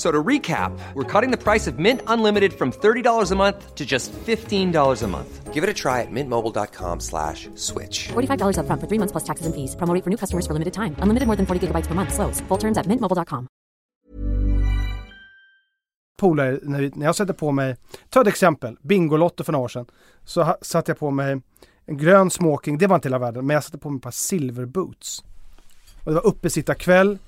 So 0.00 0.10
to 0.10 0.22
recap, 0.28 0.72
we're 0.94 1.04
cutting 1.04 1.30
the 1.30 1.36
price 1.36 1.66
of 1.66 1.78
Mint 1.78 2.00
Unlimited 2.06 2.54
from 2.54 2.72
$30 2.72 3.32
a 3.32 3.36
month 3.36 3.74
to 3.74 3.84
just 3.84 4.10
$15 4.12 5.02
a 5.02 5.06
month. 5.06 5.52
Give 5.52 5.62
it 5.62 5.68
a 5.68 5.74
try 5.74 6.00
at 6.00 6.10
mintmobile.com 6.10 7.00
slash 7.00 7.50
switch. 7.54 8.08
$45 8.08 8.56
upfront 8.56 8.80
for 8.80 8.88
three 8.88 8.96
months 8.96 9.12
plus 9.12 9.24
taxes 9.24 9.44
and 9.44 9.54
fees. 9.54 9.76
Promo 9.76 9.92
for 10.02 10.08
new 10.08 10.16
customers 10.16 10.46
for 10.46 10.54
limited 10.54 10.72
time. 10.72 10.96
Unlimited 11.04 11.26
more 11.26 11.36
than 11.36 11.44
40 11.44 11.66
gigabytes 11.66 11.86
per 11.86 11.94
month. 11.94 12.14
Slows. 12.14 12.40
Full 12.48 12.58
terms 12.58 12.78
at 12.78 12.86
mintmobile.com. 12.86 13.46
polare, 16.16 16.58
när, 16.62 16.90
när 16.94 17.06
jag 17.06 17.16
sätter 17.16 17.34
på 17.34 17.52
mig, 17.52 17.76
ta 18.08 18.20
ett 18.20 18.26
exempel, 18.26 18.76
Bingolotto 18.82 19.44
för 19.44 19.52
några 19.52 19.64
år 19.64 19.68
sedan. 19.68 19.86
Så 20.24 20.42
ha, 20.42 20.56
satte 20.62 20.90
jag 20.90 20.98
på 20.98 21.10
mig 21.10 21.40
en 21.86 21.96
grön 21.96 22.30
smoking, 22.30 22.78
det 22.78 22.86
var 22.86 22.96
inte 22.96 23.08
hela 23.08 23.18
världen, 23.18 23.46
men 23.46 23.54
jag 23.54 23.64
satte 23.64 23.78
på 23.78 23.90
mig 23.90 23.96
ett 23.96 24.02
par 24.02 24.10
silver 24.10 24.64
boots. 24.64 25.24
Och 26.04 26.10
det 26.10 26.14
var 26.14 26.26
uppesittarkväll, 26.26 27.18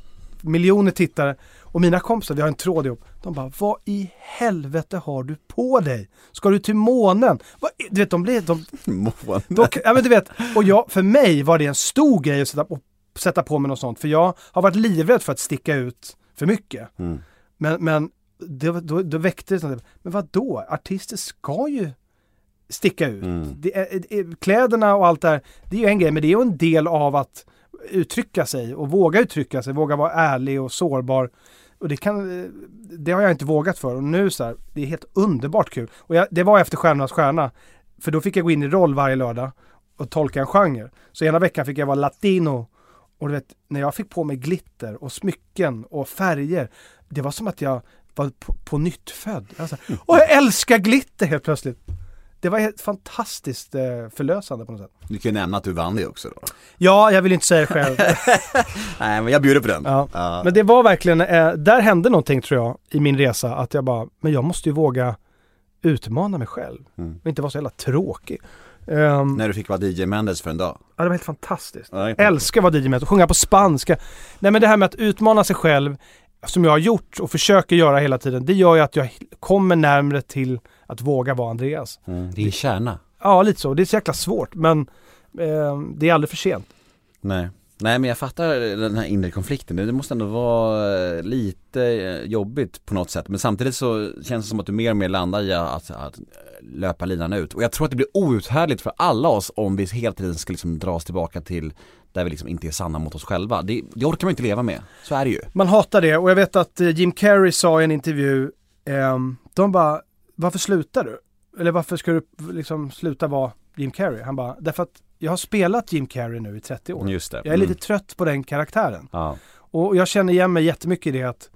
miljoner 0.43 0.91
tittare 0.91 1.37
och 1.73 1.81
mina 1.81 2.01
kompisar, 2.01 2.35
vi 2.35 2.41
har 2.41 2.49
en 2.49 2.55
tråd 2.55 2.87
ihop, 2.87 3.05
de 3.23 3.33
bara 3.33 3.53
vad 3.59 3.77
i 3.85 4.11
helvete 4.19 4.97
har 4.97 5.23
du 5.23 5.37
på 5.49 5.81
dig? 5.81 6.09
Ska 6.33 6.51
du 6.51 6.59
till 6.59 6.75
månen? 6.75 7.39
Är- 7.61 7.95
du 7.95 8.01
vet, 8.01 8.11
de 8.11 8.23
blev, 8.23 8.45
de, 8.45 8.65
Mån. 8.85 9.41
då, 9.49 9.67
ja 9.85 9.95
men 9.95 10.03
du 10.03 10.09
vet, 10.09 10.29
och 10.57 10.65
jag, 10.65 10.85
för 10.91 11.03
mig 11.03 11.43
var 11.43 11.59
det 11.59 11.67
en 11.67 11.75
stor 11.75 12.21
grej 12.21 12.43
att 12.43 12.49
sätta, 12.49 12.65
på- 12.65 12.81
sätta 13.19 13.43
på 13.43 13.59
mig 13.59 13.69
något 13.69 13.79
sånt. 13.79 13.99
För 14.01 14.09
jag 14.09 14.35
har 14.39 14.63
varit 14.63 14.77
livrädd 14.77 15.23
för 15.23 15.33
att 15.33 15.39
sticka 15.39 15.75
ut 15.75 16.17
för 16.35 16.47
mycket. 16.47 16.99
Mm. 16.99 17.19
Men, 17.57 17.85
men 17.85 18.11
det, 18.39 18.81
då, 18.81 19.03
då 19.03 19.19
väckte 19.19 19.55
det 19.55 19.61
sånt, 19.61 19.85
men 20.03 20.13
vad 20.13 20.29
då? 20.31 20.65
Artister 20.69 21.17
ska 21.17 21.69
ju 21.69 21.91
sticka 22.69 23.09
ut. 23.09 23.23
Mm. 23.25 23.55
Det 23.59 23.77
är, 23.77 24.35
kläderna 24.37 24.95
och 24.97 25.07
allt 25.07 25.21
det 25.21 25.29
här, 25.29 25.41
det 25.71 25.77
är 25.77 25.81
ju 25.81 25.87
en 25.87 25.99
grej, 25.99 26.11
men 26.11 26.23
det 26.23 26.29
är 26.29 26.37
ju 26.37 26.43
en 26.43 26.57
del 26.57 26.87
av 26.87 27.17
att 27.17 27.45
uttrycka 27.91 28.47
sig 28.47 28.75
och 28.75 28.91
våga 28.91 29.21
uttrycka 29.21 29.63
sig, 29.63 29.73
våga 29.73 29.97
vara 29.97 30.13
ärlig 30.13 30.63
och 30.63 30.73
sårbar. 30.73 31.31
Och 31.83 31.89
det, 31.89 31.97
kan, 31.97 32.53
det 32.99 33.13
har 33.13 33.23
jag 33.23 33.31
inte 33.31 33.45
vågat 33.45 33.79
för 33.79 33.95
och 33.95 34.03
nu 34.03 34.31
så 34.31 34.45
här, 34.45 34.57
det 34.73 34.83
är 34.83 34.87
helt 34.87 35.05
underbart 35.13 35.71
kul. 35.71 35.91
Och 35.97 36.15
jag, 36.15 36.27
det 36.31 36.43
var 36.43 36.61
efter 36.61 36.77
Stjärnornas 36.77 37.13
stjärna, 37.13 37.51
för 37.99 38.11
då 38.11 38.21
fick 38.21 38.37
jag 38.37 38.45
gå 38.45 38.51
in 38.51 38.63
i 38.63 38.69
roll 38.69 38.95
varje 38.95 39.17
lördag 39.17 39.51
och 39.97 40.11
tolka 40.11 40.41
en 40.41 40.47
genre. 40.47 40.91
Så 41.13 41.25
ena 41.25 41.39
veckan 41.39 41.67
fick 41.67 41.79
jag 41.79 41.87
vara 41.87 41.95
latino 41.95 42.67
och 43.19 43.29
du 43.29 43.35
vet, 43.35 43.47
när 43.69 43.81
jag 43.81 43.95
fick 43.95 44.11
på 44.11 44.25
mig 44.25 44.37
glitter 44.37 45.03
och 45.03 45.13
smycken 45.13 45.85
och 45.85 46.09
färger, 46.09 46.71
det 47.09 47.21
var 47.21 47.31
som 47.31 47.47
att 47.47 47.61
jag 47.61 47.83
var 48.15 48.31
på, 48.39 48.55
på 48.65 48.79
nytt 48.79 49.11
född. 49.11 49.47
Alltså, 49.57 49.77
och 50.07 50.17
jag 50.17 50.31
älskar 50.31 50.79
glitter 50.79 51.27
helt 51.27 51.45
plötsligt. 51.45 51.79
Det 52.43 52.49
var 52.49 52.59
helt 52.59 52.81
fantastiskt 52.81 53.75
eh, 53.75 53.81
förlösande 54.17 54.65
på 54.67 54.73
något 54.73 54.81
sätt. 54.81 54.91
Du 55.09 55.19
kan 55.19 55.29
ju 55.29 55.33
nämna 55.33 55.57
att 55.57 55.65
du 55.65 55.73
vann 55.73 55.97
det 55.97 56.07
också 56.07 56.29
då. 56.29 56.41
Ja, 56.79 57.13
jag 57.13 57.23
vill 57.23 57.33
inte 57.33 57.47
säga 57.47 57.61
det 57.61 57.67
själv. 57.67 57.97
Nej 59.01 59.23
men 59.23 59.33
jag 59.33 59.43
bjuder 59.43 59.61
på 59.61 59.67
den. 59.69 59.83
Ja. 59.85 60.09
Ja. 60.13 60.41
Men 60.45 60.55
det 60.55 60.63
var 60.63 60.83
verkligen, 60.83 61.21
eh, 61.21 61.53
där 61.53 61.81
hände 61.81 62.11
någonting 62.11 62.43
tror 62.43 62.61
jag 62.61 62.79
i 62.91 63.01
min 63.01 63.19
resa. 63.19 63.55
Att 63.55 63.75
jag 63.75 63.85
bara, 63.85 64.07
men 64.21 64.33
jag 64.33 64.45
måste 64.45 64.69
ju 64.69 64.73
våga 64.75 65.17
utmana 65.83 66.39
mig 66.39 66.47
själv. 66.47 66.79
Mm. 66.99 67.21
Och 67.23 67.27
inte 67.27 67.43
vara 67.43 67.51
så 67.51 67.59
jävla 67.59 67.71
tråkig. 67.71 68.41
Ehm, 68.87 69.35
När 69.37 69.49
du 69.49 69.55
fick 69.55 69.69
vara 69.69 69.81
DJ 69.81 70.07
Mendes 70.07 70.43
för 70.43 70.51
en 70.51 70.57
dag. 70.57 70.79
ja, 70.97 71.03
det 71.05 71.09
var 71.09 71.15
helt 71.15 71.25
fantastiskt. 71.25 71.89
Ja, 71.93 72.09
Älskar 72.11 72.61
att 72.61 72.73
vara 72.73 72.83
DJ 72.83 72.95
och 72.95 73.09
sjunga 73.09 73.27
på 73.27 73.35
spanska. 73.35 73.97
Nej 74.39 74.53
men 74.53 74.61
det 74.61 74.67
här 74.67 74.77
med 74.77 74.87
att 74.87 74.95
utmana 74.95 75.45
sig 75.45 75.57
själv, 75.57 75.97
som 76.47 76.65
jag 76.65 76.71
har 76.71 76.79
gjort 76.79 77.21
och 77.21 77.31
försöker 77.31 77.77
göra 77.77 77.99
hela 77.99 78.19
tiden, 78.19 78.47
det 78.47 78.53
gör 78.53 78.75
ju 78.75 78.81
att 78.81 78.97
jag 78.97 79.19
kommer 79.41 79.77
närmre 79.77 80.23
till 80.23 80.61
att 80.93 81.01
våga 81.01 81.35
vara 81.35 81.51
Andreas. 81.51 82.01
Mm. 82.05 82.31
Det 82.35 82.47
är 82.47 82.51
kärna. 82.51 82.99
Ja, 83.23 83.43
lite 83.43 83.61
så. 83.61 83.75
Det 83.75 83.83
är 83.83 83.85
så 83.85 83.97
jäkla 83.97 84.15
svårt, 84.15 84.55
men 84.55 84.81
eh, 85.39 85.81
det 85.97 86.09
är 86.09 86.15
aldrig 86.15 86.29
för 86.29 86.37
sent. 86.37 86.67
Nej. 87.21 87.49
Nej 87.79 87.99
men 87.99 88.09
jag 88.09 88.19
fattar 88.19 88.77
den 88.77 88.97
här 88.97 89.05
inre 89.05 89.31
konflikten, 89.31 89.77
det 89.77 89.93
måste 89.93 90.15
ändå 90.15 90.27
vara 90.27 91.17
eh, 91.17 91.23
lite 91.23 91.83
eh, 91.83 92.31
jobbigt 92.31 92.87
på 92.87 92.95
något 92.95 93.11
sätt 93.11 93.29
Men 93.29 93.39
samtidigt 93.39 93.75
så 93.75 94.11
känns 94.23 94.45
det 94.45 94.49
som 94.49 94.61
att 94.61 94.67
du 94.67 94.73
mer 94.73 94.91
och 94.91 94.97
mer 94.97 95.09
landar 95.09 95.43
i 95.43 95.53
att, 95.53 95.91
att 95.91 96.21
löpa 96.61 97.05
linan 97.05 97.33
ut 97.33 97.55
Och 97.55 97.63
jag 97.63 97.73
tror 97.73 97.85
att 97.85 97.91
det 97.91 97.97
blir 97.97 98.17
outhärdligt 98.17 98.81
för 98.81 98.93
alla 98.97 99.29
oss 99.29 99.53
om 99.57 99.77
vi 99.77 99.85
hela 99.85 100.15
tiden 100.15 100.35
ska 100.35 100.53
liksom 100.53 100.79
dras 100.79 101.05
tillbaka 101.05 101.41
till 101.41 101.73
där 102.13 102.25
vi 102.25 102.31
liksom 102.31 102.49
inte 102.49 102.67
är 102.67 102.71
sanna 102.71 102.99
mot 102.99 103.15
oss 103.15 103.25
själva 103.25 103.63
Det, 103.63 103.83
det 103.95 104.07
orkar 104.07 104.27
man 104.27 104.31
inte 104.31 104.43
leva 104.43 104.63
med, 104.63 104.81
så 105.03 105.15
är 105.15 105.25
det 105.25 105.31
ju 105.31 105.41
Man 105.53 105.69
hatar 105.69 106.01
det 106.01 106.17
och 106.17 106.31
jag 106.31 106.37
vet 106.37 106.57
att 106.57 106.81
eh, 106.81 106.91
Jim 106.91 107.13
Carrey 107.13 107.53
sa 107.53 107.81
i 107.81 107.85
en 107.85 107.91
intervju, 107.91 108.51
ehm, 108.85 109.37
de 109.55 109.73
bara, 109.73 110.01
varför 110.35 110.59
slutar 110.59 111.05
du? 111.05 111.21
Eller 111.61 111.71
varför 111.71 111.97
ska 111.97 112.13
du 112.13 112.23
liksom 112.53 112.91
sluta 112.91 113.27
vara 113.27 113.53
Jim 113.77 113.91
Carrey? 113.91 114.23
Han 114.23 114.37
bara, 114.37 114.57
därför 114.61 114.83
att 114.83 115.03
jag 115.19 115.33
har 115.33 115.37
spelat 115.37 115.93
Jim 115.93 116.07
Carrey 116.07 116.41
nu 116.41 116.57
i 116.57 116.61
30 116.61 116.93
år. 116.95 117.11
Just 117.11 117.33
det 117.33 117.41
Jag 117.45 117.53
är 117.53 117.57
lite 117.57 117.71
Mm. 117.73 117.79
trött 117.79 118.17
på 118.17 118.25
den 118.25 118.45
karaktären. 118.45 119.09
Ja, 119.13 119.37
Och 119.55 119.97
jag 119.97 120.09
känner 120.09 120.33
igen 120.33 120.53
mig 120.53 120.65
jättemycket 120.65 121.15
i 121.15 121.19
det 121.19 121.23
att 121.25 121.51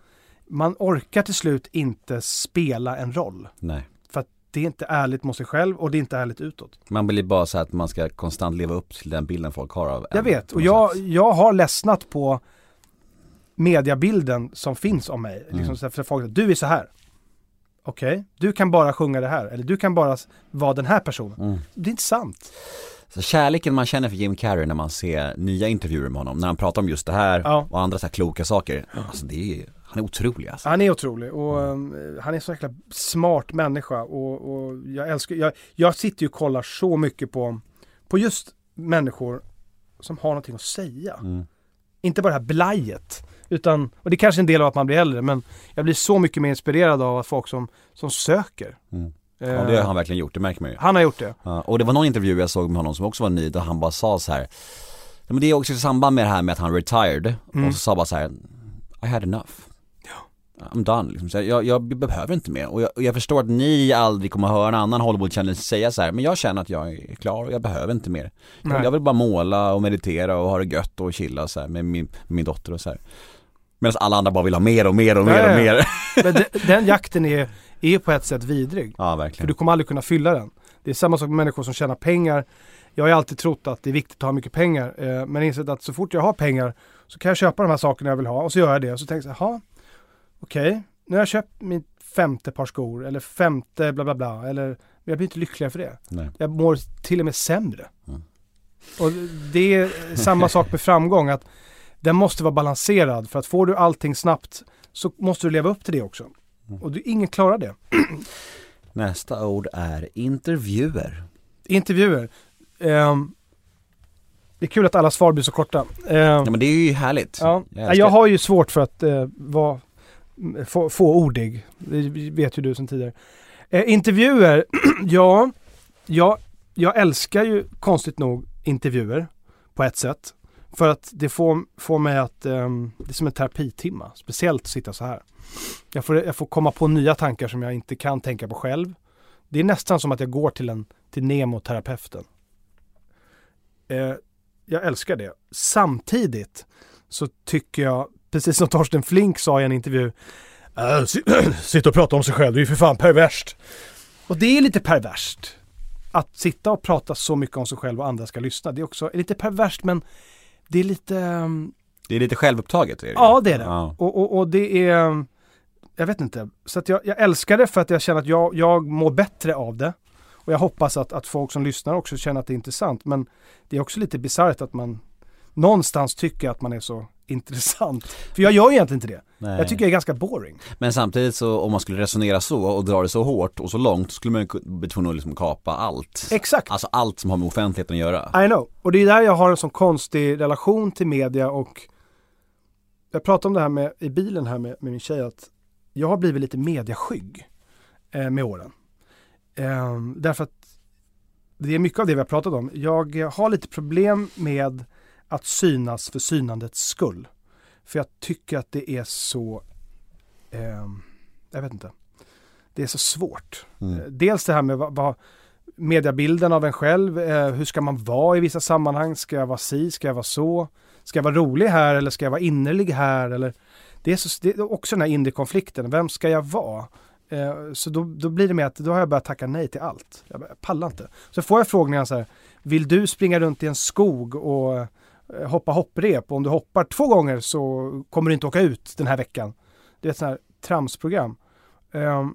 man 0.48 0.76
orkar 0.78 1.22
till 1.22 1.34
slut 1.34 1.68
inte 1.72 2.20
spela 2.20 2.96
en 2.96 3.12
roll. 3.12 3.48
nej 3.58 3.88
För 4.10 4.20
att 4.20 4.26
det 4.50 4.60
är 4.60 4.64
inte 4.64 4.86
ärligt 4.88 5.22
mot 5.24 5.36
sig 5.36 5.46
själv 5.46 5.76
och 5.76 5.90
det 5.90 5.98
är 5.98 6.00
inte 6.00 6.16
ärligt 6.18 6.40
utåt. 6.40 6.78
Man 6.90 7.06
blir 7.06 7.22
bara 7.22 7.46
så 7.46 7.58
att 7.58 7.72
man 7.72 7.88
ska 7.88 8.08
konstant 8.08 8.56
leva 8.56 8.74
upp 8.74 8.94
till 8.94 9.10
den 9.10 9.26
bilden 9.26 9.52
folk 9.52 9.70
har 9.70 9.88
av 9.88 10.02
en, 10.10 10.16
Jag 10.16 10.22
vet 10.22 10.52
och 10.52 10.62
jag, 10.62 10.92
sätt. 10.92 11.02
jag 11.06 11.32
har 11.32 11.52
ledsnat 11.52 12.10
på 12.10 12.40
mediabilden 13.54 14.50
som 14.52 14.76
finns 14.76 15.08
om 15.08 15.22
mig. 15.22 15.44
Mm. 15.48 15.58
Liksom 15.58 15.76
så 15.76 15.86
här, 15.86 15.90
för 15.90 16.02
folk, 16.02 16.26
du 16.34 16.50
är 16.50 16.54
så 16.54 16.66
här. 16.66 16.88
Okej, 17.88 18.24
du 18.38 18.52
kan 18.52 18.70
bara 18.70 18.92
sjunga 18.92 19.20
det 19.20 19.28
här. 19.28 19.46
Eller 19.46 19.64
du 19.64 19.76
kan 19.76 19.94
bara 19.94 20.16
vara 20.50 20.74
den 20.74 20.86
här 20.86 21.00
personen. 21.00 21.40
Mm. 21.40 21.58
Det 21.74 21.88
är 21.88 21.90
inte 21.90 22.02
sant. 22.02 22.52
Så 23.08 23.22
kärleken 23.22 23.74
man 23.74 23.86
känner 23.86 24.08
för 24.08 24.16
Jim 24.16 24.36
Carrey 24.36 24.66
när 24.66 24.74
man 24.74 24.90
ser 24.90 25.36
nya 25.36 25.68
intervjuer 25.68 26.08
med 26.08 26.18
honom, 26.20 26.38
när 26.38 26.46
han 26.46 26.56
pratar 26.56 26.82
om 26.82 26.88
just 26.88 27.06
det 27.06 27.12
här 27.12 27.40
Ja. 27.44 27.66
och 27.70 27.80
andra 27.80 27.98
så 27.98 28.06
här 28.06 28.10
kloka 28.12 28.44
saker. 28.44 28.86
Alltså 29.08 29.26
det 29.26 29.60
är, 29.60 29.66
han 29.84 29.98
är 30.02 30.04
otrolig 30.04 30.48
alltså. 30.48 30.68
Han 30.68 30.80
är 30.80 30.90
otrolig 30.90 31.32
och 31.34 31.58
um, 31.58 32.18
han 32.22 32.34
är 32.34 32.40
så 32.40 32.52
jäkla 32.52 32.70
smart 32.90 33.52
människa 33.52 34.02
och, 34.02 34.54
och 34.54 34.78
jag 34.86 35.08
älskar, 35.08 35.34
jag, 35.34 35.52
jag 35.74 35.94
sitter 35.94 36.22
ju 36.22 36.26
och 36.28 36.32
kollar 36.34 36.62
så 36.62 36.96
mycket 36.96 37.32
på, 37.32 37.60
på 38.08 38.18
just 38.18 38.48
människor 38.74 39.42
som 40.00 40.18
har 40.18 40.30
någonting 40.30 40.54
att 40.54 40.60
säga. 40.60 41.14
Mm. 41.14 41.46
Inte 42.02 42.22
bara 42.22 42.28
det 42.28 42.38
här 42.38 42.46
blajet. 42.46 43.26
Utan, 43.48 43.90
och 44.02 44.10
det 44.10 44.14
är 44.14 44.18
kanske 44.18 44.38
är 44.38 44.42
en 44.42 44.46
del 44.46 44.60
av 44.62 44.68
att 44.68 44.74
man 44.74 44.86
blir 44.86 44.96
äldre, 44.96 45.22
men 45.22 45.42
jag 45.74 45.84
blir 45.84 45.94
så 45.94 46.18
mycket 46.18 46.42
mer 46.42 46.48
inspirerad 46.50 47.02
av 47.02 47.18
att 47.18 47.26
folk 47.26 47.48
som, 47.48 47.68
som 47.94 48.10
söker. 48.10 48.76
Mm. 48.92 49.12
Eh, 49.40 49.48
Ja 49.48 49.64
det 49.64 49.76
har 49.76 49.82
han 49.84 49.96
verkligen 49.96 50.18
gjort, 50.18 50.34
det 50.34 50.40
märker 50.40 50.62
man 50.62 50.70
ju. 50.70 50.76
han 50.80 50.94
har 50.94 51.02
gjort 51.02 51.18
det. 51.18 51.34
Ja, 51.42 51.60
och 51.60 51.78
det 51.78 51.84
var 51.84 51.92
någon 51.92 52.06
intervju 52.06 52.38
jag 52.38 52.50
såg 52.50 52.70
med 52.70 52.76
honom 52.76 52.94
som 52.94 53.06
också 53.06 53.22
var 53.22 53.30
ny, 53.30 53.48
där 53.48 53.60
han 53.60 53.80
bara 53.80 53.90
sa 53.90 54.18
så 54.18 54.32
här. 54.32 54.40
"Ja, 55.26 55.32
Men 55.34 55.40
det 55.40 55.46
är 55.50 55.54
också 55.54 55.72
i 55.72 55.76
samband 55.76 56.14
med 56.14 56.24
det 56.24 56.28
här 56.28 56.42
med 56.42 56.52
att 56.52 56.58
han 56.58 56.74
retired, 56.74 57.34
Mm. 57.54 57.68
och 57.68 57.74
så 57.74 57.78
sa 57.80 57.94
bara 57.94 58.06
så 58.06 58.16
här. 58.16 58.30
I 59.02 59.06
had 59.06 59.22
enough. 59.22 59.50
I'm 60.72 60.84
done 60.84 61.10
liksom. 61.10 61.30
så 61.30 61.42
jag, 61.42 61.64
jag 61.64 61.82
behöver 61.82 62.34
inte 62.34 62.50
mer 62.50 62.66
och 62.66 62.82
jag, 62.82 62.90
och 62.96 63.02
jag 63.02 63.14
förstår 63.14 63.40
att 63.40 63.46
ni 63.48 63.92
aldrig 63.92 64.30
kommer 64.30 64.48
höra 64.48 64.68
en 64.68 64.74
annan 64.74 65.00
Hollywood-kändis 65.00 65.60
säga 65.64 65.90
så 65.90 66.02
här, 66.02 66.12
men 66.12 66.24
jag 66.24 66.38
känner 66.38 66.62
att 66.62 66.70
jag 66.70 66.92
är 66.92 67.14
klar 67.14 67.44
och 67.44 67.52
jag 67.52 67.62
behöver 67.62 67.92
inte 67.92 68.10
mer. 68.10 68.30
Jag, 68.62 68.84
jag 68.84 68.90
vill 68.90 69.00
bara 69.00 69.12
måla 69.12 69.74
och 69.74 69.82
meditera 69.82 70.36
och 70.38 70.48
ha 70.50 70.58
det 70.58 70.64
gött 70.64 71.00
och 71.00 71.14
chilla 71.14 71.48
så 71.48 71.60
här, 71.60 71.68
med 71.68 71.84
min, 71.84 72.08
min 72.26 72.44
dotter 72.44 72.72
och 72.72 72.80
så 72.80 72.88
här. 72.90 73.00
Medan 73.78 73.96
alla 74.00 74.16
andra 74.16 74.30
bara 74.30 74.44
vill 74.44 74.54
ha 74.54 74.60
mer 74.60 74.86
och 74.86 74.94
mer 74.94 75.18
och 75.18 75.24
mer 75.26 75.38
Ja, 75.38 75.50
och 75.50 75.56
mer. 75.56 75.86
Men 76.24 76.34
de, 76.34 76.44
den 76.66 76.86
jakten 76.86 77.24
är, 77.24 77.48
är 77.80 77.98
på 77.98 78.12
ett 78.12 78.24
sätt 78.24 78.44
vidrig. 78.44 78.94
Ja 78.98 79.16
För 79.16 79.22
verkligen. 79.24 79.46
du 79.48 79.54
kommer 79.54 79.72
aldrig 79.72 79.88
kunna 79.88 80.02
fylla 80.02 80.34
den. 80.34 80.50
Det 80.84 80.90
är 80.90 80.94
samma 80.94 81.18
sak 81.18 81.28
med 81.28 81.36
människor 81.36 81.62
som 81.62 81.74
tjänar 81.74 81.94
pengar. 81.94 82.44
Jag 82.94 83.04
har 83.04 83.08
ju 83.08 83.14
alltid 83.14 83.38
trott 83.38 83.66
att 83.66 83.82
det 83.82 83.90
är 83.90 83.94
viktigt 83.94 84.16
att 84.16 84.22
ha 84.22 84.32
mycket 84.32 84.52
pengar. 84.52 84.94
Eh, 84.98 85.26
men 85.26 85.42
insett 85.42 85.68
att 85.68 85.82
så 85.82 85.92
fort 85.92 86.14
jag 86.14 86.20
har 86.20 86.32
pengar 86.32 86.74
så 87.06 87.18
kan 87.18 87.28
jag 87.30 87.36
köpa 87.36 87.62
de 87.62 87.70
här 87.70 87.76
sakerna 87.76 88.10
jag 88.10 88.16
vill 88.16 88.26
ha. 88.26 88.42
Och 88.42 88.52
så 88.52 88.58
gör 88.58 88.72
jag 88.72 88.80
det. 88.82 88.92
Och 88.92 89.00
så 89.00 89.06
tänker 89.06 89.28
jag, 89.28 89.36
jaha, 89.40 89.60
okej, 90.40 90.82
nu 91.06 91.16
har 91.16 91.20
jag 91.20 91.28
köpt 91.28 91.60
mitt 91.62 91.86
femte 92.16 92.50
par 92.52 92.66
skor. 92.66 93.06
Eller 93.06 93.20
femte 93.20 93.92
bla 93.92 94.04
bla 94.04 94.14
bla. 94.14 94.48
Eller, 94.48 94.76
jag 95.04 95.18
blir 95.18 95.26
inte 95.26 95.38
lyckligare 95.38 95.70
för 95.70 95.78
det. 95.78 95.98
Nej. 96.08 96.28
Jag 96.38 96.50
mår 96.50 96.78
till 97.02 97.18
och 97.20 97.24
med 97.24 97.34
sämre. 97.34 97.86
Mm. 98.08 98.22
Och 99.00 99.12
det 99.52 99.74
är 99.74 100.16
samma 100.16 100.48
sak 100.48 100.72
med 100.72 100.80
framgång. 100.80 101.28
att 101.28 101.44
Den 102.06 102.16
måste 102.16 102.42
vara 102.42 102.52
balanserad. 102.52 103.30
För 103.30 103.38
att 103.38 103.46
får 103.46 103.66
du 103.66 103.76
allting 103.76 104.14
snabbt 104.14 104.62
så 104.92 105.12
måste 105.18 105.46
du 105.46 105.50
leva 105.50 105.70
upp 105.70 105.84
till 105.84 105.92
det 105.92 106.02
också. 106.02 106.26
Mm. 106.68 106.82
Och 106.82 106.92
du, 106.92 107.00
ingen 107.00 107.28
klarar 107.28 107.58
det. 107.58 107.74
Nästa 108.92 109.46
ord 109.46 109.68
är 109.72 110.08
intervjuer. 110.14 111.22
Intervjuer. 111.64 112.28
Ehm, 112.78 113.34
det 114.58 114.66
är 114.66 114.68
kul 114.70 114.86
att 114.86 114.94
alla 114.94 115.10
svar 115.10 115.32
blir 115.32 115.44
så 115.44 115.52
korta. 115.52 115.84
Ehm, 116.08 116.16
Ja 116.16 116.50
men 116.50 116.60
det 116.60 116.66
är 116.66 116.86
ju 116.86 116.92
härligt. 116.92 117.38
ja. 117.40 117.62
Jag 117.70 117.96
jag, 117.96 118.08
har 118.08 118.26
ju 118.26 118.38
svårt 118.38 118.70
för 118.70 118.80
att 118.80 119.02
uh, 119.02 119.28
vara 119.36 119.80
få, 120.66 120.90
få 120.90 121.14
ordig. 121.14 121.66
Det 121.78 122.30
vet 122.30 122.58
ju 122.58 122.62
du 122.62 122.74
sedan 122.74 122.86
tidigare. 122.86 123.12
Eh, 123.70 123.92
intervjuer, 123.92 124.64
ja, 125.04 125.50
ja, 126.06 126.38
jag 126.74 126.96
älskar 126.96 127.44
ju 127.44 127.64
konstigt 127.80 128.18
nog 128.18 128.44
intervjuer 128.64 129.26
på 129.74 129.84
ett 129.84 129.96
sätt. 129.96 130.34
För 130.76 130.88
att 130.88 131.10
det 131.12 131.28
får, 131.28 131.64
får 131.76 131.98
mig 131.98 132.18
att, 132.18 132.46
ehm, 132.46 132.92
det 132.98 133.10
är 133.10 133.14
som 133.14 133.26
en 133.26 133.32
terapitimma. 133.32 134.12
Speciellt 134.14 134.62
att 134.62 134.68
sitta 134.68 134.92
så 134.92 135.04
här. 135.04 135.22
Jag 135.92 136.04
får, 136.04 136.24
jag 136.24 136.36
får 136.36 136.46
komma 136.46 136.72
på 136.72 136.88
nya 136.88 137.14
tankar 137.14 137.48
som 137.48 137.62
jag 137.62 137.74
inte 137.74 137.96
kan 137.96 138.20
tänka 138.20 138.48
på 138.48 138.54
själv. 138.54 138.94
Det 139.48 139.60
är 139.60 139.64
nästan 139.64 140.00
som 140.00 140.12
att 140.12 140.20
jag 140.20 140.30
går 140.30 140.50
till, 140.50 140.68
en, 140.68 140.86
till 141.10 141.24
Nemo-terapeuten. 141.24 142.24
Eh, 143.88 144.14
jag 144.64 144.86
älskar 144.86 145.16
det. 145.16 145.32
Samtidigt 145.50 146.66
så 147.08 147.28
tycker 147.44 147.82
jag, 147.82 148.08
precis 148.30 148.56
som 148.56 148.68
Torsten 148.68 149.02
Flink 149.02 149.38
sa 149.38 149.60
i 149.60 149.64
en 149.64 149.72
intervju, 149.72 150.12
äh, 150.76 151.04
sitta 151.62 151.88
och 151.88 151.94
prata 151.94 152.16
om 152.16 152.24
sig 152.24 152.34
själv, 152.34 152.54
det 152.54 152.58
är 152.58 152.62
ju 152.62 152.66
för 152.66 152.74
fan 152.74 152.96
perverst. 152.96 153.56
Och 154.26 154.36
det 154.36 154.58
är 154.58 154.60
lite 154.60 154.80
perverst. 154.80 155.56
Att 156.12 156.36
sitta 156.36 156.70
och 156.70 156.82
prata 156.82 157.14
så 157.14 157.36
mycket 157.36 157.56
om 157.56 157.66
sig 157.66 157.78
själv 157.78 158.00
och 158.00 158.06
andra 158.06 158.26
ska 158.26 158.40
lyssna, 158.40 158.72
det 158.72 158.80
är 158.80 158.84
också 158.84 159.10
lite 159.14 159.34
perverst 159.34 159.84
men 159.84 160.02
det 160.68 160.78
är 160.80 160.84
lite, 160.84 161.18
ehm, 161.18 161.72
Det 162.08 162.16
är 162.16 162.20
lite 162.20 162.36
självupptaget 162.36 163.02
är 163.02 163.06
det 163.06 163.12
ja 163.12 163.40
det 163.40 163.52
är 163.52 163.58
det. 163.58 163.64
Ja. 163.64 163.94
Och, 163.98 164.18
och, 164.18 164.38
och 164.38 164.48
det 164.48 164.88
är, 164.88 165.24
jag 165.96 166.06
vet 166.06 166.20
inte. 166.20 166.48
Så 166.64 166.82
jag, 166.86 167.00
jag 167.04 167.20
älskar 167.20 167.58
det 167.58 167.66
för 167.66 167.80
att 167.80 167.90
jag 167.90 168.02
känner 168.02 168.20
att 168.20 168.26
jag, 168.26 168.54
jag 168.54 168.86
mår 168.86 169.10
bättre 169.10 169.54
av 169.54 169.76
det. 169.76 169.92
Och 170.32 170.52
jag 170.52 170.58
hoppas 170.58 170.96
att, 170.96 171.12
att 171.12 171.26
folk 171.26 171.52
som 171.52 171.64
lyssnar 171.64 171.94
också 171.94 172.16
känner 172.16 172.40
att 172.40 172.46
det 172.46 172.52
är 172.52 172.54
intressant. 172.54 173.04
Men 173.04 173.26
det 173.68 173.76
är 173.76 173.80
också 173.80 174.00
lite 174.00 174.18
bisarrt 174.18 174.60
att 174.60 174.72
man 174.72 174.98
någonstans 175.54 176.14
tycker 176.14 176.50
att 176.50 176.60
man 176.60 176.72
är 176.72 176.80
så 176.80 177.06
intressant. 177.26 178.04
För 178.06 178.42
jag 178.42 178.52
gör 178.52 178.72
egentligen 178.72 178.96
inte 178.96 179.06
det. 179.06 179.20
Nej. 179.38 179.58
Jag 179.58 179.68
tycker 179.68 179.84
jag 179.84 179.88
är 179.88 179.92
ganska 179.92 180.14
boring. 180.14 180.58
Men 180.78 180.92
samtidigt 180.92 181.34
så 181.34 181.60
om 181.60 181.70
man 181.70 181.80
skulle 181.80 181.98
resonera 181.98 182.40
så 182.40 182.62
och 182.62 182.84
dra 182.84 183.02
det 183.02 183.08
så 183.08 183.22
hårt 183.22 183.60
och 183.60 183.70
så 183.70 183.78
långt 183.78 184.12
skulle 184.12 184.32
man 184.32 184.42
ju 184.42 184.60
bli 184.62 184.88
tvungen 184.88 185.10
att 185.10 185.14
liksom 185.14 185.34
kapa 185.34 185.72
allt. 185.72 186.28
Exakt. 186.30 186.70
Alltså 186.70 186.88
allt 186.92 187.20
som 187.20 187.30
har 187.30 187.36
med 187.36 187.46
offentligheten 187.46 187.94
att 187.94 188.00
göra. 188.00 188.44
I 188.44 188.48
know. 188.48 188.68
Och 188.82 188.92
det 188.92 189.02
är 189.02 189.06
där 189.06 189.22
jag 189.22 189.36
har 189.36 189.50
en 189.50 189.56
sån 189.56 189.70
konstig 189.70 190.40
relation 190.40 190.92
till 190.92 191.06
media 191.06 191.50
och 191.50 191.88
jag 193.10 193.24
pratade 193.24 193.48
om 193.48 193.54
det 193.54 193.60
här 193.60 193.68
med, 193.68 193.92
i 193.98 194.08
bilen 194.08 194.46
här 194.46 194.58
med, 194.58 194.76
med 194.80 194.90
min 194.90 195.00
tjej 195.00 195.20
att 195.20 195.50
jag 195.92 196.08
har 196.08 196.16
blivit 196.16 196.40
lite 196.40 196.56
mediaskygg 196.56 197.48
eh, 198.10 198.30
med 198.30 198.44
åren. 198.44 198.72
Eh, 199.54 200.00
därför 200.16 200.44
att 200.44 200.78
det 201.58 201.74
är 201.74 201.78
mycket 201.78 201.98
av 201.98 202.06
det 202.06 202.14
vi 202.14 202.20
har 202.20 202.24
pratat 202.24 202.52
om. 202.52 202.70
Jag 202.74 203.16
har 203.32 203.50
lite 203.50 203.68
problem 203.68 204.28
med 204.34 204.84
att 205.28 205.44
synas 205.44 206.10
för 206.10 206.18
synandets 206.18 206.88
skull. 206.88 207.28
För 207.84 207.98
jag 207.98 208.06
tycker 208.20 208.58
att 208.58 208.72
det 208.72 208.90
är 208.90 209.04
så, 209.04 209.62
eh, 210.50 210.86
jag 211.50 211.62
vet 211.62 211.72
inte, 211.72 211.90
det 212.74 212.82
är 212.82 212.86
så 212.86 212.98
svårt. 212.98 213.66
Mm. 213.80 214.00
Eh, 214.00 214.06
Dels 214.06 214.44
det 214.44 214.52
här 214.52 214.62
med 214.62 214.78
vad, 214.78 214.94
vad 214.94 215.14
mediebilden 215.76 216.52
av 216.52 216.64
en 216.64 216.72
själv, 216.72 217.18
eh, 217.18 217.50
hur 217.50 217.64
ska 217.64 217.80
man 217.80 218.04
vara 218.04 218.36
i 218.36 218.40
vissa 218.40 218.60
sammanhang? 218.60 219.16
Ska 219.16 219.36
jag 219.36 219.46
vara 219.46 219.58
si, 219.58 219.90
ska 219.90 220.06
jag 220.06 220.14
vara 220.14 220.22
så? 220.22 220.68
Ska 221.04 221.18
jag 221.18 221.24
vara 221.24 221.34
rolig 221.34 221.66
här 221.66 221.94
eller 221.94 222.10
ska 222.10 222.24
jag 222.24 222.30
vara 222.30 222.40
innerlig 222.40 222.90
här? 222.90 223.30
Eller, 223.30 223.54
det, 224.02 224.12
är 224.12 224.16
så, 224.16 224.38
det 224.42 224.48
är 224.48 224.72
också 224.72 224.96
den 224.96 225.00
här 225.00 225.08
inre 225.08 225.30
konflikten, 225.30 225.90
vem 225.90 226.08
ska 226.08 226.28
jag 226.28 226.42
vara? 226.42 226.84
Eh, 227.28 227.72
så 227.72 227.90
då, 227.90 228.04
då 228.04 228.28
blir 228.28 228.48
det 228.48 228.54
med 228.54 228.66
att 228.66 228.76
då 228.76 228.92
har 228.92 228.98
jag 228.98 229.08
börjat 229.08 229.24
tacka 229.24 229.46
nej 229.46 229.68
till 229.68 229.80
allt. 229.80 230.24
Jag, 230.28 230.42
pallar 230.60 230.86
inte. 230.86 231.08
Så 231.30 231.42
får 231.42 231.60
jag 231.60 231.68
frågningar 231.68 232.04
så 232.04 232.14
här, 232.14 232.26
vill 232.62 232.88
du 232.88 233.06
springa 233.06 233.40
runt 233.40 233.62
i 233.62 233.66
en 233.66 233.74
skog 233.74 234.34
och 234.34 234.86
hoppa 235.46 235.72
hopprep? 235.72 236.30
Och 236.30 236.36
om 236.36 236.42
du 236.42 236.50
hoppar 236.50 236.84
två 236.84 237.08
gånger 237.08 237.40
så 237.40 237.90
kommer 238.10 238.30
du 238.30 238.34
inte 238.34 238.46
åka 238.46 238.60
ut 238.60 238.94
den 238.96 239.06
här 239.06 239.16
veckan. 239.16 239.54
Det 240.00 240.08
är 240.08 240.10
ett 240.10 240.16
sånt 240.16 240.28
här 240.28 240.38
tramsprogram. 240.60 241.36
Ehm, 241.92 242.34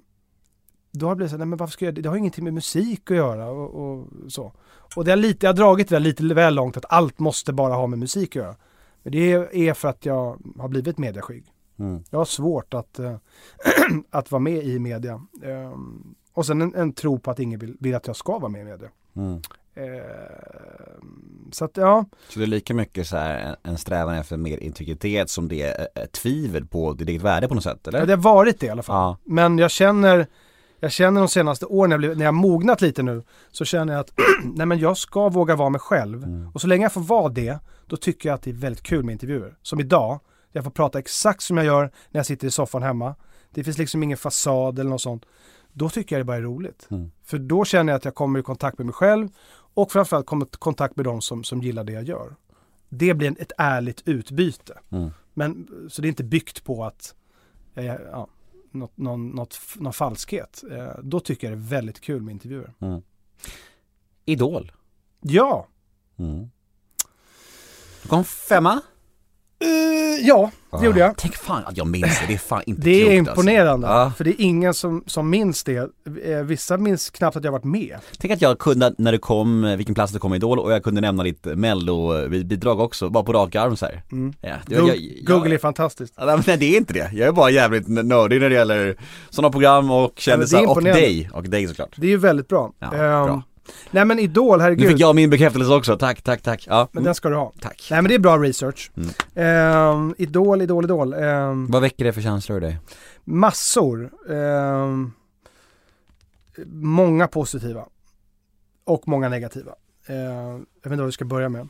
då 0.92 1.06
har 1.06 1.10
det 1.10 1.16
blivit 1.16 1.30
så 1.30 1.34
här, 1.34 1.38
nej 1.38 1.46
men 1.46 1.56
varför 1.56 1.72
ska 1.72 1.84
jag 1.84 1.94
det? 1.94 2.00
Det 2.00 2.08
har 2.08 2.16
ingenting 2.16 2.44
med 2.44 2.54
musik 2.54 3.10
att 3.10 3.16
göra 3.16 3.50
och, 3.50 3.74
och 3.74 4.06
så. 4.28 4.52
Och 4.96 5.04
det 5.04 5.10
har 5.10 5.16
lite, 5.16 5.46
jag 5.46 5.52
har 5.52 5.56
dragit 5.56 5.88
det 5.88 5.94
där 5.94 6.00
lite 6.00 6.34
väl 6.34 6.54
långt 6.54 6.76
att 6.76 6.84
allt 6.88 7.18
måste 7.18 7.52
bara 7.52 7.74
ha 7.74 7.86
med 7.86 7.98
musik 7.98 8.36
att 8.36 8.42
göra. 8.42 8.56
Men 9.02 9.12
det 9.12 9.32
är 9.68 9.74
för 9.74 9.88
att 9.88 10.06
jag 10.06 10.38
har 10.58 10.68
blivit 10.68 10.98
mediaskygg. 10.98 11.44
Mm. 11.78 12.04
Jag 12.10 12.18
har 12.18 12.24
svårt 12.24 12.74
att, 12.74 12.98
eh, 12.98 13.16
att 14.10 14.30
vara 14.30 14.40
med 14.40 14.64
i 14.64 14.78
media. 14.78 15.20
Ehm, 15.42 16.14
och 16.32 16.46
sen 16.46 16.62
en, 16.62 16.74
en 16.74 16.92
tro 16.92 17.18
på 17.18 17.30
att 17.30 17.38
ingen 17.38 17.60
vill, 17.60 17.76
vill 17.80 17.94
att 17.94 18.06
jag 18.06 18.16
ska 18.16 18.38
vara 18.38 18.48
med 18.48 18.60
i 18.60 18.64
media. 18.64 18.88
Mm. 19.16 19.40
Ehm, 19.74 21.48
så 21.52 21.64
att 21.64 21.76
ja, 21.76 22.04
Så 22.28 22.38
det 22.38 22.44
är 22.44 22.46
lika 22.46 22.74
mycket 22.74 23.06
så 23.06 23.16
här 23.16 23.56
en- 23.62 23.78
strävan 23.78 24.14
efter 24.14 24.36
mer 24.36 24.58
integritet 24.58 25.30
som 25.30 25.48
det 25.48 25.62
är 25.62 25.88
ett 25.94 26.12
tvivel 26.12 26.66
på 26.66 26.92
ditt 26.92 27.08
eget 27.08 27.22
värde 27.22 27.48
på 27.48 27.54
något 27.54 27.64
sätt 27.64 27.88
eller? 27.88 28.06
det 28.06 28.12
har 28.12 28.22
varit 28.22 28.60
det 28.60 28.66
i 28.66 28.70
alla 28.70 28.82
fall. 28.82 28.96
Ja. 28.96 29.16
Men 29.24 29.58
jag 29.58 29.70
känner, 29.70 30.26
jag 30.80 30.92
känner 30.92 31.20
de 31.20 31.28
senaste 31.28 31.66
åren 31.66 32.00
när 32.00 32.08
jag, 32.08 32.18
när 32.18 32.24
jag 32.24 32.34
mognat 32.34 32.80
lite 32.80 33.02
nu, 33.02 33.22
så 33.50 33.64
känner 33.64 33.92
jag 33.92 34.00
att 34.00 34.12
nej 34.44 34.66
men 34.66 34.78
jag 34.78 34.96
ska 34.96 35.28
våga 35.28 35.56
vara 35.56 35.68
mig 35.68 35.80
själv. 35.80 36.24
Mm. 36.24 36.50
Och 36.54 36.60
så 36.60 36.66
länge 36.66 36.84
jag 36.84 36.92
får 36.92 37.00
vara 37.00 37.28
det, 37.28 37.58
då 37.86 37.96
tycker 37.96 38.28
jag 38.28 38.34
att 38.34 38.42
det 38.42 38.50
är 38.50 38.54
väldigt 38.54 38.82
kul 38.82 39.04
med 39.04 39.12
intervjuer. 39.12 39.56
Som 39.62 39.80
idag, 39.80 40.20
jag 40.52 40.64
får 40.64 40.70
prata 40.70 40.98
exakt 40.98 41.42
som 41.42 41.56
jag 41.56 41.66
gör 41.66 41.82
när 42.10 42.18
jag 42.18 42.26
sitter 42.26 42.46
i 42.46 42.50
soffan 42.50 42.82
hemma. 42.82 43.14
Det 43.54 43.64
finns 43.64 43.78
liksom 43.78 44.02
ingen 44.02 44.18
fasad 44.18 44.78
eller 44.78 44.90
något 44.90 45.00
sånt. 45.00 45.24
Då 45.72 45.88
tycker 45.88 46.16
jag 46.16 46.20
det 46.20 46.24
bara 46.24 46.36
är 46.36 46.42
roligt. 46.42 46.86
Mm. 46.90 47.10
För 47.24 47.38
då 47.38 47.64
känner 47.64 47.92
jag 47.92 47.96
att 47.98 48.04
jag 48.04 48.14
kommer 48.14 48.40
i 48.40 48.42
kontakt 48.42 48.78
med 48.78 48.86
mig 48.86 48.92
själv 48.94 49.28
och 49.74 49.92
framförallt 49.92 50.26
kommer 50.26 50.46
i 50.46 50.48
kontakt 50.58 50.96
med 50.96 51.04
de 51.04 51.20
som, 51.20 51.44
som 51.44 51.62
gillar 51.62 51.84
det 51.84 51.92
jag 51.92 52.04
gör. 52.04 52.36
Det 52.88 53.14
blir 53.14 53.42
ett 53.42 53.52
ärligt 53.58 54.08
utbyte. 54.08 54.78
Mm. 54.90 55.10
Men, 55.34 55.68
så 55.90 56.02
det 56.02 56.06
är 56.06 56.10
inte 56.10 56.24
byggt 56.24 56.64
på 56.64 56.84
att 56.84 57.14
eh, 57.74 57.84
ja, 57.86 58.28
något, 58.70 58.96
någon, 58.96 59.30
något, 59.30 59.60
någon 59.76 59.92
falskhet. 59.92 60.64
Eh, 60.70 60.98
då 61.02 61.20
tycker 61.20 61.50
jag 61.50 61.58
det 61.58 61.62
är 61.62 61.68
väldigt 61.68 62.00
kul 62.00 62.22
med 62.22 62.32
intervjuer. 62.32 62.74
Mm. 62.80 63.02
Idol. 64.24 64.72
Ja, 65.20 65.68
Mm. 66.16 66.50
Du 68.02 68.08
kom 68.08 68.24
femma. 68.24 68.82
Eh, 69.62 70.26
ja 70.26 70.50
det 70.80 70.86
gjorde 70.86 71.00
jag. 71.00 71.14
Tänk 71.16 71.34
fan 71.36 71.64
att 71.64 71.76
jag 71.76 71.86
minns 71.86 72.20
det, 72.20 72.26
det 72.28 72.34
är 72.34 72.38
fan 72.38 72.62
inte 72.66 72.82
Det 72.82 73.02
är 73.02 73.16
klokt, 73.16 73.28
imponerande. 73.30 73.88
Alltså. 73.88 74.08
Ja. 74.10 74.12
För 74.16 74.24
det 74.24 74.30
är 74.30 74.44
ingen 74.44 74.74
som, 74.74 75.04
som 75.06 75.30
minns 75.30 75.64
det. 75.64 75.76
Eh, 76.24 76.38
vissa 76.44 76.76
minns 76.76 77.10
knappt 77.10 77.36
att 77.36 77.44
jag 77.44 77.52
varit 77.52 77.64
med. 77.64 77.96
Tänk 78.18 78.32
att 78.32 78.42
jag 78.42 78.58
kunde, 78.58 78.94
när 78.98 79.12
du 79.12 79.18
kom, 79.18 79.64
eh, 79.64 79.76
vilken 79.76 79.94
plats 79.94 80.12
du 80.12 80.18
kom 80.18 80.32
i 80.32 80.36
Idol 80.36 80.58
och 80.58 80.72
jag 80.72 80.82
kunde 80.84 81.00
nämna 81.00 81.22
ditt 81.22 81.44
mello-bidrag 81.44 82.80
också, 82.80 83.08
bara 83.10 83.24
på 83.24 83.32
rak 83.32 83.54
arm 83.54 83.76
så 83.76 83.86
här. 83.86 84.02
Mm. 84.12 84.32
Ja, 84.40 84.54
det- 84.66 84.74
Google, 84.74 84.88
jag- 84.94 85.02
jag- 85.02 85.24
Google 85.24 85.54
är 85.54 85.58
fantastiskt. 85.58 86.14
Nej 86.46 86.56
det 86.56 86.66
är 86.74 86.76
inte 86.76 86.92
det, 86.92 87.10
jag 87.12 87.28
är 87.28 87.32
bara 87.32 87.50
jävligt 87.50 87.88
nördig 87.88 88.40
när 88.40 88.48
det 88.48 88.54
gäller 88.54 88.96
sådana 89.30 89.52
program 89.52 89.90
och 89.90 90.12
kändisar 90.16 90.66
och 90.70 90.82
dig, 90.82 91.30
och 91.32 91.42
dig 91.42 91.68
såklart. 91.68 91.94
Det 91.96 92.06
är 92.06 92.10
ju 92.10 92.16
väldigt 92.16 92.48
bra. 92.48 92.72
Ja, 92.78 92.86
Ehm, 92.86 93.26
bra. 93.26 93.42
Nej 93.90 94.04
men 94.04 94.18
Idol, 94.18 94.58
Nu 94.58 94.62
herregud. 94.64 94.88
fick 94.88 95.00
jag 95.00 95.14
min 95.16 95.30
bekräftelse 95.30 95.72
också, 95.74 95.98
tack, 95.98 96.22
tack, 96.22 96.42
tack. 96.42 96.66
Ja, 96.68 96.88
Men 96.92 96.98
mm. 97.00 97.04
den 97.04 97.14
ska 97.14 97.28
du 97.28 97.36
ha. 97.36 97.52
tack. 97.60 97.88
Nej 97.90 98.02
men 98.02 98.08
det 98.08 98.14
är 98.14 98.18
bra 98.18 98.38
research. 98.38 98.90
Mm. 98.96 99.08
Ehm, 99.34 100.14
idol, 100.18 100.62
Idol, 100.62 100.84
Idol. 100.84 101.14
Ehm, 101.14 101.66
Vad 101.70 101.82
väcker 101.82 102.04
det 102.04 102.12
för 102.12 102.20
känslor 102.20 102.58
i 102.58 102.60
dig? 102.60 102.78
massor. 103.24 104.10
Ehm, 104.30 105.12
många 106.66 107.28
positiva. 107.28 107.86
Och 108.84 109.08
många 109.08 109.28
negativa. 109.28 109.72
Ehm, 110.06 110.16
jag 110.82 110.90
vet 110.90 110.92
inte 110.92 110.96
vad 110.96 111.06
vi 111.06 111.12
ska 111.12 111.24
börja 111.24 111.48
med. 111.48 111.68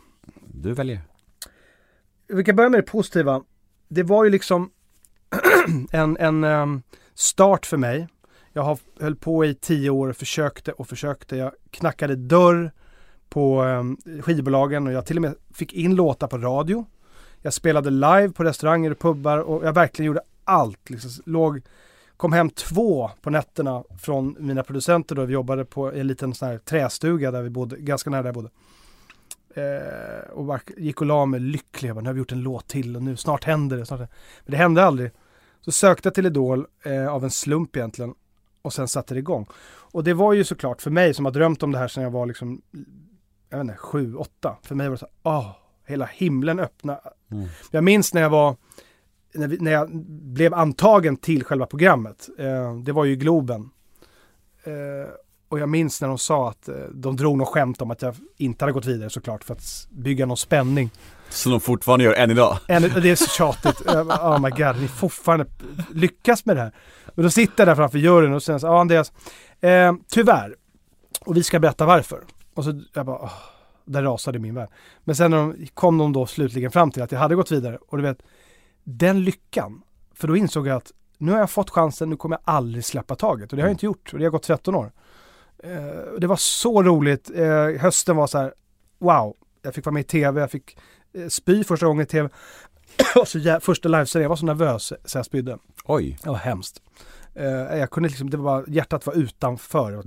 Du 0.54 0.72
väljer. 0.72 1.00
Vi 2.28 2.44
kan 2.44 2.56
börja 2.56 2.68
med 2.70 2.78
det 2.78 2.90
positiva. 2.90 3.42
Det 3.88 4.02
var 4.02 4.24
ju 4.24 4.30
liksom 4.30 4.70
en, 5.92 6.16
en 6.16 6.44
ehm, 6.44 6.82
start 7.14 7.66
för 7.66 7.76
mig. 7.76 8.08
Jag 8.52 8.62
har 8.62 8.78
höll 9.00 9.16
på 9.16 9.44
i 9.44 9.54
tio 9.54 9.90
år 9.90 10.08
och 10.08 10.16
försökte 10.16 10.72
och 10.72 10.88
försökte. 10.88 11.36
Jag 11.36 11.52
knackade 11.70 12.16
dörr 12.16 12.72
på 13.28 13.62
ehm, 13.62 13.96
skivbolagen 14.22 14.86
och 14.86 14.92
jag 14.92 15.06
till 15.06 15.16
och 15.16 15.22
med 15.22 15.34
fick 15.54 15.72
in 15.72 15.94
låtar 15.94 16.26
på 16.26 16.38
radio. 16.38 16.86
Jag 17.42 17.52
spelade 17.52 17.90
live 17.90 18.28
på 18.28 18.44
restauranger 18.44 18.90
och 18.90 18.98
pubbar 18.98 19.38
och 19.38 19.66
jag 19.66 19.72
verkligen 19.72 20.06
gjorde 20.06 20.22
allt. 20.44 20.90
Liksom, 20.90 21.10
låg, 21.26 21.62
kom 22.16 22.32
hem 22.32 22.50
två 22.50 23.10
på 23.22 23.30
nätterna 23.30 23.84
från 23.98 24.36
mina 24.38 24.62
producenter 24.62 25.14
då 25.14 25.24
vi 25.24 25.32
jobbade 25.32 25.64
på 25.64 25.92
en 25.92 26.06
liten 26.06 26.34
sån 26.34 26.48
här 26.48 26.58
trästuga 26.58 27.30
där 27.30 27.42
vi 27.42 27.50
bodde, 27.50 27.76
ganska 27.76 28.10
nära 28.10 28.22
där 28.22 28.28
jag 28.28 28.34
bodde. 28.34 28.50
Eh, 29.54 30.30
och 30.30 30.44
bara 30.44 30.60
gick 30.76 31.00
och 31.00 31.06
la 31.06 31.26
mig 31.26 31.40
lycklig. 31.40 31.88
Jag 31.88 31.96
bara, 31.96 32.00
nu 32.00 32.08
har 32.08 32.14
vi 32.14 32.18
gjort 32.18 32.32
en 32.32 32.42
låt 32.42 32.68
till 32.68 32.96
och 32.96 33.02
nu 33.02 33.16
snart 33.16 33.44
händer 33.44 33.76
det. 33.76 33.86
Snart 33.86 34.00
händer. 34.00 34.14
det. 34.14 34.42
Men 34.44 34.50
det 34.50 34.56
hände 34.56 34.84
aldrig. 34.84 35.10
Så 35.60 35.72
sökte 35.72 36.06
jag 36.06 36.14
till 36.14 36.26
Idol 36.26 36.66
eh, 36.82 37.08
av 37.08 37.24
en 37.24 37.30
slump 37.30 37.76
egentligen. 37.76 38.14
Och 38.62 38.72
sen 38.72 38.88
satte 38.88 39.14
det 39.14 39.20
igång. 39.20 39.46
Och 39.64 40.04
det 40.04 40.14
var 40.14 40.32
ju 40.32 40.44
såklart 40.44 40.82
för 40.82 40.90
mig 40.90 41.14
som 41.14 41.24
har 41.24 41.32
drömt 41.32 41.62
om 41.62 41.72
det 41.72 41.78
här 41.78 41.88
sedan 41.88 42.02
jag 42.02 42.10
var 42.10 42.26
liksom, 42.26 42.62
jag 43.48 43.58
vet 43.58 43.64
inte, 43.64 43.76
sju, 43.76 44.14
åtta. 44.14 44.56
För 44.62 44.74
mig 44.74 44.88
var 44.88 44.94
det 44.94 44.98
så 44.98 45.06
här, 45.06 45.32
åh, 45.32 45.50
hela 45.86 46.06
himlen 46.06 46.60
öppna. 46.60 47.00
Mm. 47.30 47.48
Jag 47.70 47.84
minns 47.84 48.14
när 48.14 48.22
jag 48.22 48.30
var, 48.30 48.56
när, 49.34 49.48
vi, 49.48 49.58
när 49.58 49.72
jag 49.72 49.90
blev 50.06 50.54
antagen 50.54 51.16
till 51.16 51.44
själva 51.44 51.66
programmet. 51.66 52.28
Eh, 52.38 52.76
det 52.76 52.92
var 52.92 53.04
ju 53.04 53.16
Globen. 53.16 53.70
Eh, 54.64 55.12
och 55.48 55.58
jag 55.58 55.68
minns 55.68 56.00
när 56.00 56.08
de 56.08 56.18
sa 56.18 56.48
att 56.50 56.68
eh, 56.68 56.74
de 56.94 57.16
drog 57.16 57.38
något 57.38 57.48
skämt 57.48 57.82
om 57.82 57.90
att 57.90 58.02
jag 58.02 58.14
inte 58.36 58.64
hade 58.64 58.72
gått 58.72 58.86
vidare 58.86 59.10
såklart 59.10 59.44
för 59.44 59.54
att 59.54 59.88
bygga 59.90 60.26
någon 60.26 60.36
spänning. 60.36 60.90
Som 61.32 61.52
de 61.52 61.60
fortfarande 61.60 62.04
gör 62.04 62.14
än 62.14 62.30
idag. 62.30 62.58
Än, 62.68 62.82
det 62.82 63.10
är 63.10 63.16
så 63.16 63.26
tjatigt. 63.26 63.80
Oh 63.86 64.40
my 64.40 64.50
god, 64.50 64.80
ni 64.80 64.88
fortfarande 64.88 65.46
lyckas 65.94 66.44
med 66.44 66.56
det 66.56 66.62
här. 66.62 66.72
Men 67.14 67.24
då 67.24 67.30
sitter 67.30 67.54
jag 67.60 67.68
där 67.68 67.74
framför 67.74 67.98
juryn 67.98 68.32
och 68.32 68.42
säger 68.42 68.58
så 68.58 68.66
ja 68.66 68.80
Andreas, 68.80 69.12
eh, 69.60 69.92
tyvärr. 70.08 70.56
Och 71.20 71.36
vi 71.36 71.42
ska 71.42 71.58
berätta 71.58 71.86
varför. 71.86 72.20
Och 72.54 72.64
så 72.64 72.80
jag 72.94 73.06
bara, 73.06 73.16
oh, 73.16 73.32
där 73.84 74.02
rasade 74.02 74.38
min 74.38 74.54
värld. 74.54 74.68
Men 75.04 75.16
sen 75.16 75.30
de, 75.30 75.66
kom 75.74 75.98
de 75.98 76.12
då 76.12 76.26
slutligen 76.26 76.70
fram 76.70 76.90
till 76.90 77.02
att 77.02 77.12
jag 77.12 77.18
hade 77.18 77.34
gått 77.34 77.52
vidare. 77.52 77.78
Och 77.88 77.96
du 77.96 78.02
vet, 78.02 78.18
den 78.84 79.24
lyckan. 79.24 79.82
För 80.14 80.28
då 80.28 80.36
insåg 80.36 80.66
jag 80.66 80.76
att 80.76 80.92
nu 81.18 81.32
har 81.32 81.38
jag 81.38 81.50
fått 81.50 81.70
chansen, 81.70 82.10
nu 82.10 82.16
kommer 82.16 82.36
jag 82.36 82.54
aldrig 82.54 82.84
släppa 82.84 83.14
taget. 83.14 83.52
Och 83.52 83.56
det 83.56 83.62
har 83.62 83.68
jag 83.68 83.74
inte 83.74 83.86
gjort. 83.86 84.12
Och 84.12 84.18
det 84.18 84.24
har 84.24 84.30
gått 84.30 84.42
13 84.42 84.74
år. 84.74 84.92
Eh, 85.64 86.18
det 86.18 86.26
var 86.26 86.36
så 86.36 86.82
roligt. 86.82 87.30
Eh, 87.34 87.80
hösten 87.80 88.16
var 88.16 88.26
så 88.26 88.38
här, 88.38 88.54
wow. 88.98 89.36
Jag 89.62 89.74
fick 89.74 89.84
vara 89.84 89.92
med 89.92 90.00
i 90.00 90.04
tv, 90.04 90.40
jag 90.40 90.50
fick 90.50 90.76
spy 91.28 91.64
första 91.64 91.86
gången 91.86 92.02
i 92.02 92.06
tv. 92.06 92.28
så 93.26 93.38
jä- 93.38 93.60
första 93.60 93.88
livesändningen, 93.88 94.22
jag 94.22 94.28
var 94.28 94.36
så 94.36 94.46
nervös 94.46 94.92
så 95.04 95.18
jag 95.18 95.26
spydde. 95.26 95.58
Oj. 95.84 96.18
Det 96.22 96.28
var 96.28 96.36
hemskt. 96.36 96.82
Eh, 97.34 97.44
jag 97.78 97.90
kunde 97.90 98.08
liksom, 98.08 98.30
det 98.30 98.36
var 98.36 98.44
bara, 98.44 98.64
hjärtat 98.68 99.06
var 99.06 99.14
utanför. 99.14 100.02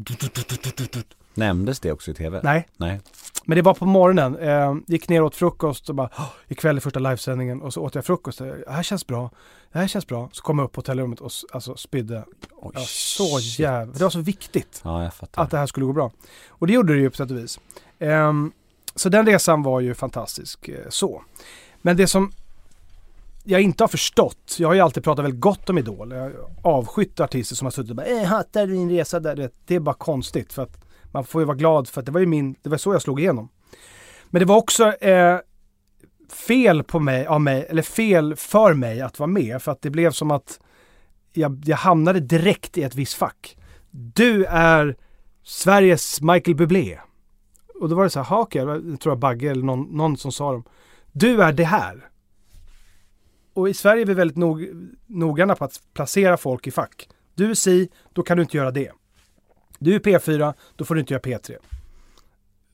Nämndes 1.33 1.79
det 1.79 1.91
också 1.91 2.11
i 2.11 2.13
tv? 2.13 2.39
Nej, 2.43 2.67
Nej. 2.77 3.01
men 3.45 3.55
det 3.55 3.61
var 3.61 3.73
på 3.73 3.85
morgonen. 3.85 4.37
Eh, 4.37 4.75
gick 4.87 5.09
ner 5.09 5.21
och 5.21 5.27
åt 5.27 5.35
frukost 5.35 5.89
och 5.89 5.95
bara, 5.95 6.09
"Åh, 6.17 6.27
ikväll 6.47 6.75
är 6.77 6.81
första 6.81 6.99
livesändningen 6.99 7.61
och 7.61 7.73
så 7.73 7.81
åt 7.81 7.95
jag 7.95 8.05
frukost. 8.05 8.37
Det 8.37 8.63
här 8.67 8.83
känns 8.83 9.07
bra, 9.07 9.31
det 9.71 9.79
här 9.79 9.87
känns 9.87 10.07
bra. 10.07 10.29
Så 10.31 10.43
kom 10.43 10.59
jag 10.59 10.65
upp 10.65 10.71
på 10.71 10.79
hotellrummet 10.79 11.19
och 11.19 11.31
alltså 11.51 11.75
spydde. 11.75 12.23
Oj, 12.51 12.71
Ja, 12.75 12.81
så 12.87 13.39
jävla, 13.41 13.93
det 13.93 14.03
var 14.03 14.09
så 14.09 14.19
viktigt 14.19 14.81
Ja, 14.83 15.11
att 15.33 15.51
det 15.51 15.57
här 15.57 15.65
skulle 15.65 15.85
gå 15.85 15.93
bra. 15.93 16.11
Och 16.49 16.67
det 16.67 16.73
gjorde 16.73 16.93
det 16.93 16.99
ju 16.99 17.09
på 17.09 17.15
sätt 17.17 17.31
och 17.31 17.37
vis. 17.37 17.59
Ehm, 17.99 18.51
så 18.95 19.09
den 19.09 19.25
resan 19.25 19.63
var 19.63 19.79
ju 19.79 19.93
fantastisk 19.93 20.69
eh, 20.69 20.89
så. 20.89 21.23
Men 21.81 21.97
det 21.97 22.07
som 22.07 22.31
jag 23.43 23.61
inte 23.61 23.83
har 23.83 23.87
förstått, 23.87 24.55
jag 24.59 24.67
har 24.67 24.73
ju 24.73 24.79
alltid 24.81 25.03
pratat 25.03 25.25
väldigt 25.25 25.41
gott 25.41 25.69
om 25.69 25.77
Idol. 25.77 26.11
Jag 26.11 26.21
har 26.21 26.33
avskytt 26.61 27.19
artister 27.19 27.55
som 27.55 27.65
har 27.65 27.71
suttit 27.71 27.89
och 27.89 27.95
bara 27.95 28.05
äh, 28.05 28.23
hatar 28.23 28.67
din 28.67 28.89
resa 28.89 29.19
där. 29.19 29.49
Det 29.65 29.75
är 29.75 29.79
bara 29.79 29.95
konstigt 29.95 30.53
för 30.53 30.63
att 30.63 30.85
man 31.11 31.25
får 31.25 31.41
ju 31.41 31.45
vara 31.45 31.57
glad 31.57 31.87
för 31.87 31.99
att 31.99 32.05
det 32.05 32.11
var 32.11 32.19
ju 32.19 32.25
min, 32.25 32.55
det 32.61 32.69
var 32.69 32.77
så 32.77 32.93
jag 32.93 33.01
slog 33.01 33.19
igenom. 33.19 33.49
Men 34.29 34.39
det 34.39 34.45
var 34.45 34.57
också 34.57 34.91
eh, 34.91 35.37
fel 36.29 36.83
på 36.83 36.99
mig, 36.99 37.25
av 37.25 37.41
mig, 37.41 37.65
eller 37.69 37.81
fel 37.81 38.35
för 38.35 38.73
mig 38.73 39.01
att 39.01 39.19
vara 39.19 39.27
med 39.27 39.61
för 39.61 39.71
att 39.71 39.81
det 39.81 39.89
blev 39.89 40.11
som 40.11 40.31
att 40.31 40.59
jag, 41.33 41.63
jag 41.65 41.77
hamnade 41.77 42.19
direkt 42.19 42.77
i 42.77 42.83
ett 42.83 42.95
visst 42.95 43.13
fack. 43.13 43.57
Du 43.91 44.45
är 44.45 44.95
Sveriges 45.43 46.21
Michael 46.21 46.55
Bublé. 46.55 46.99
Och 47.81 47.89
då 47.89 47.95
var 47.95 48.03
det 48.03 48.09
så 48.09 48.19
här, 48.19 48.25
"Ha, 48.25 48.39
okej, 48.41 48.61
jag 48.61 48.99
tror 48.99 49.11
jag 49.11 49.19
Bagge 49.19 49.51
eller 49.51 49.63
någon, 49.63 49.81
någon 49.97 50.17
som 50.17 50.31
sa 50.31 50.51
dem. 50.51 50.63
Du 51.11 51.41
är 51.43 51.53
det 51.53 51.63
här. 51.63 52.09
Och 53.53 53.69
i 53.69 53.73
Sverige 53.73 54.01
är 54.01 54.05
vi 54.05 54.13
väldigt 54.13 54.37
nog, 54.37 54.67
noggranna 55.05 55.55
på 55.55 55.65
att 55.65 55.81
placera 55.93 56.37
folk 56.37 56.67
i 56.67 56.71
fack. 56.71 57.09
Du 57.35 57.49
är 57.49 57.53
si, 57.55 57.89
då 58.13 58.23
kan 58.23 58.37
du 58.37 58.43
inte 58.43 58.57
göra 58.57 58.71
det. 58.71 58.91
Du 59.79 59.95
är 59.95 59.99
P4, 59.99 60.53
då 60.75 60.85
får 60.85 60.95
du 60.95 61.01
inte 61.01 61.13
göra 61.13 61.21
P3. 61.21 61.55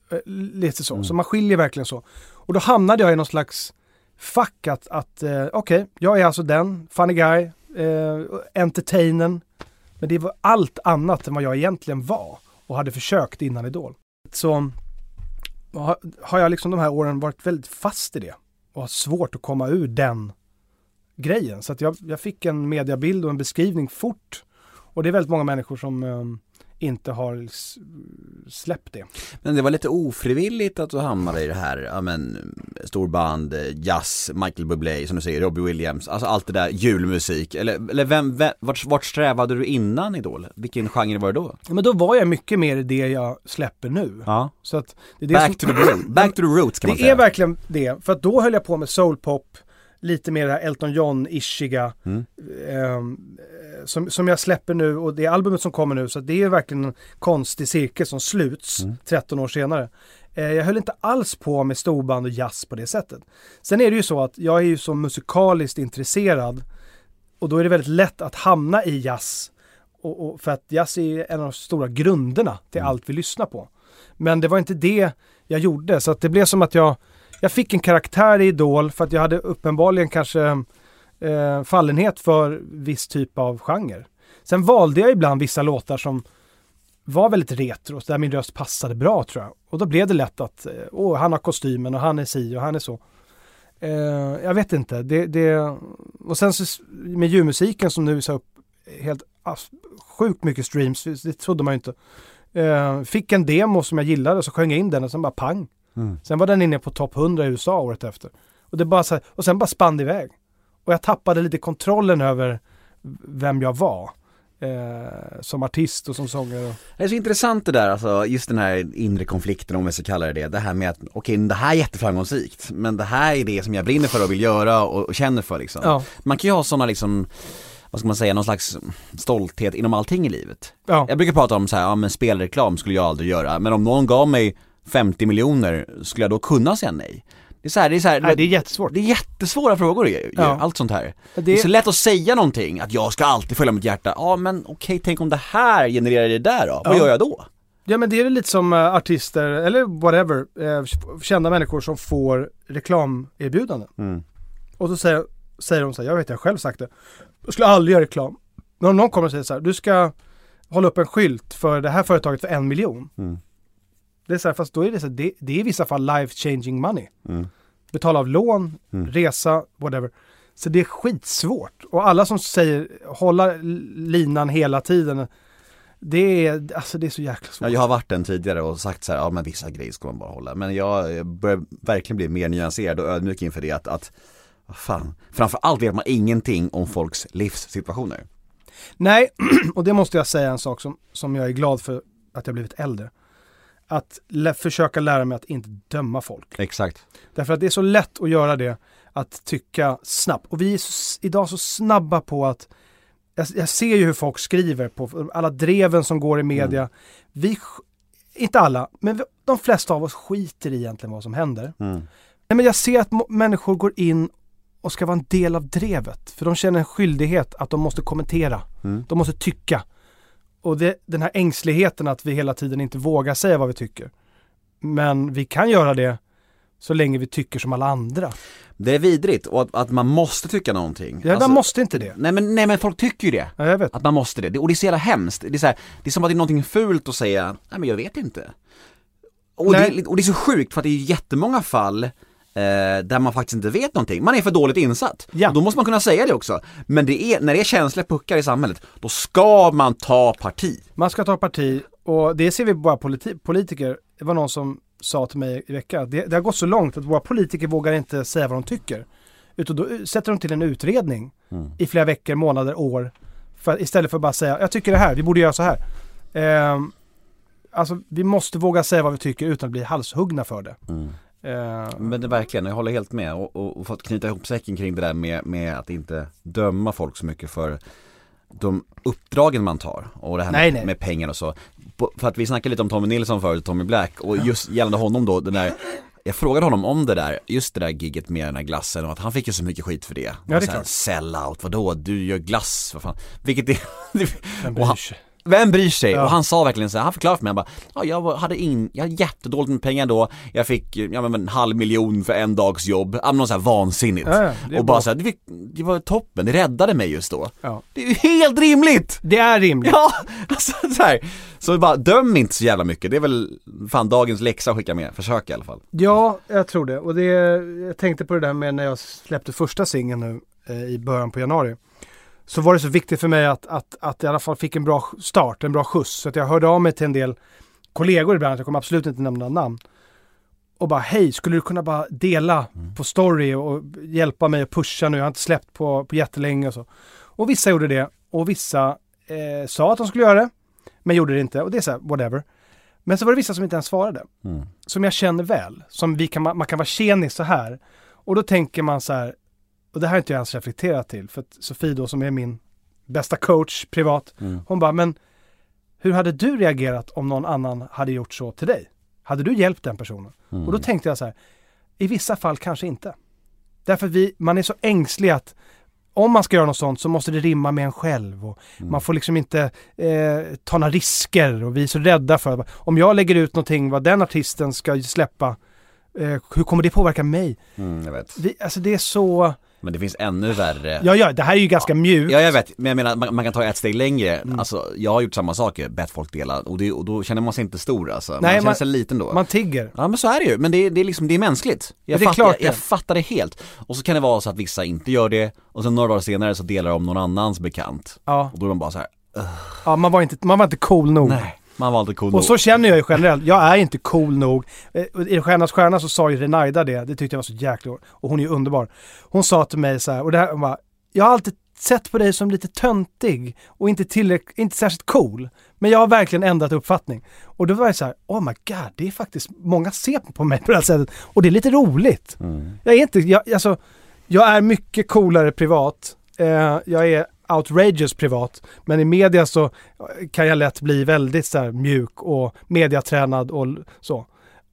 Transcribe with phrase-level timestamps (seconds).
[0.10, 1.04] Eh, Lite så.
[1.04, 2.04] Så man skiljer verkligen så.
[2.34, 3.74] Och då hamnade jag i någon slags
[4.18, 7.42] fack att, att eh, okej, jag är alltså den, funny guy,
[7.76, 8.20] eh,
[8.56, 9.42] entertainern.
[10.00, 13.94] Men det var allt annat än vad jag egentligen var och hade försökt innan Idol.
[14.32, 14.72] Så
[15.74, 18.36] har, har jag liksom de här åren varit väldigt fast i det
[18.74, 20.32] och har svårt att komma ur den
[21.16, 21.62] grejen.
[21.62, 24.44] Så att jag, jag fick en mediabild och en beskrivning fort.
[24.94, 26.26] Och det är väldigt många människor som eh,
[26.82, 27.48] inte har
[28.50, 29.04] släppt det.
[29.42, 32.38] Men det var lite ofrivilligt att du hamnade i det här, ja men
[32.86, 37.56] storband, eh, jazz, Michael Bublé som du säger, Robbie Williams, alltså allt det där, julmusik,
[37.56, 40.48] eller, eller vem, vem vart, vart strävade du innan Idol?
[40.56, 41.58] Vilken genre var det då?
[41.68, 44.24] Ja, Men då var jag mycket mer i det jag släpper nu.
[44.26, 46.88] Ja, Så att det är det back som, to the back to the roots kan
[46.90, 49.58] man Det säga är verkligen det, för att då höll jag på med soulpop,
[50.04, 52.26] lite mer det här Elton John-ishiga, Mm.
[52.70, 53.02] eh,
[53.86, 56.84] som, som jag släpper nu och det albumet som kommer nu, så det är verkligen
[56.84, 58.96] en konstig cirkel som sluts Mm.
[59.06, 59.90] 13 år senare.
[60.34, 63.20] Eh, jag höll inte alls på med storband och jazz på det sättet.
[63.62, 66.64] Sen är det ju så att jag är ju så musikaliskt intresserad
[67.40, 69.52] och då är det väldigt lätt att hamna i jazz.
[70.02, 73.46] Och, och för att jazz är en av de stora grunderna till allt vi lyssnar
[73.46, 73.70] på.
[74.18, 75.12] Men det var inte det
[75.48, 76.96] jag gjorde, så att det blev som att jag,
[77.42, 80.64] jag fick en karaktär i Idol för att jag hade uppenbarligen kanske
[81.22, 84.06] eh, fallenhet för viss typ av genre.
[84.44, 86.24] Sen valde jag ibland vissa låtar som
[87.04, 89.54] var väldigt retro, där min röst passade bra tror jag.
[89.70, 92.56] Och då blev det lätt att, eh, åh, han har kostymen och han är si
[92.56, 93.00] och han är så.
[93.80, 93.92] Eh,
[94.44, 95.78] jag vet inte, det, det,
[96.20, 98.46] och sen så med julmusiken som nu så upp
[99.02, 99.24] helt
[100.18, 101.94] sjukt mycket streams, det trodde man ju inte.
[102.54, 105.32] Eh, fick en demo som jag gillade så sjöng jag in den och sen bara
[105.32, 105.68] pang.
[105.96, 106.20] Mm.
[106.24, 108.32] Sen var den inne på topp 100 i USA året efter.
[108.70, 110.32] Och, det bara så här, och sen bara spann det iväg.
[110.92, 112.60] Och jag tappade lite kontrollen över
[113.28, 114.10] vem jag var.
[114.60, 116.76] Eh, som artist och som sångare.
[116.98, 120.04] Det är så intressant det där, alltså just den här inre konflikten om vi ska
[120.04, 123.36] kalla det det, det här med att okej det här är jätteframgångsrikt, men det här
[123.36, 125.82] är det som jag brinner för och vill göra och, och känner för liksom.
[125.86, 126.04] Ja.
[126.20, 127.28] Man kan ju ha sådana liksom,
[127.92, 128.78] vad ska man säga, någon slags
[129.18, 130.74] stolthet inom allting i livet.
[130.88, 131.06] Ja.
[131.10, 133.84] Jag brukar prata om så här, ja men spelreklam skulle jag aldrig göra, men om
[133.84, 134.56] någon gav mig
[134.88, 137.26] 50 miljoner, skulle jag då kunna säga nej?
[137.62, 138.94] Det är så här, det är så här, Nej, det är jättesvårt.
[138.94, 140.58] det är jättesvåra frågor ju, Ja.
[140.62, 141.14] allt sånt här.
[141.36, 141.52] Det- Det...
[141.54, 144.14] är så lätt att säga någonting, att jag ska alltid följa mitt hjärta.
[144.18, 146.82] Ja men okej, tänk om det här genererar det där då?
[146.86, 147.00] Vad Ja.
[147.00, 147.46] gör jag då?
[147.86, 150.86] Ja men det är lite som eh, artister, eller whatever, eh,
[151.22, 153.88] kända människor som får reklamerbjudanden.
[153.98, 154.24] Mm.
[154.78, 155.24] Och så säger,
[155.60, 156.88] säger de så här, jag vet jag har själv sagt det,
[157.46, 158.36] jag skulle aldrig göra reklam.
[158.80, 160.12] Men om någon kommer och säger så här, du ska
[160.70, 163.10] hålla upp en skylt för det här företaget för en miljon.
[163.18, 163.38] Mm.
[164.32, 165.86] Det är så här, fast då är det så här, det, det är i vissa
[165.86, 167.08] fall life changing money.
[167.30, 167.48] Mm.
[167.92, 169.08] Betala av lån, Mm.
[169.08, 170.10] resa, whatever.
[170.56, 171.84] Så det är skitsvårt.
[171.92, 173.54] Och alla som säger hålla
[173.96, 175.28] linan hela tiden,
[176.00, 177.68] det är, alltså det är så jäkla svårt.
[177.68, 180.08] Ja, jag har varit den tidigare och sagt så här, ja men vissa grejer ska
[180.08, 180.56] man bara hålla.
[180.56, 184.12] Men jag börjar verkligen bli mer nyanserad och ödmjuk inför det att, att
[184.74, 188.24] fan, framförallt vet man ingenting om folks livssituationer.
[188.98, 189.30] Nej,
[189.76, 192.02] och det måste jag säga en sak som, som jag är glad för
[192.34, 193.10] att jag blivit äldre.
[193.92, 196.60] Att lä- försöka lära mig att inte döma folk.
[196.60, 197.06] Exakt.
[197.36, 198.78] Därför att det är så lätt att göra det,
[199.14, 200.46] att tycka snabbt.
[200.50, 202.68] Och vi är så, idag så snabba på att,
[203.36, 206.90] jag, jag ser ju hur folk skriver på alla dreven som går i media.
[207.32, 207.80] Vi, sk-
[208.34, 211.74] inte alla, men vi, de flesta av oss skiter i egentligen vad som händer.
[211.80, 211.96] Mm.
[212.48, 214.30] Nej, men jag ser att människor går in
[214.82, 216.30] och ska vara en del av drevet.
[216.32, 218.62] För de känner en skyldighet att de måste kommentera.
[218.84, 219.06] Mm.
[219.10, 219.84] De måste tycka.
[220.62, 224.12] Och det, den här ängsligheten att vi hela tiden inte vågar säga vad vi tycker.
[224.80, 226.18] Men vi kan göra det
[226.80, 228.32] så länge vi tycker som alla andra.
[228.78, 231.22] Det är vidrigt och att, att man måste tycka någonting.
[231.24, 232.14] Ja, Alltså, man måste inte det.
[232.18, 233.48] Nej men, nej men folk tycker ju det.
[233.56, 233.96] Ja, jag vet.
[233.96, 234.50] Att man måste det.
[234.50, 234.60] det.
[234.60, 235.42] Och det är så jävla hemskt.
[235.42, 237.80] Det är, så här, det är som att det är någonting fult att säga, nej
[237.80, 238.52] men jag vet inte.
[239.56, 242.10] Och, det, och det är så sjukt för att det är jättemånga fall
[242.54, 244.24] eh, där man faktiskt inte vet någonting.
[244.24, 245.28] Man är för dåligt insatt.
[245.32, 245.52] Ja.
[245.52, 246.60] Då måste man kunna säga det också.
[246.88, 250.80] Men det är, när det är känsliga puckar i samhället, då ska man ta parti.
[250.96, 253.98] Man ska ta parti och det ser vi våra politi- politiker.
[254.20, 256.98] Det var någon som sa till mig i veckan det, det har gått så långt
[256.98, 259.06] att våra politiker vågar inte säga vad de tycker.
[259.56, 261.32] Utan då sätter de till en utredning
[261.78, 263.12] i flera veckor, månader, år.
[263.58, 265.78] För, istället för att bara säga, jag tycker det här, vi borde göra så här.
[266.34, 266.92] Ehm,
[267.72, 270.76] alltså vi måste våga säga vad vi tycker utan att bli halshuggna för det.
[270.90, 271.10] Ehm,
[271.98, 274.96] Men det verkligen, jag håller helt med och, och, och fått knyta ihop säcken kring
[274.96, 277.80] det där med, med att inte döma folk så mycket för
[278.60, 280.86] de uppdragen man tar och det här Nej, med, nej.
[280.86, 281.54] med pengar och så.
[281.98, 284.98] På, för att vi snackade lite om Tommy Nilsson förut, Tommy Black och just gällande
[284.98, 285.74] honom då, den där
[286.24, 289.12] jag frågade honom om det där, just det där gigget med den här glassen och
[289.12, 290.22] att han fick ju så mycket skit för det.
[290.22, 290.86] Ja, det är klart.
[290.86, 291.94] Sell out, vadå?
[291.94, 293.16] Du gör glass, vad fan.
[293.44, 293.70] Vilket
[294.64, 294.98] vem och han?
[295.46, 296.12] Vem bryr sig?
[296.12, 296.24] Ja.
[296.24, 298.56] Och han sa verkligen så här, han förklarade för mig, han bara, ja jag hade
[298.56, 302.34] in, jag hade jättedåligt med pengar då, jag fick, ja men en halv miljon för
[302.34, 304.28] en dags jobb, ja men något så här vansinnigt.
[304.28, 305.40] Ja, och bara så här, det, fick,
[305.74, 307.50] det var toppen, det räddade mig just då.
[307.94, 309.20] Det är ju helt rimligt!
[309.22, 309.92] Det är rimligt.
[309.94, 310.12] Ja,
[310.48, 311.20] alltså så här.
[311.60, 313.50] Så bara döm inte så jävla mycket, det är väl
[313.90, 315.80] fan dagens läxa att skicka med, försök i alla fall.
[315.92, 317.00] Ja, jag tror det.
[317.00, 317.24] Och det,
[317.88, 320.42] jag tänkte på det där med när jag släppte första singeln nu
[320.74, 321.76] eh, i början på januari.
[322.52, 324.76] Så var det så viktigt för mig att, att, att jag i alla fall fick
[324.76, 326.12] en bra start, en bra skjuts.
[326.12, 327.36] Så att jag hörde av mig till en del
[327.94, 329.78] kollegor ibland, jag kommer absolut inte nämna namn.
[330.78, 332.66] Och bara hej, skulle du kunna bara dela
[332.98, 335.18] på story och hjälpa mig att pusha nu?
[335.18, 336.86] Jag har inte släppt på, på jättelänge och så.
[337.14, 338.98] Och vissa gjorde det och vissa
[339.28, 340.50] eh, sa att de skulle göra det,
[341.04, 341.62] men gjorde det inte.
[341.62, 342.44] Och det är så här, whatever.
[343.04, 344.24] Men så var det vissa som inte ens svarade
[344.88, 347.80] som jag känner väl, som vi kan, man kan vara tjenis så här.
[348.26, 349.36] Och då tänker man så här,
[349.94, 352.32] och det här har inte jag ens reflekterat till, för att Sofie då som är
[352.32, 352.60] min
[353.06, 354.34] bästa coach privat,
[354.68, 355.16] hon bara, men
[355.98, 358.92] hur hade du reagerat om någon annan hade gjort så till dig?
[359.24, 360.32] Hade du hjälpt den personen?
[360.50, 361.34] Och då tänkte jag så här,
[361.98, 363.16] i vissa fall kanske inte.
[363.86, 365.56] Därför att vi, man är så ängslig att
[366.14, 369.02] om man ska göra något sånt så måste det rimma med en själv och man
[369.02, 373.16] får liksom inte eh, ta några risker och vi är så rädda för om jag
[373.16, 375.56] lägger ut någonting vad den artisten ska släppa,
[376.20, 377.58] eh, hur kommer det påverka mig?
[377.76, 378.24] Mm.
[378.38, 381.02] Vi, alltså det är så, Men det finns ännu värre.
[381.04, 382.32] ja ja, det här är ju ganska mjukt.
[382.32, 384.60] Ja jag vet, men jag menar man, man kan ta ett steg längre, Mm.
[384.60, 386.60] alltså jag har gjort samma saker, bett folk dela.
[386.60, 388.88] Och, det, och då känner man sig inte stor alltså, man Nej, känner man- sig
[388.88, 389.34] liten då.
[389.34, 389.92] Man tigger.
[389.98, 391.94] Ja men så är det ju, men det är, det är liksom, det är mänskligt.
[392.06, 394.42] Jag, det är fatt, klart jag, jag fattar det helt, och så kan det vara
[394.42, 397.18] så att vissa inte gör det, och sen några dagar senare så delar de någon
[397.18, 398.18] annans bekant.
[398.26, 399.08] Ja, Och då är man bara så här:
[399.86, 401.30] ja man, var inte, man var inte cool nog.
[401.30, 402.44] nej, man var inte cool Och nog.
[402.44, 404.66] så känner jag ju generellt, jag är inte cool nog.
[404.94, 407.54] Eh, och I Stjärnas stjärna så sa ju Renaida det, det tyckte jag var så
[407.54, 408.90] jäkla Och hon är ju underbar.
[409.30, 410.78] Hon sa till mig så här, och det här, hon bara,
[411.12, 415.50] jag har alltid sett på dig som lite töntig och inte tillräckligt, inte särskilt cool.
[415.80, 417.26] Men jag har verkligen ändrat uppfattning.
[417.46, 420.44] Och då var jag så här, oh my god, det är faktiskt, många ser på
[420.44, 421.10] mig på det här sättet.
[421.34, 422.38] Och det är lite roligt.
[422.84, 423.78] Jag är inte, jag, alltså,
[424.28, 426.16] jag är mycket coolare privat.
[426.38, 427.26] Eh, jag är
[427.56, 428.62] outrageous privat.
[428.86, 429.70] Men i media så
[430.32, 433.68] kan jag lätt bli väldigt så här mjuk och mediatränad och
[434.02, 434.26] så.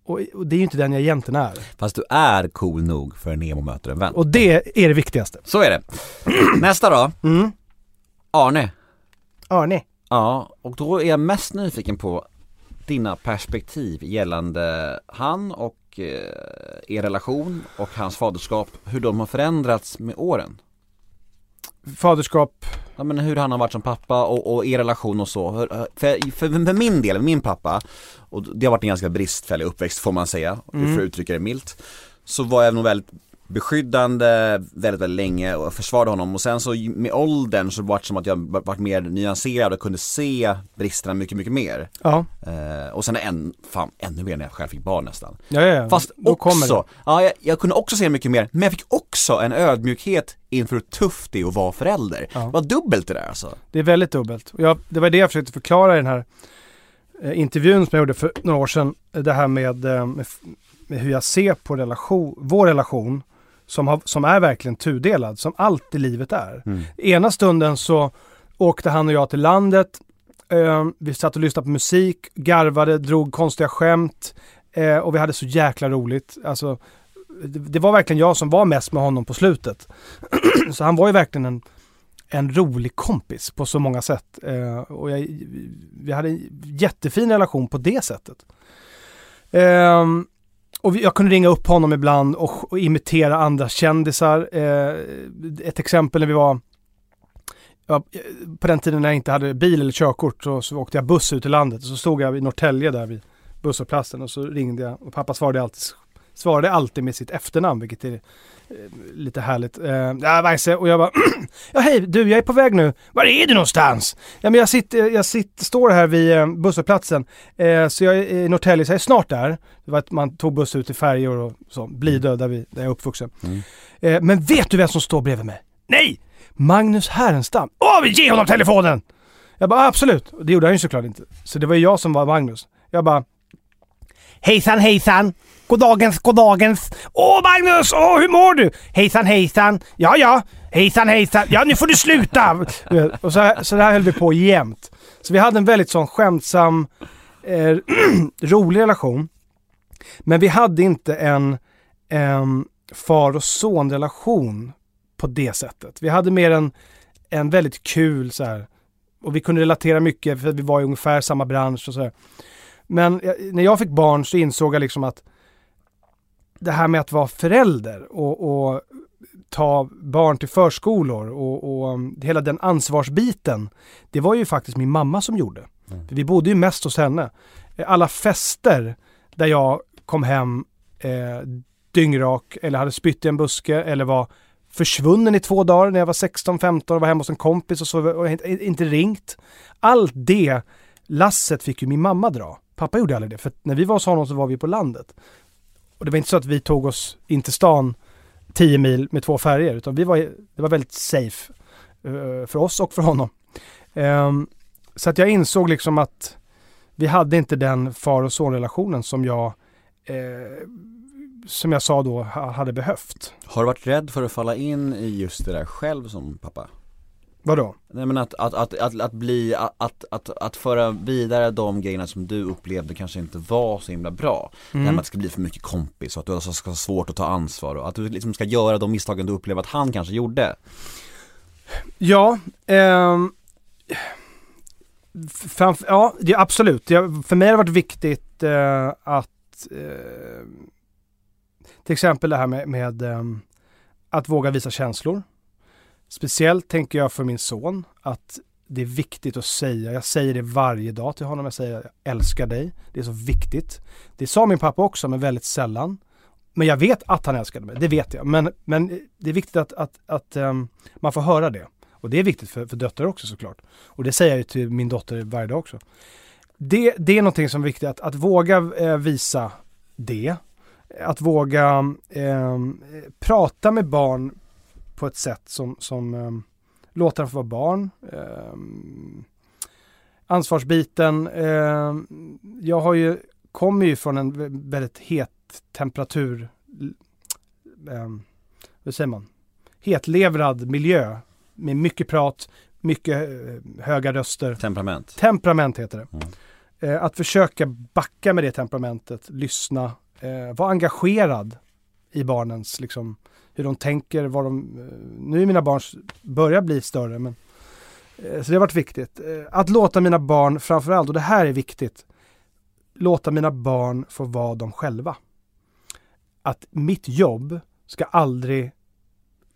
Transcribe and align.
Och, 0.04 0.20
och 0.34 0.46
det 0.46 0.56
är 0.56 0.58
ju 0.58 0.62
inte 0.62 0.76
den 0.76 0.92
jag 0.92 1.02
egentligen 1.02 1.40
är. 1.42 1.52
Fast 1.76 1.96
du 1.96 2.04
är 2.10 2.48
cool 2.48 2.82
nog 2.82 3.16
för 3.16 3.30
en 3.30 3.38
Nemo 3.38 3.60
möter 3.60 3.90
en 3.90 3.98
vän 3.98 4.14
Och 4.14 4.26
det 4.26 4.78
är 4.84 4.88
det 4.88 4.94
viktigaste. 4.94 5.38
Så 5.44 5.62
är 5.62 5.70
det 5.70 5.82
Nästa 6.60 6.90
då, 6.90 7.28
Mm. 7.28 7.52
Arne 8.30 8.70
Arne. 9.48 9.82
Ja, 10.10 10.56
och 10.62 10.76
då 10.76 11.00
är 11.00 11.04
jag 11.04 11.20
mest 11.20 11.54
nyfiken 11.54 11.96
på 11.98 12.26
dina 12.86 13.16
perspektiv 13.16 14.04
gällande 14.04 15.00
han 15.06 15.52
och 15.52 15.76
eh, 15.96 16.94
er 16.96 17.02
relation 17.02 17.64
och 17.78 17.88
hans 17.96 18.16
faderskap, 18.16 18.68
hur 18.84 19.00
de 19.00 19.20
har 19.20 19.26
förändrats 19.26 19.98
med 19.98 20.14
åren. 20.18 20.60
Faderskap. 21.96 22.66
Ja 22.96 23.04
men 23.04 23.18
hur 23.18 23.36
han 23.36 23.50
har 23.50 23.58
varit 23.58 23.72
som 23.72 23.82
pappa 23.82 24.24
och, 24.24 24.54
och 24.54 24.66
er 24.66 24.78
relation 24.78 25.20
och 25.20 25.28
så. 25.28 25.52
För, 25.52 25.88
för, 25.96 26.30
för, 26.30 26.72
min 26.72 27.02
del, 27.02 27.22
min 27.22 27.40
pappa, 27.40 27.80
och 28.18 28.56
det 28.56 28.66
har 28.66 28.70
varit 28.70 28.84
en 28.84 28.88
ganska 28.88 29.08
bristfällig 29.08 29.64
uppväxt 29.64 29.98
får 29.98 30.12
man 30.12 30.26
säga, 30.26 30.58
för 30.72 30.92
att 30.92 30.98
uttrycka 30.98 31.32
det 31.32 31.38
milt. 31.38 31.82
Så 32.24 32.42
var 32.42 32.62
jag 32.62 32.74
nog 32.74 32.84
väldigt 32.84 33.10
beskyddande 33.48 34.58
väldigt, 34.74 35.00
väldigt 35.00 35.16
länge 35.16 35.54
och 35.54 35.74
försvarade 35.74 36.10
honom 36.10 36.34
och 36.34 36.40
sen 36.40 36.60
så 36.60 36.74
med 36.94 37.12
åldern 37.12 37.70
så 37.70 37.82
var 37.82 37.98
det 37.98 38.04
som 38.04 38.16
att 38.16 38.26
jag 38.26 38.36
varit 38.50 38.78
mer 38.78 39.00
nyanserad 39.00 39.72
och 39.72 39.80
kunde 39.80 39.98
se 39.98 40.54
bristerna 40.74 41.14
mycket, 41.14 41.36
mycket 41.38 41.52
mer. 41.52 41.88
Ja. 42.02 42.24
Eh, 42.46 42.92
och 42.94 43.04
sen 43.04 43.16
en, 43.16 43.54
fan, 43.70 43.90
ännu 43.98 44.22
mer 44.24 44.36
när 44.36 44.44
jag 44.44 44.52
själv 44.52 44.68
fick 44.68 44.82
barn 44.82 45.04
nästan. 45.04 45.36
Ja, 45.48 45.60
ja, 45.60 45.74
ja. 45.74 45.88
Fast 45.88 46.10
Då 46.16 46.30
också, 46.32 46.84
ja, 47.06 47.22
jag, 47.22 47.32
jag 47.40 47.58
kunde 47.58 47.74
också 47.76 47.96
se 47.96 48.08
mycket 48.08 48.30
mer, 48.30 48.48
men 48.52 48.62
jag 48.62 48.72
fick 48.72 48.84
också 48.88 49.32
en 49.32 49.52
ödmjukhet 49.52 50.36
inför 50.50 50.76
hur 50.76 50.80
tufft 50.80 51.32
det 51.32 51.40
är 51.40 51.48
att 51.48 51.54
vara 51.54 51.72
förälder. 51.72 52.26
Ja. 52.32 52.40
Det 52.40 52.50
var 52.50 52.62
dubbelt 52.62 53.06
det 53.08 53.14
där 53.14 53.28
alltså. 53.28 53.54
Det 53.72 53.78
är 53.78 53.82
väldigt 53.82 54.10
dubbelt. 54.10 54.52
Jag, 54.58 54.78
det 54.88 55.00
var 55.00 55.10
det 55.10 55.18
jag 55.18 55.28
försökte 55.28 55.52
förklara 55.52 55.94
i 55.94 55.96
den 55.96 56.06
här 56.06 56.24
eh, 57.22 57.38
intervjun 57.38 57.86
som 57.86 57.96
jag 57.96 58.02
gjorde 58.02 58.14
för 58.14 58.32
några 58.42 58.58
år 58.58 58.66
sedan. 58.66 58.94
eh, 59.12 59.20
Det 59.22 59.32
här 59.32 59.48
med, 59.48 59.84
eh, 59.84 60.06
med, 60.06 60.26
med 60.86 61.00
hur 61.00 61.10
jag 61.10 61.24
ser 61.24 61.54
på 61.54 61.76
relation, 61.76 62.34
vår 62.38 62.66
relation 62.66 63.22
som, 63.68 63.88
har, 63.88 64.00
som 64.04 64.24
är 64.24 64.40
verkligen 64.40 64.76
tudelad, 64.76 65.38
som 65.38 65.52
allt 65.56 65.94
i 65.94 65.98
livet 65.98 66.32
är. 66.32 66.62
Ena 66.96 67.30
stunden 67.30 67.76
så 67.76 68.10
åkte 68.58 68.90
han 68.90 69.08
och 69.08 69.14
jag 69.14 69.30
till 69.30 69.40
landet. 69.40 70.00
Eh, 70.48 70.86
vi 70.98 71.14
satt 71.14 71.36
och 71.36 71.42
lyssnade 71.42 71.64
på 71.64 71.70
musik, 71.70 72.16
garvade, 72.34 72.98
drog 72.98 73.32
konstiga 73.32 73.68
skämt 73.68 74.34
eh, 74.72 74.98
och 74.98 75.14
vi 75.14 75.18
hade 75.18 75.32
så 75.32 75.46
jäkla 75.46 75.88
roligt. 75.88 76.38
Alltså, 76.44 76.78
det, 77.44 77.58
det 77.58 77.78
var 77.78 77.92
verkligen 77.92 78.20
jag 78.20 78.36
som 78.36 78.50
var 78.50 78.64
mest 78.64 78.92
med 78.92 79.02
honom 79.02 79.24
på 79.24 79.34
slutet. 79.34 79.88
så 80.72 80.84
han 80.84 80.96
var 80.96 81.06
ju 81.06 81.12
verkligen 81.12 81.44
en, 81.44 81.62
en 82.28 82.54
rolig 82.54 82.96
kompis 82.96 83.50
på 83.50 83.66
så 83.66 83.78
många 83.78 84.02
sätt. 84.02 84.38
Eh, 84.42 84.78
och 84.78 85.10
jag, 85.10 85.26
vi 86.00 86.12
hade 86.12 86.28
en 86.28 86.48
jättefin 86.62 87.32
relation 87.32 87.68
på 87.68 87.78
det 87.78 88.04
sättet. 88.04 88.46
Ehm, 89.50 90.26
och 90.80 90.96
jag 90.96 91.14
kunde 91.14 91.32
ringa 91.32 91.48
upp 91.48 91.66
honom 91.66 91.92
ibland 91.92 92.34
och, 92.34 92.72
och 92.72 92.78
imitera 92.78 93.36
andra 93.36 93.68
kändisar. 93.68 94.48
Eh, 94.52 94.94
ett 95.64 95.78
exempel 95.78 96.20
när 96.20 96.26
vi 96.26 96.32
var 96.32 96.60
ja, 97.86 98.02
på 98.58 98.66
den 98.66 98.78
tiden 98.78 99.02
när 99.02 99.08
jag 99.08 99.16
inte 99.16 99.32
hade 99.32 99.54
bil 99.54 99.80
eller 99.80 99.92
körkort 99.92 100.44
så, 100.44 100.62
så 100.62 100.76
åkte 100.76 100.98
jag 100.98 101.04
buss 101.04 101.32
ut 101.32 101.46
i 101.46 101.48
landet 101.48 101.80
och 101.80 101.86
så 101.86 101.96
stod 101.96 102.20
jag 102.22 102.36
i 102.36 102.40
Norrtälje 102.40 102.90
där 102.90 103.06
vid 103.06 103.20
busshållplatsen 103.62 104.22
och 104.22 104.30
så 104.30 104.46
ringde 104.46 104.82
jag 104.82 105.02
och 105.02 105.12
pappa 105.12 105.34
svarade 105.34 105.62
alltid, 105.62 105.82
svarade 106.38 106.70
alltid 106.70 107.04
med 107.04 107.14
sitt 107.16 107.30
efternamn 107.30 107.80
vilket 107.80 108.04
är 108.04 108.12
eh, 108.12 108.20
lite 109.14 109.40
härligt. 109.40 109.78
Eh, 109.78 110.14
ja, 110.20 110.42
Weise, 110.42 110.76
och 110.76 110.88
jag 110.88 111.00
bara 111.00 111.10
Ja 111.72 111.80
hej 111.80 112.00
du, 112.00 112.28
jag 112.28 112.38
är 112.38 112.42
på 112.42 112.52
väg 112.52 112.74
nu. 112.74 112.92
Var 113.12 113.24
är 113.24 113.46
du 113.46 113.54
någonstans? 113.54 114.16
Ja 114.40 114.50
men 114.50 114.58
jag 114.58 114.68
sitter, 114.68 115.10
jag 115.10 115.24
sitter, 115.24 115.64
står 115.64 115.90
här 115.90 116.06
vid 116.06 116.32
eh, 116.32 116.46
busshållplatsen. 116.46 117.24
Eh, 117.56 117.88
så 117.88 118.04
jag 118.04 118.18
är 118.18 118.22
i 118.22 118.48
Norrtälje, 118.48 118.84
så 118.84 118.92
jag 118.92 118.94
är 118.94 118.98
snart 118.98 119.28
där. 119.28 119.58
Det 119.84 119.90
var 119.90 119.98
att 119.98 120.10
man 120.10 120.36
tog 120.36 120.54
buss 120.54 120.76
ut 120.76 120.86
till 120.86 120.94
färjor 120.94 121.36
och 121.36 121.52
så, 121.70 121.86
Blidö 121.86 122.36
där, 122.36 122.48
vi, 122.48 122.56
där 122.56 122.82
jag 122.82 122.84
är 122.84 122.90
uppvuxen. 122.90 123.30
Eh, 124.00 124.20
men 124.20 124.40
vet 124.40 124.70
du 124.70 124.76
vem 124.76 124.88
som 124.88 125.00
står 125.00 125.20
bredvid 125.20 125.46
mig? 125.46 125.62
Nej! 125.86 126.20
Magnus 126.52 127.08
Härenstam. 127.08 127.68
Åh, 127.78 128.02
vi 128.02 128.28
honom 128.28 128.46
telefonen! 128.46 129.02
Jag 129.58 129.70
bara 129.70 129.86
absolut. 129.86 130.32
Det 130.42 130.52
gjorde 130.52 130.66
han 130.66 130.74
ju 130.74 130.78
såklart 130.78 131.04
inte. 131.04 131.22
Så 131.44 131.58
det 131.58 131.66
var 131.66 131.74
ju 131.74 131.80
jag 131.80 132.00
som 132.00 132.12
var 132.12 132.26
Magnus. 132.26 132.68
Jag 132.90 133.04
bara 133.04 133.24
Hejsan 134.40 134.78
hejsan! 134.78 135.34
Goddagens, 135.68 136.18
goddagens! 136.18 136.90
Åh 137.12 137.40
Magnus! 137.42 137.92
Åh 137.92 138.18
hur 138.20 138.28
mår 138.28 138.54
du? 138.54 138.70
Hejsan 138.94 139.26
hejsan! 139.26 139.80
Ja 139.96 140.16
ja! 140.16 140.42
Hejsan 140.72 141.08
hejsan! 141.08 141.44
Ja 141.48 141.64
nu 141.64 141.76
får 141.76 141.86
du 141.86 141.94
sluta! 141.94 142.66
Och 143.20 143.32
så, 143.32 143.40
här- 143.40 143.62
så 143.62 143.76
där 143.76 143.92
höll 143.92 144.02
vi 144.02 144.12
på 144.12 144.32
jämt. 144.32 144.90
Så 145.22 145.32
vi 145.32 145.38
hade 145.38 145.58
en 145.58 145.64
väldigt 145.64 145.90
sån 145.90 146.06
skämtsam, 146.06 146.86
eh, 147.42 147.76
rolig 148.42 148.80
relation. 148.80 149.28
Men 150.20 150.40
vi 150.40 150.48
hade 150.48 150.82
inte 150.82 151.14
en, 151.14 151.58
en 152.08 152.64
far 152.94 153.36
och 153.36 153.44
son-relation 153.44 154.72
på 155.16 155.26
det 155.26 155.56
sättet. 155.56 156.02
Vi 156.02 156.08
hade 156.08 156.30
mer 156.30 156.50
en, 156.50 156.72
en 157.30 157.50
väldigt 157.50 157.82
kul 157.82 158.30
så 158.30 158.44
här, 158.44 158.66
och 159.24 159.36
vi 159.36 159.40
kunde 159.40 159.60
relatera 159.60 160.00
mycket 160.00 160.40
för 160.40 160.52
vi 160.52 160.62
var 160.62 160.80
i 160.80 160.84
ungefär 160.84 161.20
samma 161.20 161.44
bransch 161.44 161.88
och 161.88 161.94
så 161.94 162.00
här. 162.02 162.12
Men 162.86 163.20
jag, 163.24 163.34
när 163.54 163.62
jag 163.62 163.78
fick 163.78 163.88
barn 163.90 164.24
så 164.24 164.36
insåg 164.36 164.74
jag 164.74 164.80
liksom 164.80 165.04
att 165.04 165.22
det 166.58 166.70
här 166.70 166.88
med 166.88 167.00
att 167.00 167.12
vara 167.12 167.28
förälder 167.28 168.12
och, 168.12 168.68
och 168.70 168.80
ta 169.48 169.88
barn 169.92 170.38
till 170.38 170.48
förskolor 170.48 171.30
och, 171.30 171.64
och 171.64 171.94
um, 171.94 172.20
hela 172.22 172.40
den 172.40 172.58
ansvarsbiten, 172.60 173.70
det 174.10 174.20
var 174.20 174.34
ju 174.34 174.44
faktiskt 174.44 174.76
min 174.76 174.90
mamma 174.90 175.20
som 175.20 175.36
gjorde. 175.36 175.66
För 176.08 176.14
vi 176.14 176.24
bodde 176.24 176.50
ju 176.50 176.54
mest 176.56 176.84
hos 176.84 176.96
henne. 176.96 177.30
Alla 177.86 178.08
fester 178.08 178.96
där 179.36 179.46
jag 179.46 179.80
kom 180.06 180.22
hem 180.22 180.64
eh, 180.98 181.48
dyngrak 181.92 182.58
eller 182.62 182.78
hade 182.78 182.92
spytt 182.92 183.24
i 183.24 183.28
en 183.28 183.36
buske 183.36 183.82
eller 183.82 184.04
var 184.04 184.26
försvunnen 184.70 185.34
i 185.34 185.40
två 185.40 185.64
dagar 185.64 185.90
när 185.90 185.98
jag 185.98 186.06
var 186.06 186.12
16-15 186.12 186.92
och 186.92 187.00
var 187.00 187.08
hemma 187.08 187.20
hos 187.20 187.30
en 187.30 187.36
kompis 187.36 187.80
och, 187.80 187.88
så, 187.88 188.10
och 188.10 188.30
inte, 188.44 188.84
ringt. 188.84 189.36
Allt 189.80 190.12
det 190.14 190.62
lasset 191.06 191.62
fick 191.62 191.82
ju 191.82 191.88
min 191.88 192.00
mamma 192.00 192.30
dra. 192.30 192.58
Pappa 192.76 192.98
gjorde 192.98 193.16
aldrig 193.16 193.30
det, 193.30 193.38
för 193.38 193.52
när 193.62 193.74
vi 193.74 193.84
var 193.84 193.96
hos 193.96 194.06
honom 194.06 194.26
så 194.26 194.34
var 194.34 194.46
vi 194.46 194.56
på 194.56 194.66
landet. 194.66 195.14
Och 195.98 196.04
det 196.04 196.10
var 196.10 196.16
inte 196.16 196.28
så 196.28 196.36
att 196.36 196.44
vi 196.44 196.60
tog 196.60 196.84
oss 196.84 197.18
in 197.26 197.42
till 197.42 197.52
stan 197.52 197.94
10 198.52 198.78
mil 198.78 199.08
med 199.10 199.22
två 199.22 199.38
färger, 199.38 199.74
utan 199.74 199.94
vi 199.94 200.04
var, 200.04 200.16
det 200.56 200.62
var 200.62 200.68
väldigt 200.68 200.92
safe 200.92 201.52
uh, 202.06 202.46
för 202.46 202.56
oss 202.56 202.80
och 202.80 202.92
för 202.92 203.02
honom. 203.02 203.28
Um, 203.94 204.48
så 204.96 205.10
att 205.10 205.18
jag 205.18 205.28
insåg 205.28 205.68
liksom 205.68 205.98
att 205.98 206.38
vi 206.94 207.06
hade 207.06 207.36
inte 207.36 207.56
den 207.56 207.94
far 207.94 208.22
och 208.22 208.32
sonrelationen 208.32 209.02
som 209.02 209.24
jag, 209.24 209.52
eh, 210.04 210.68
som 211.46 211.72
jag 211.72 211.82
sa 211.82 212.02
då, 212.02 212.22
hade 212.22 212.72
behövt. 212.72 213.34
Har 213.44 213.62
du 213.62 213.66
varit 213.66 213.86
rädd 213.86 214.10
för 214.10 214.22
att 214.22 214.32
falla 214.32 214.54
in 214.54 214.94
i 214.94 215.08
just 215.08 215.44
det 215.44 215.52
där 215.52 215.64
själv 215.64 216.08
som 216.08 216.38
pappa? 216.38 216.68
Vadå? 217.48 217.74
Nej 217.92 218.06
men 218.06 218.18
att, 218.18 218.34
att, 218.34 218.54
att, 218.54 218.74
att, 218.74 219.00
att 219.00 219.12
bli, 219.12 219.54
att, 219.54 220.04
att, 220.10 220.30
att, 220.30 220.56
föra 220.56 220.90
vidare 220.90 221.50
de 221.50 221.80
grejerna 221.80 222.06
som 222.06 222.26
du 222.26 222.42
upplevde 222.42 222.94
kanske 222.94 223.18
inte 223.18 223.38
var 223.38 223.78
så 223.78 223.90
himla 223.90 224.10
bra. 224.10 224.50
Det 224.72 224.78
här 224.78 224.84
med 224.84 224.94
att 224.94 225.04
det 225.04 225.06
ska 225.06 225.18
bli 225.18 225.28
för 225.28 225.40
mycket 225.40 225.62
kompis 225.62 226.16
och 226.16 226.20
att 226.20 226.26
du 226.26 226.34
alltså 226.34 226.52
ska 226.52 226.70
ha 226.70 226.76
svårt 226.76 227.10
att 227.10 227.16
ta 227.16 227.26
ansvar 227.26 227.74
och 227.74 227.88
att 227.88 227.94
du 227.94 228.08
liksom 228.08 228.34
ska 228.34 228.44
göra 228.44 228.78
de 228.78 228.90
misstagen 228.90 229.26
du 229.26 229.32
upplever 229.32 229.60
att 229.60 229.66
han 229.66 229.92
kanske 229.92 230.14
gjorde. 230.14 230.56
Ja, 231.98 232.38
ehm, 232.66 233.32
framf- 235.28 235.84
ja 235.88 236.14
det, 236.20 236.34
absolut. 236.34 236.86
För 237.26 237.36
mig 237.36 237.48
har 237.48 237.52
det 237.52 237.62
varit 237.62 237.68
viktigt 237.68 238.42
eh, 238.42 238.92
att 239.02 239.66
eh, 239.70 240.46
till 241.84 241.92
exempel 241.92 242.30
det 242.30 242.36
här 242.36 242.46
med, 242.46 242.68
med 242.68 243.02
ehm, 243.02 243.40
att 244.10 244.28
våga 244.28 244.50
visa 244.50 244.70
känslor. 244.70 245.22
Speciellt 246.08 246.68
tänker 246.68 246.98
jag 246.98 247.12
för 247.12 247.24
min 247.24 247.38
son 247.38 247.84
att 248.02 248.38
det 248.66 248.82
är 248.82 248.86
viktigt 248.86 249.36
att 249.36 249.44
säga, 249.44 249.92
jag 249.92 250.04
säger 250.04 250.34
det 250.34 250.42
varje 250.42 250.92
dag 250.92 251.16
till 251.16 251.26
honom, 251.26 251.46
jag 251.46 251.52
säger 251.52 251.72
jag 251.72 251.84
älskar 252.04 252.46
dig. 252.46 252.72
Det 252.92 253.00
är 253.00 253.04
så 253.04 253.12
viktigt. 253.12 253.80
Det 254.16 254.26
sa 254.26 254.46
min 254.46 254.58
pappa 254.58 254.82
också, 254.82 255.08
men 255.08 255.20
väldigt 255.20 255.44
sällan. 255.44 255.98
Men 256.54 256.66
jag 256.66 256.76
vet 256.76 257.02
att 257.06 257.26
han 257.26 257.36
älskade 257.36 257.66
mig, 257.66 257.76
det 257.80 257.88
vet 257.88 258.14
jag. 258.14 258.26
Men, 258.26 258.52
men 258.64 259.00
det 259.18 259.30
är 259.30 259.34
viktigt 259.34 259.56
att, 259.56 259.72
att, 259.72 260.00
att 260.06 260.36
um, 260.36 260.68
man 260.96 261.12
får 261.12 261.20
höra 261.20 261.50
det. 261.50 261.66
Och 261.90 262.10
det 262.10 262.18
är 262.18 262.22
viktigt 262.22 262.50
för, 262.50 262.66
för 262.66 262.76
döttrar 262.76 263.06
också 263.06 263.26
såklart. 263.26 263.58
Och 263.70 264.04
det 264.04 264.12
säger 264.12 264.30
jag 264.30 264.38
ju 264.38 264.44
till 264.44 264.70
min 264.70 264.88
dotter 264.88 265.22
varje 265.22 265.46
dag 265.46 265.58
också. 265.58 265.78
Det, 266.56 266.94
det 266.98 267.18
är 267.18 267.22
någonting 267.22 267.48
som 267.48 267.62
är 267.62 267.66
viktigt, 267.66 267.88
att, 267.88 268.00
att 268.00 268.14
våga 268.14 268.72
eh, 268.78 268.96
visa 268.96 269.52
det. 269.96 270.34
Att 271.00 271.20
våga 271.20 271.94
eh, 272.08 272.58
prata 273.20 273.70
med 273.70 273.88
barn 273.88 274.37
på 274.98 275.06
ett 275.06 275.16
sätt 275.16 275.42
som, 275.44 275.76
som 275.78 276.14
eh, 276.14 276.30
låter 276.92 277.22
dem 277.22 277.30
få 277.30 277.36
vara 277.36 277.44
barn. 277.46 277.90
Eh, 278.12 278.54
ansvarsbiten. 280.26 281.26
Eh, 281.26 281.94
jag 282.60 282.80
har 282.80 282.94
ju, 282.94 283.18
kommer 283.52 283.86
ju 283.86 283.96
från 283.96 284.18
en 284.18 284.32
vä- 284.32 284.70
väldigt 284.70 284.98
het 284.98 285.30
temperatur, 285.72 286.48
eh, 287.90 288.08
vad 288.82 288.94
säger 288.94 289.08
man, 289.08 289.26
hetlevrad 289.80 290.70
miljö 290.70 291.18
med 291.54 291.76
mycket 291.76 292.08
prat, 292.08 292.48
mycket 292.80 293.28
eh, 293.28 293.84
höga 293.84 294.12
röster. 294.12 294.54
Temperament. 294.54 295.16
Temperament 295.16 295.78
heter 295.78 295.98
det. 295.98 296.06
Mm. 296.12 296.28
Eh, 296.80 297.04
att 297.04 297.16
försöka 297.16 297.66
backa 297.66 298.34
med 298.34 298.44
det 298.44 298.52
temperamentet, 298.52 299.30
lyssna, 299.30 299.84
eh, 300.20 300.56
vara 300.56 300.70
engagerad 300.70 301.56
i 302.12 302.24
barnens, 302.24 302.80
liksom, 302.80 303.16
hur 303.58 303.64
de 303.64 303.76
tänker, 303.76 304.24
vad 304.24 304.44
de... 304.44 304.78
Eh, 304.78 304.98
nu 305.18 305.42
är 305.42 305.46
mina 305.46 305.62
barn 305.62 305.80
börjar 306.22 306.60
bli 306.60 306.80
större, 306.80 307.18
men... 307.18 307.36
Eh, 308.16 308.42
så 308.42 308.50
det 308.50 308.54
har 308.54 308.60
varit 308.60 308.74
viktigt. 308.74 309.20
Eh, 309.20 309.46
att 309.52 309.68
låta 309.68 310.00
mina 310.00 310.18
barn, 310.18 310.60
framförallt, 310.60 311.08
och 311.08 311.14
det 311.14 311.20
här 311.20 311.46
är 311.46 311.52
viktigt, 311.52 312.06
låta 312.94 313.30
mina 313.30 313.50
barn 313.50 314.04
få 314.08 314.24
vara 314.24 314.54
de 314.54 314.72
själva. 314.72 315.16
Att 316.42 316.66
mitt 316.70 317.08
jobb 317.08 317.60
ska 317.86 318.04
aldrig 318.04 318.72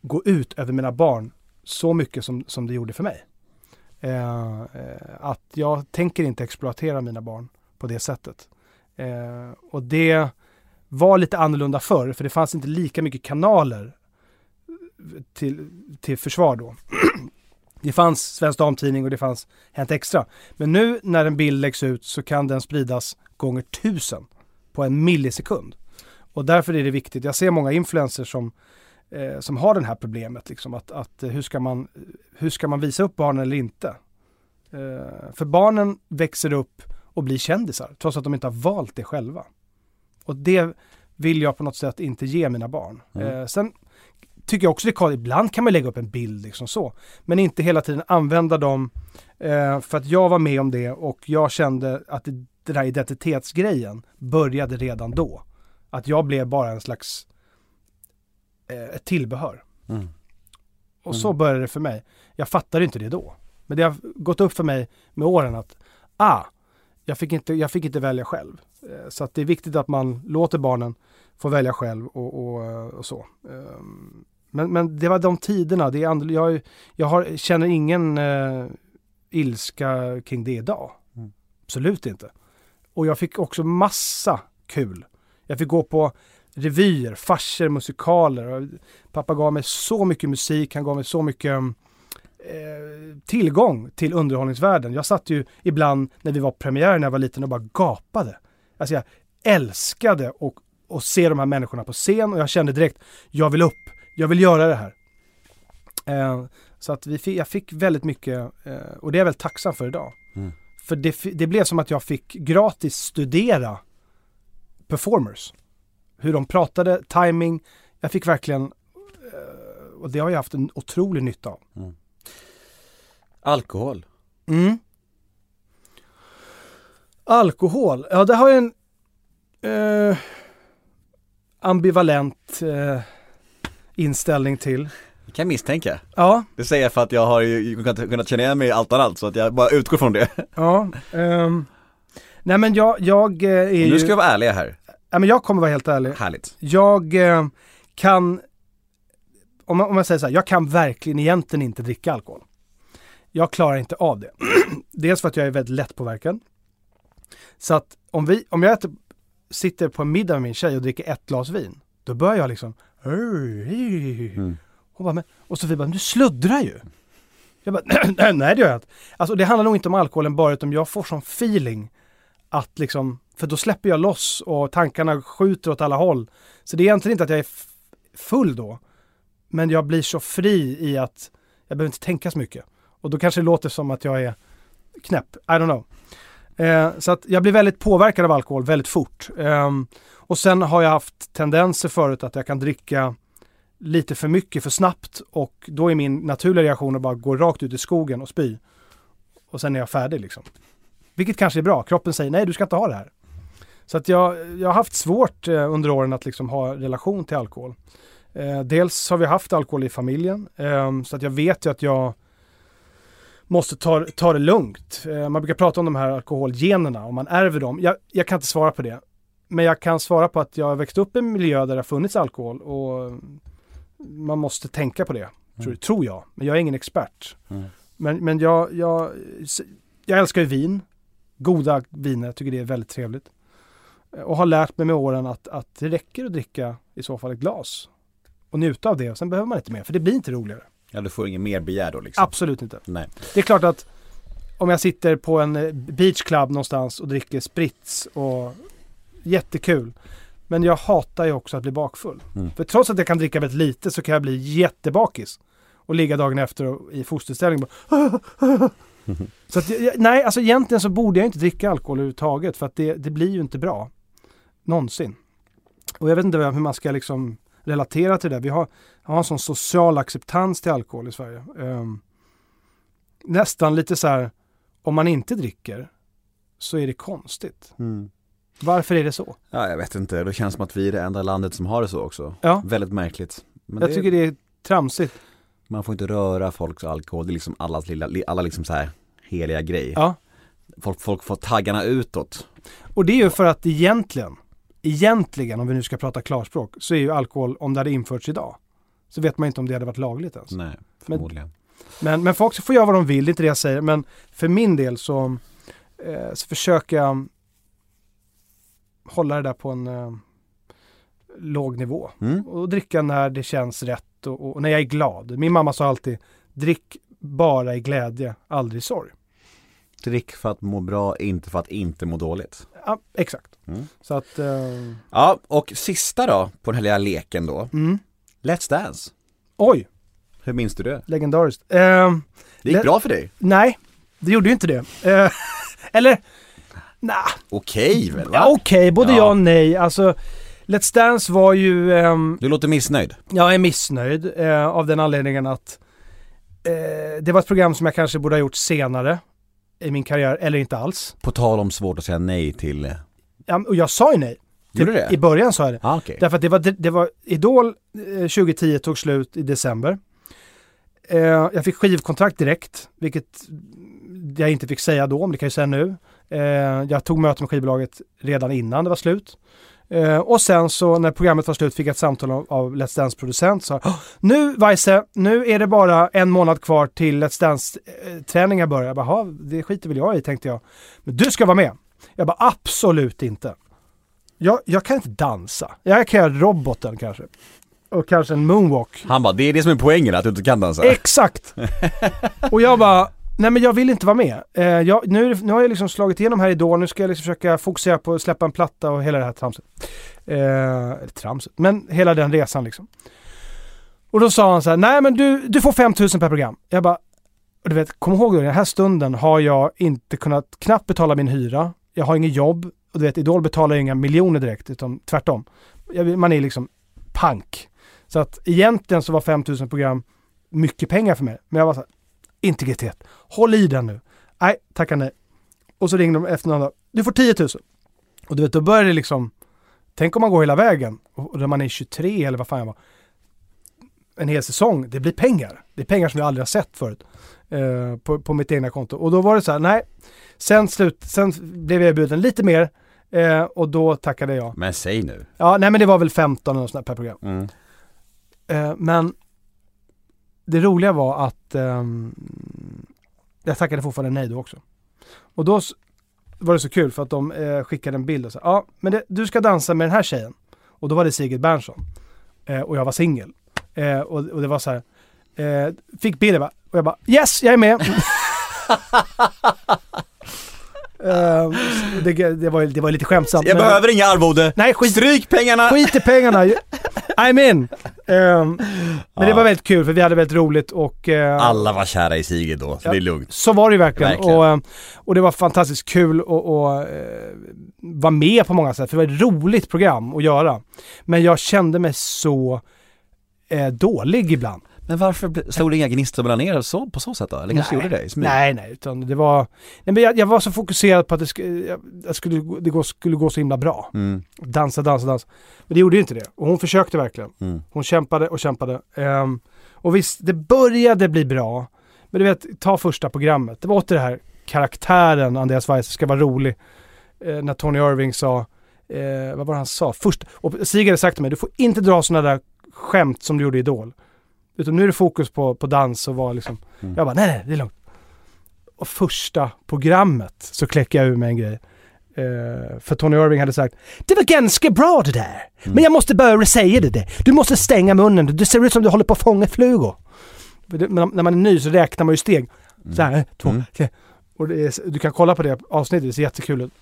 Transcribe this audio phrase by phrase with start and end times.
[0.03, 1.33] gå ut över mina barn
[1.65, 3.27] så mycket som, som det gjorde för mig.
[4.01, 4.67] Eh, eh,
[5.21, 7.49] att jag tänker inte exploatera mina barn
[7.79, 8.49] på det sättet.
[8.97, 10.29] Eh, och det
[10.95, 13.97] var lite annorlunda förr, för det fanns inte lika mycket kanaler
[15.33, 15.71] till,
[16.01, 16.75] till försvar då.
[17.81, 20.27] Det fanns Svensk Damtidning och det fanns Hänt Extra.
[20.53, 24.27] Men nu när en bild läggs ut så kan den spridas gånger tusen
[24.73, 25.77] på en millisekund.
[26.33, 27.25] Och därför är det viktigt.
[27.25, 28.53] Jag ser många influencers som,
[29.11, 30.49] eh, som har det här problemet.
[30.49, 31.89] Liksom, att, att eh, hur, ska man,
[32.37, 33.89] hur ska man visa upp barnen eller inte?
[34.71, 39.05] Eh, för barnen växer upp och blir kändisar trots att de inte har valt det
[39.05, 39.45] själva.
[40.25, 40.77] Och det
[41.17, 43.03] vill jag på något sätt inte ge mina barn.
[43.15, 43.29] Mm.
[43.29, 43.73] Eh, sen
[44.47, 46.93] tycker jag också det kan, ibland kan man lägga upp en bild liksom så.
[47.25, 48.91] Men inte hela tiden använda dem
[49.39, 52.85] eh, för att jag var med om det och jag kände att det, den här
[52.85, 55.43] identitetsgrejen började redan då.
[55.91, 57.27] Att jag blev bara en slags
[58.69, 59.65] eh, ett tillbehör.
[59.89, 60.09] Mm.
[61.05, 62.05] Och så började det för mig.
[62.37, 63.37] Jag fattade inte det då.
[63.67, 65.77] Men det har gått upp för mig med åren att
[66.17, 66.43] ah,
[67.05, 68.61] jag fick inte, jag fick inte välja själv.
[68.83, 70.95] Eh, Så att det är viktigt att man låter barnen
[71.39, 73.27] få välja själv och, och, eh, och så.
[73.51, 74.25] Ehm,
[74.55, 75.91] Men, men det var de tiderna.
[75.91, 76.61] Det är and, jag
[76.97, 78.67] jag har, känner ingen eh,
[79.31, 80.91] ilska kring det idag.
[81.17, 81.33] Mm.
[81.65, 82.31] Absolut inte.
[82.95, 85.05] Och jag fick också massa kul.
[85.47, 86.13] Jag fick gå på
[86.55, 88.69] revyer, farser, musikaler.
[89.13, 91.53] Pappa gav mig så mycket musik, han gav mig så mycket
[92.39, 94.93] eh, tillgång till underhållningsvärlden.
[94.93, 98.39] Jag satt ju ibland när vi var premiär när jag var liten och bara gapade.
[98.83, 99.05] Alltså jag
[99.45, 100.55] älskade att
[100.97, 102.99] att se de här människorna på scen och jag kände direkt,
[103.31, 104.95] jag vill upp, jag vill göra det här.
[106.07, 106.45] Eh,
[106.79, 109.75] så att vi fick, jag fick väldigt mycket, eh, och det är jag väldigt tacksam
[109.75, 110.13] för idag.
[110.37, 110.53] Mm.
[110.89, 113.79] För det, det blev som att jag fick gratis studera
[114.87, 115.55] performers.
[116.17, 117.63] Hur de pratade, timing.
[118.01, 118.63] Jag fick verkligen,
[119.33, 121.61] eh, och det har jag haft en otrolig nytta av.
[123.41, 124.07] Alkohol.
[124.47, 124.79] Mm.
[127.25, 128.73] Alkohol, ja det har jag en
[130.11, 130.17] eh,
[131.61, 133.01] ambivalent eh,
[133.97, 134.85] inställning till.
[135.27, 136.01] Det kan jag misstänka.
[136.17, 138.71] Ja, Det säger jag för att jag har ju kunnat, kunnat känna igen mig i
[138.71, 140.29] allt annat så att jag bara utgår från det.
[140.55, 140.89] ja.
[141.13, 141.67] ehm.
[142.43, 144.77] nej men jag, jag eh, är ju, nu ska vi vara ärliga här.
[145.11, 146.13] ja, men jag kommer vara helt ärlig.
[146.13, 146.57] Härligt.
[146.59, 147.47] Jag eh,
[147.95, 148.41] kan,
[149.65, 152.43] om om man säger så här, jag kan verkligen egentligen inte dricka alkohol.
[153.31, 154.31] Jag klarar inte av det.
[154.93, 156.41] Dels för att jag är väldigt lättpåverkad.
[157.63, 158.91] Så att om, vi, om jag äter,
[159.51, 162.49] sitter på en middag med min tjej och dricker ett glas vin, då börjar jag
[162.49, 162.75] liksom
[164.37, 164.57] Mm.
[164.93, 166.79] Hon bara, men, och Sofie bara, men du sluddrar ju.
[167.63, 167.83] Jag bara,
[168.33, 168.87] nej det gör jag inte.
[169.17, 171.91] Alltså det handlar nog inte om alkoholen bara, utan jag får sån feeling
[172.49, 176.31] att liksom, för då släpper jag loss och tankarna skjuter åt alla håll.
[176.65, 177.47] Så det är egentligen inte att jag är
[178.15, 178.79] full då,
[179.49, 181.31] men jag blir så fri i att
[181.69, 182.65] jag behöver inte tänka så mycket.
[183.01, 184.35] Och då kanske det låter som att jag är
[185.03, 185.85] knäpp, I don't know.
[186.57, 189.31] Eh, så att jag blir väldigt påverkad av alkohol väldigt fort.
[189.39, 189.71] Eh,
[190.15, 193.15] och sen har jag haft tendenser förut att jag kan dricka
[193.79, 197.63] lite för mycket för snabbt och då är min naturliga reaktion att bara gå rakt
[197.63, 198.59] ut i skogen och spy.
[199.51, 200.43] Och sen är jag färdig liksom.
[201.15, 201.83] Vilket kanske är bra.
[201.83, 203.11] Kroppen säger nej, du ska inte ha det här.
[203.87, 207.37] Så att jag, jag har haft svårt eh, under åren att liksom ha relation till
[207.37, 207.75] alkohol.
[208.33, 211.83] Eh, dels har vi haft alkohol i familjen, eh, så att jag vet ju att
[211.83, 212.15] jag
[213.53, 215.05] måste ta, ta det lugnt.
[215.09, 217.81] Eh, man brukar prata om de här alkoholgenerna, om man ärver dem.
[217.81, 219.01] Jag, jag kan inte svara på det.
[219.49, 221.75] Men jag kan svara på att jag har växt upp i en miljö där det
[221.75, 223.13] har funnits alkohol och
[223.99, 225.29] man måste tänka på det,
[225.63, 226.25] tror, tror jag.
[226.35, 227.37] Men jag är ingen expert.
[227.49, 227.65] Mm.
[227.97, 229.11] Men, men jag, jag,
[230.07, 230.81] jag älskar ju vin.
[231.39, 233.31] Goda viner, jag tycker det är väldigt trevligt.
[234.25, 237.33] Och har lärt mig med åren att, att det räcker att dricka i så fall
[237.33, 237.89] ett glas.
[238.51, 240.63] Och njuta av det och sen behöver man inte mer, för det blir inte roligare.
[240.95, 242.25] Ja du får ingen mer begär då liksom.
[242.25, 242.81] Absolut inte.
[242.85, 243.09] Nej.
[243.35, 243.87] Det är klart att
[244.59, 248.55] om jag sitter på en eh, beachclub någonstans och dricker sprits och
[249.23, 249.93] jättekul.
[250.47, 252.23] Men jag hatar ju också att bli bakfull.
[252.37, 252.51] Mm.
[252.51, 255.41] För trots att jag kan dricka väldigt lite så kan jag bli jättebakis.
[255.87, 258.21] Och ligga dagen efter och, i fosterställning bara
[259.49, 262.95] Så att, nej, alltså egentligen så borde jag inte dricka alkohol överhuvudtaget för att det,
[262.95, 263.91] det blir ju inte bra.
[264.65, 265.17] Någonsin.
[265.99, 268.41] Och jag vet inte hur man ska liksom relatera till det.
[268.41, 268.67] Vi har,
[269.03, 271.45] har en sån social acceptans till alkohol i Sverige.
[271.61, 272.01] Ehm,
[273.25, 274.31] nästan lite så här,
[274.83, 275.91] om man inte dricker
[276.59, 277.75] så är det konstigt.
[277.79, 278.11] Mm.
[278.61, 279.37] Varför är det så?
[279.51, 281.83] Ja jag vet inte, det känns som att vi är det enda landet som har
[281.83, 282.35] det så också.
[282.41, 282.63] Ja.
[282.65, 283.45] Väldigt märkligt.
[283.67, 285.15] Men jag det, tycker det är tramsigt.
[285.69, 288.73] man får inte röra folks alkohol, det är liksom allas lilla, li- alla liksom så
[288.73, 288.91] här
[289.23, 289.93] heliga grej.
[289.97, 290.15] Ja.
[290.83, 292.49] Folk, folk får taggarna utåt.
[292.95, 294.37] Och det är ju för att egentligen,
[294.83, 298.29] egentligen om vi nu ska prata klarspråk, så är ju alkohol, om det hade införts
[298.29, 298.57] idag,
[299.13, 300.51] så vet man inte om det hade varit lagligt ens.
[300.51, 301.51] Nej, förmodligen.
[302.01, 303.81] Men, men folk får göra vad de vill, det är inte det jag säger.
[303.81, 305.37] Men för min del så,
[306.05, 307.29] eh, så försöker jag
[309.05, 310.13] hålla det där på en eh,
[311.39, 312.11] låg nivå.
[312.21, 312.47] Mm.
[312.49, 315.39] Och dricka när det känns rätt och, och när jag är glad.
[315.39, 316.19] Min mamma sa alltid,
[316.53, 319.11] drick bara i glädje, aldrig i sorg.
[320.05, 322.67] Drick för att må bra, inte för att inte må dåligt.
[322.87, 323.59] Ja, exakt.
[323.67, 323.87] Mm.
[324.01, 324.47] Så att, eh,
[325.11, 327.69] Ja, och sista då, på den här lilla leken då.
[327.73, 327.99] mm.
[328.43, 329.11] Let's Dance.
[329.57, 329.89] oj,
[330.45, 331.03] Hur minns du det?
[331.07, 331.63] legendariskt.
[331.69, 331.79] Eh,
[332.63, 333.31] Det gick bra för dig?
[333.39, 333.79] nej,
[334.19, 334.85] det gjorde ju inte det.
[335.03, 335.31] Eh,
[335.93, 336.17] eller,
[337.01, 337.17] nah,
[337.51, 338.31] Okej väl va?
[338.35, 339.19] ja, okej, både Ja.
[339.19, 339.77] ja och nej.
[339.77, 340.15] Alltså,
[340.67, 343.15] Let's Dance var ju, ehm, Du låter missnöjd.
[343.31, 345.79] jag är missnöjd eh, av den anledningen att
[346.65, 349.19] eh, det var ett program som jag kanske borde ha gjort senare
[349.81, 351.17] i min karriär, eller inte alls.
[351.23, 352.85] På tal om svårt att säga nej till...
[352.85, 352.93] eh,
[353.47, 354.37] Ja, och jag sa ju nej.
[354.73, 355.09] Gjorde du det?
[355.13, 355.81] I början sa jag det.
[355.83, 356.17] Ja, okej.
[356.21, 359.99] Därför att det var, det var Idol eh, 2010 tog slut i december.
[361.09, 361.19] Eh,
[361.53, 363.25] jag fick skivkontrakt direkt, vilket
[364.37, 365.97] jag inte fick säga då, men det kan jag säga nu.
[366.31, 366.41] Eh,
[366.89, 369.37] jag tog möte med skivbolaget redan innan det var slut.
[369.91, 372.97] Eh, och sen så när programmet var slut fick jag ett samtal av, av Let's
[372.97, 373.65] Dance-producent.
[373.65, 378.87] Så, "Åh, nu Weise, nu är det bara en månad kvar till Let's Dance-träningar börjar.
[378.87, 380.61] Jag bara, "Jaha, det skiter väl jag i tänkte jag.
[381.05, 381.77] Men du ska vara med.
[382.15, 383.55] Jag bara, absolut inte.
[384.43, 385.71] Jag, jag kan inte dansa.
[385.83, 387.23] Jag kan göra roboten kanske.
[387.89, 389.05] Och kanske en moonwalk.
[389.09, 390.85] Han bara, det är det som är poängen, att du inte kan dansa.
[390.85, 391.55] Exakt!
[392.51, 393.09] och jag bara,
[393.39, 394.43] nej men jag vill inte vara med.
[394.55, 397.23] Eh, jag, nu, nu har jag liksom slagit igenom här idag, nu ska jag liksom
[397.23, 399.65] försöka fokusera på att släppa en platta och hela det här tramset.
[400.27, 402.87] Eh, eller tramset, men hela den resan liksom.
[404.11, 406.57] Och då sa han så här, nej men du, du får 5000 per program.
[406.69, 406.99] Jag bara,
[407.65, 410.87] och du vet, kom ihåg då, i den här stunden har jag inte kunnat knappt
[410.87, 411.73] betala min hyra.
[411.95, 412.71] Jag har inget jobb.
[412.93, 415.45] Och du vet, Idol betalar ju inga miljoner direkt, utan tvärtom.
[416.17, 416.69] Man är liksom
[417.13, 417.69] pank.
[418.07, 420.03] Så att egentligen så var 5000 program
[420.51, 421.39] mycket pengar för mig.
[421.49, 421.89] Men jag var så här,
[422.41, 423.05] integritet.
[423.09, 424.01] Håll i den nu.
[424.41, 425.11] Nej, tacka nej.
[425.79, 426.73] Och så ringde de efter någon dag.
[426.93, 427.49] Du får 10 000.
[428.29, 429.31] Och du vet, då börjar det liksom,
[429.95, 430.99] tänk om man går hela vägen.
[431.15, 432.77] Och när man är 23 eller vad fan jag var.
[434.17, 435.65] En hel säsong, det blir pengar.
[435.75, 437.05] Det är pengar som jag aldrig har sett förut.
[437.49, 438.97] Eh, på, på mitt egna konto.
[438.97, 439.83] Och då var det så här, nej.
[440.39, 441.33] Sen, slut, sen
[441.67, 442.71] blev jag erbjuden lite mer.
[443.13, 444.59] Eh, och då tackade jag.
[444.59, 445.27] Men säg nu.
[445.37, 447.19] Ja, nej men det var väl 15 eller sånt per program.
[447.23, 447.49] Mm.
[448.47, 449.15] Eh, men
[450.45, 452.15] det roliga var att ehm,
[453.43, 454.57] jag tackade fortfarande nej då också.
[455.35, 455.61] Och då
[456.39, 458.93] var det så kul för att de eh, skickade en bild och sa ja, men
[458.93, 460.35] det, du ska dansa med den här tjejen.
[460.65, 461.79] Och då var det Sigrid Bernson.
[462.45, 463.33] Eh, och jag var singel.
[463.75, 464.83] Eh, och, och det var så här,
[465.37, 467.87] eh, fick bilden och jag bara yes, jag är med.
[471.05, 471.51] Eh,
[472.05, 473.49] det, det, var, det var lite skämtsamt.
[473.49, 474.53] Jag men- behöver inga arvode.
[474.57, 475.69] Nej, skit, Stryk pengarna!
[475.69, 476.45] Skit i pengarna.
[477.17, 477.69] I'm in.
[478.07, 478.59] Ehm,
[479.17, 482.17] men det var väldigt kul för vi hade väldigt roligt och eh, Alla var kära
[482.17, 482.91] i Sigrid då, så Ja.
[482.93, 483.33] det är lugnt.
[483.33, 484.11] så var det ju verkligen.
[484.13, 484.37] Verkligen.
[484.39, 484.59] Och, eh,
[484.97, 486.93] och det var fantastiskt kul att eh,
[487.83, 488.91] vara med på många sätt.
[488.91, 490.61] För det var ett roligt program att göra.
[491.05, 492.61] Men jag kände mig så
[493.73, 494.63] dålig ibland.
[494.93, 497.37] Men varför slog det inga gnistor mellan er så, på så sätt då?
[497.37, 497.85] Eller kanske Nej.
[497.85, 498.25] gjorde det i smyg?
[498.29, 499.47] Nej, nej, utan det var...
[499.85, 502.71] Nej, men jag, jag var så fokuserad på att det, sk- jag, skulle, gå- det
[502.71, 503.91] gå, skulle gå så himla bra.
[503.95, 504.23] Mm.
[504.37, 505.27] Dansa, dansa, dansa.
[505.67, 506.25] Men det gjorde ju inte det.
[506.35, 507.31] Och hon försökte verkligen.
[507.41, 507.63] Mm.
[507.71, 508.81] Hon kämpade och kämpade.
[508.97, 509.41] Ehm,
[509.73, 511.67] och visst, det började bli bra.
[512.11, 513.61] Men du vet, ta första programmet.
[513.61, 516.55] Det var åter det här karaktären Andreas Weise ska vara rolig.
[517.25, 518.39] Eh, när Tony Irving sa,
[518.89, 519.93] eh, vad var det han sa?
[519.93, 522.41] Först, och Stig hade sagt till mig, du får inte dra sådana där
[522.73, 523.93] skämt som du gjorde i Idol.
[524.63, 526.95] Utan nu är det fokus på, på dans och vara liksom, Mm.
[526.97, 527.75] jag bara nej, nej, det är lugnt.
[528.77, 531.53] Och första programmet så kläckte jag ur mig en grej.
[532.17, 533.75] Eh, för Tony Irving hade sagt,
[534.07, 535.43] det var ganska bra det där.
[535.65, 537.13] Men jag måste börja säga det där.
[537.25, 539.97] Du måste stänga munnen, det ser ut som du håller på att fånga flugor.
[540.67, 542.51] Men När man är ny så räknar man ju steg.
[542.97, 543.63] Så här, ett, två, Mm.
[543.77, 543.89] tre.
[544.39, 546.73] Och är, du kan kolla på det avsnittet, det ser jättekul ut.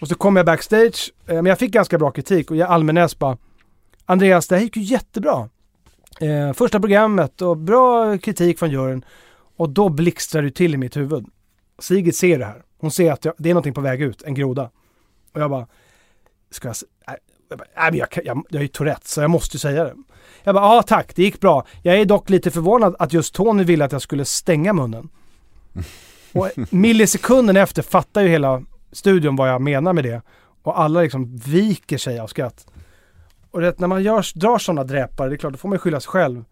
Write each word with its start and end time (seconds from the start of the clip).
Och 0.00 0.08
så 0.08 0.14
kom 0.14 0.36
jag 0.36 0.46
backstage, 0.46 1.12
eh, 1.26 1.34
men 1.34 1.46
jag 1.46 1.58
fick 1.58 1.70
ganska 1.72 1.98
bra 1.98 2.10
kritik 2.10 2.50
och 2.50 2.56
jag 2.56 2.70
Almenäs 2.70 3.18
bara 3.18 3.36
Andreas, 4.06 4.48
det 4.48 4.56
här 4.56 4.62
gick 4.62 4.76
ju 4.76 4.82
jättebra. 4.82 5.48
Eh, 6.20 6.52
första 6.52 6.80
programmet 6.80 7.42
och 7.42 7.56
bra 7.56 8.18
kritik 8.18 8.58
från 8.58 8.70
juryn. 8.70 9.04
Och 9.56 9.70
då 9.70 9.88
blixtrar 9.88 10.42
det 10.42 10.50
till 10.50 10.74
i 10.74 10.76
mitt 10.76 10.96
huvud. 10.96 11.26
Sigrid 11.78 12.16
ser 12.16 12.38
det 12.38 12.44
här. 12.44 12.62
Hon 12.78 12.90
ser 12.90 13.12
att 13.12 13.24
jag, 13.24 13.34
det 13.38 13.50
är 13.50 13.54
någonting 13.54 13.74
på 13.74 13.80
väg 13.80 14.02
ut, 14.02 14.22
en 14.22 14.34
groda. 14.34 14.70
Och 15.32 15.40
jag 15.40 15.50
bara, 15.50 15.66
ska 16.50 16.68
jag, 16.68 16.76
nej, 17.08 17.16
jag, 17.48 17.58
bara, 17.58 17.68
nej 17.76 17.90
men 17.90 17.98
jag, 17.98 18.08
jag, 18.24 18.46
jag 18.50 18.58
är 18.58 18.62
ju 18.62 18.68
Tourette 18.68 19.08
så 19.08 19.20
jag 19.20 19.30
måste 19.30 19.56
ju 19.56 19.58
säga 19.58 19.84
det. 19.84 19.94
Jag 20.44 20.54
bara, 20.54 20.74
ja 20.74 20.82
tack, 20.82 21.16
det 21.16 21.22
gick 21.22 21.40
bra. 21.40 21.66
Jag 21.82 22.00
är 22.00 22.04
dock 22.04 22.30
lite 22.30 22.50
förvånad 22.50 22.96
att 22.98 23.12
just 23.12 23.34
Tony 23.34 23.64
ville 23.64 23.84
att 23.84 23.92
jag 23.92 24.02
skulle 24.02 24.24
stänga 24.24 24.72
munnen. 24.72 25.08
Och 26.32 26.50
millisekunden 26.70 27.56
efter 27.56 27.82
fattar 27.82 28.22
ju 28.22 28.28
hela 28.28 28.62
studion 28.92 29.36
vad 29.36 29.48
jag 29.48 29.62
menar 29.62 29.92
med 29.92 30.04
det. 30.04 30.22
Och 30.62 30.80
alla 30.80 31.00
liksom 31.00 31.36
viker 31.36 31.98
sig 31.98 32.18
av 32.18 32.26
skratt. 32.26 32.66
Och 33.56 33.62
det, 33.62 33.78
när 33.80 33.88
man 33.88 34.02
gör, 34.02 34.38
drar 34.38 34.58
sådana 34.58 34.84
dräpare, 34.84 35.28
det 35.28 35.34
är 35.34 35.36
klart, 35.36 35.52
då 35.52 35.58
får 35.58 35.68
man 35.68 35.74
ju 35.76 35.78
skylla 35.78 36.00
sig 36.00 36.08
själv. 36.10 36.44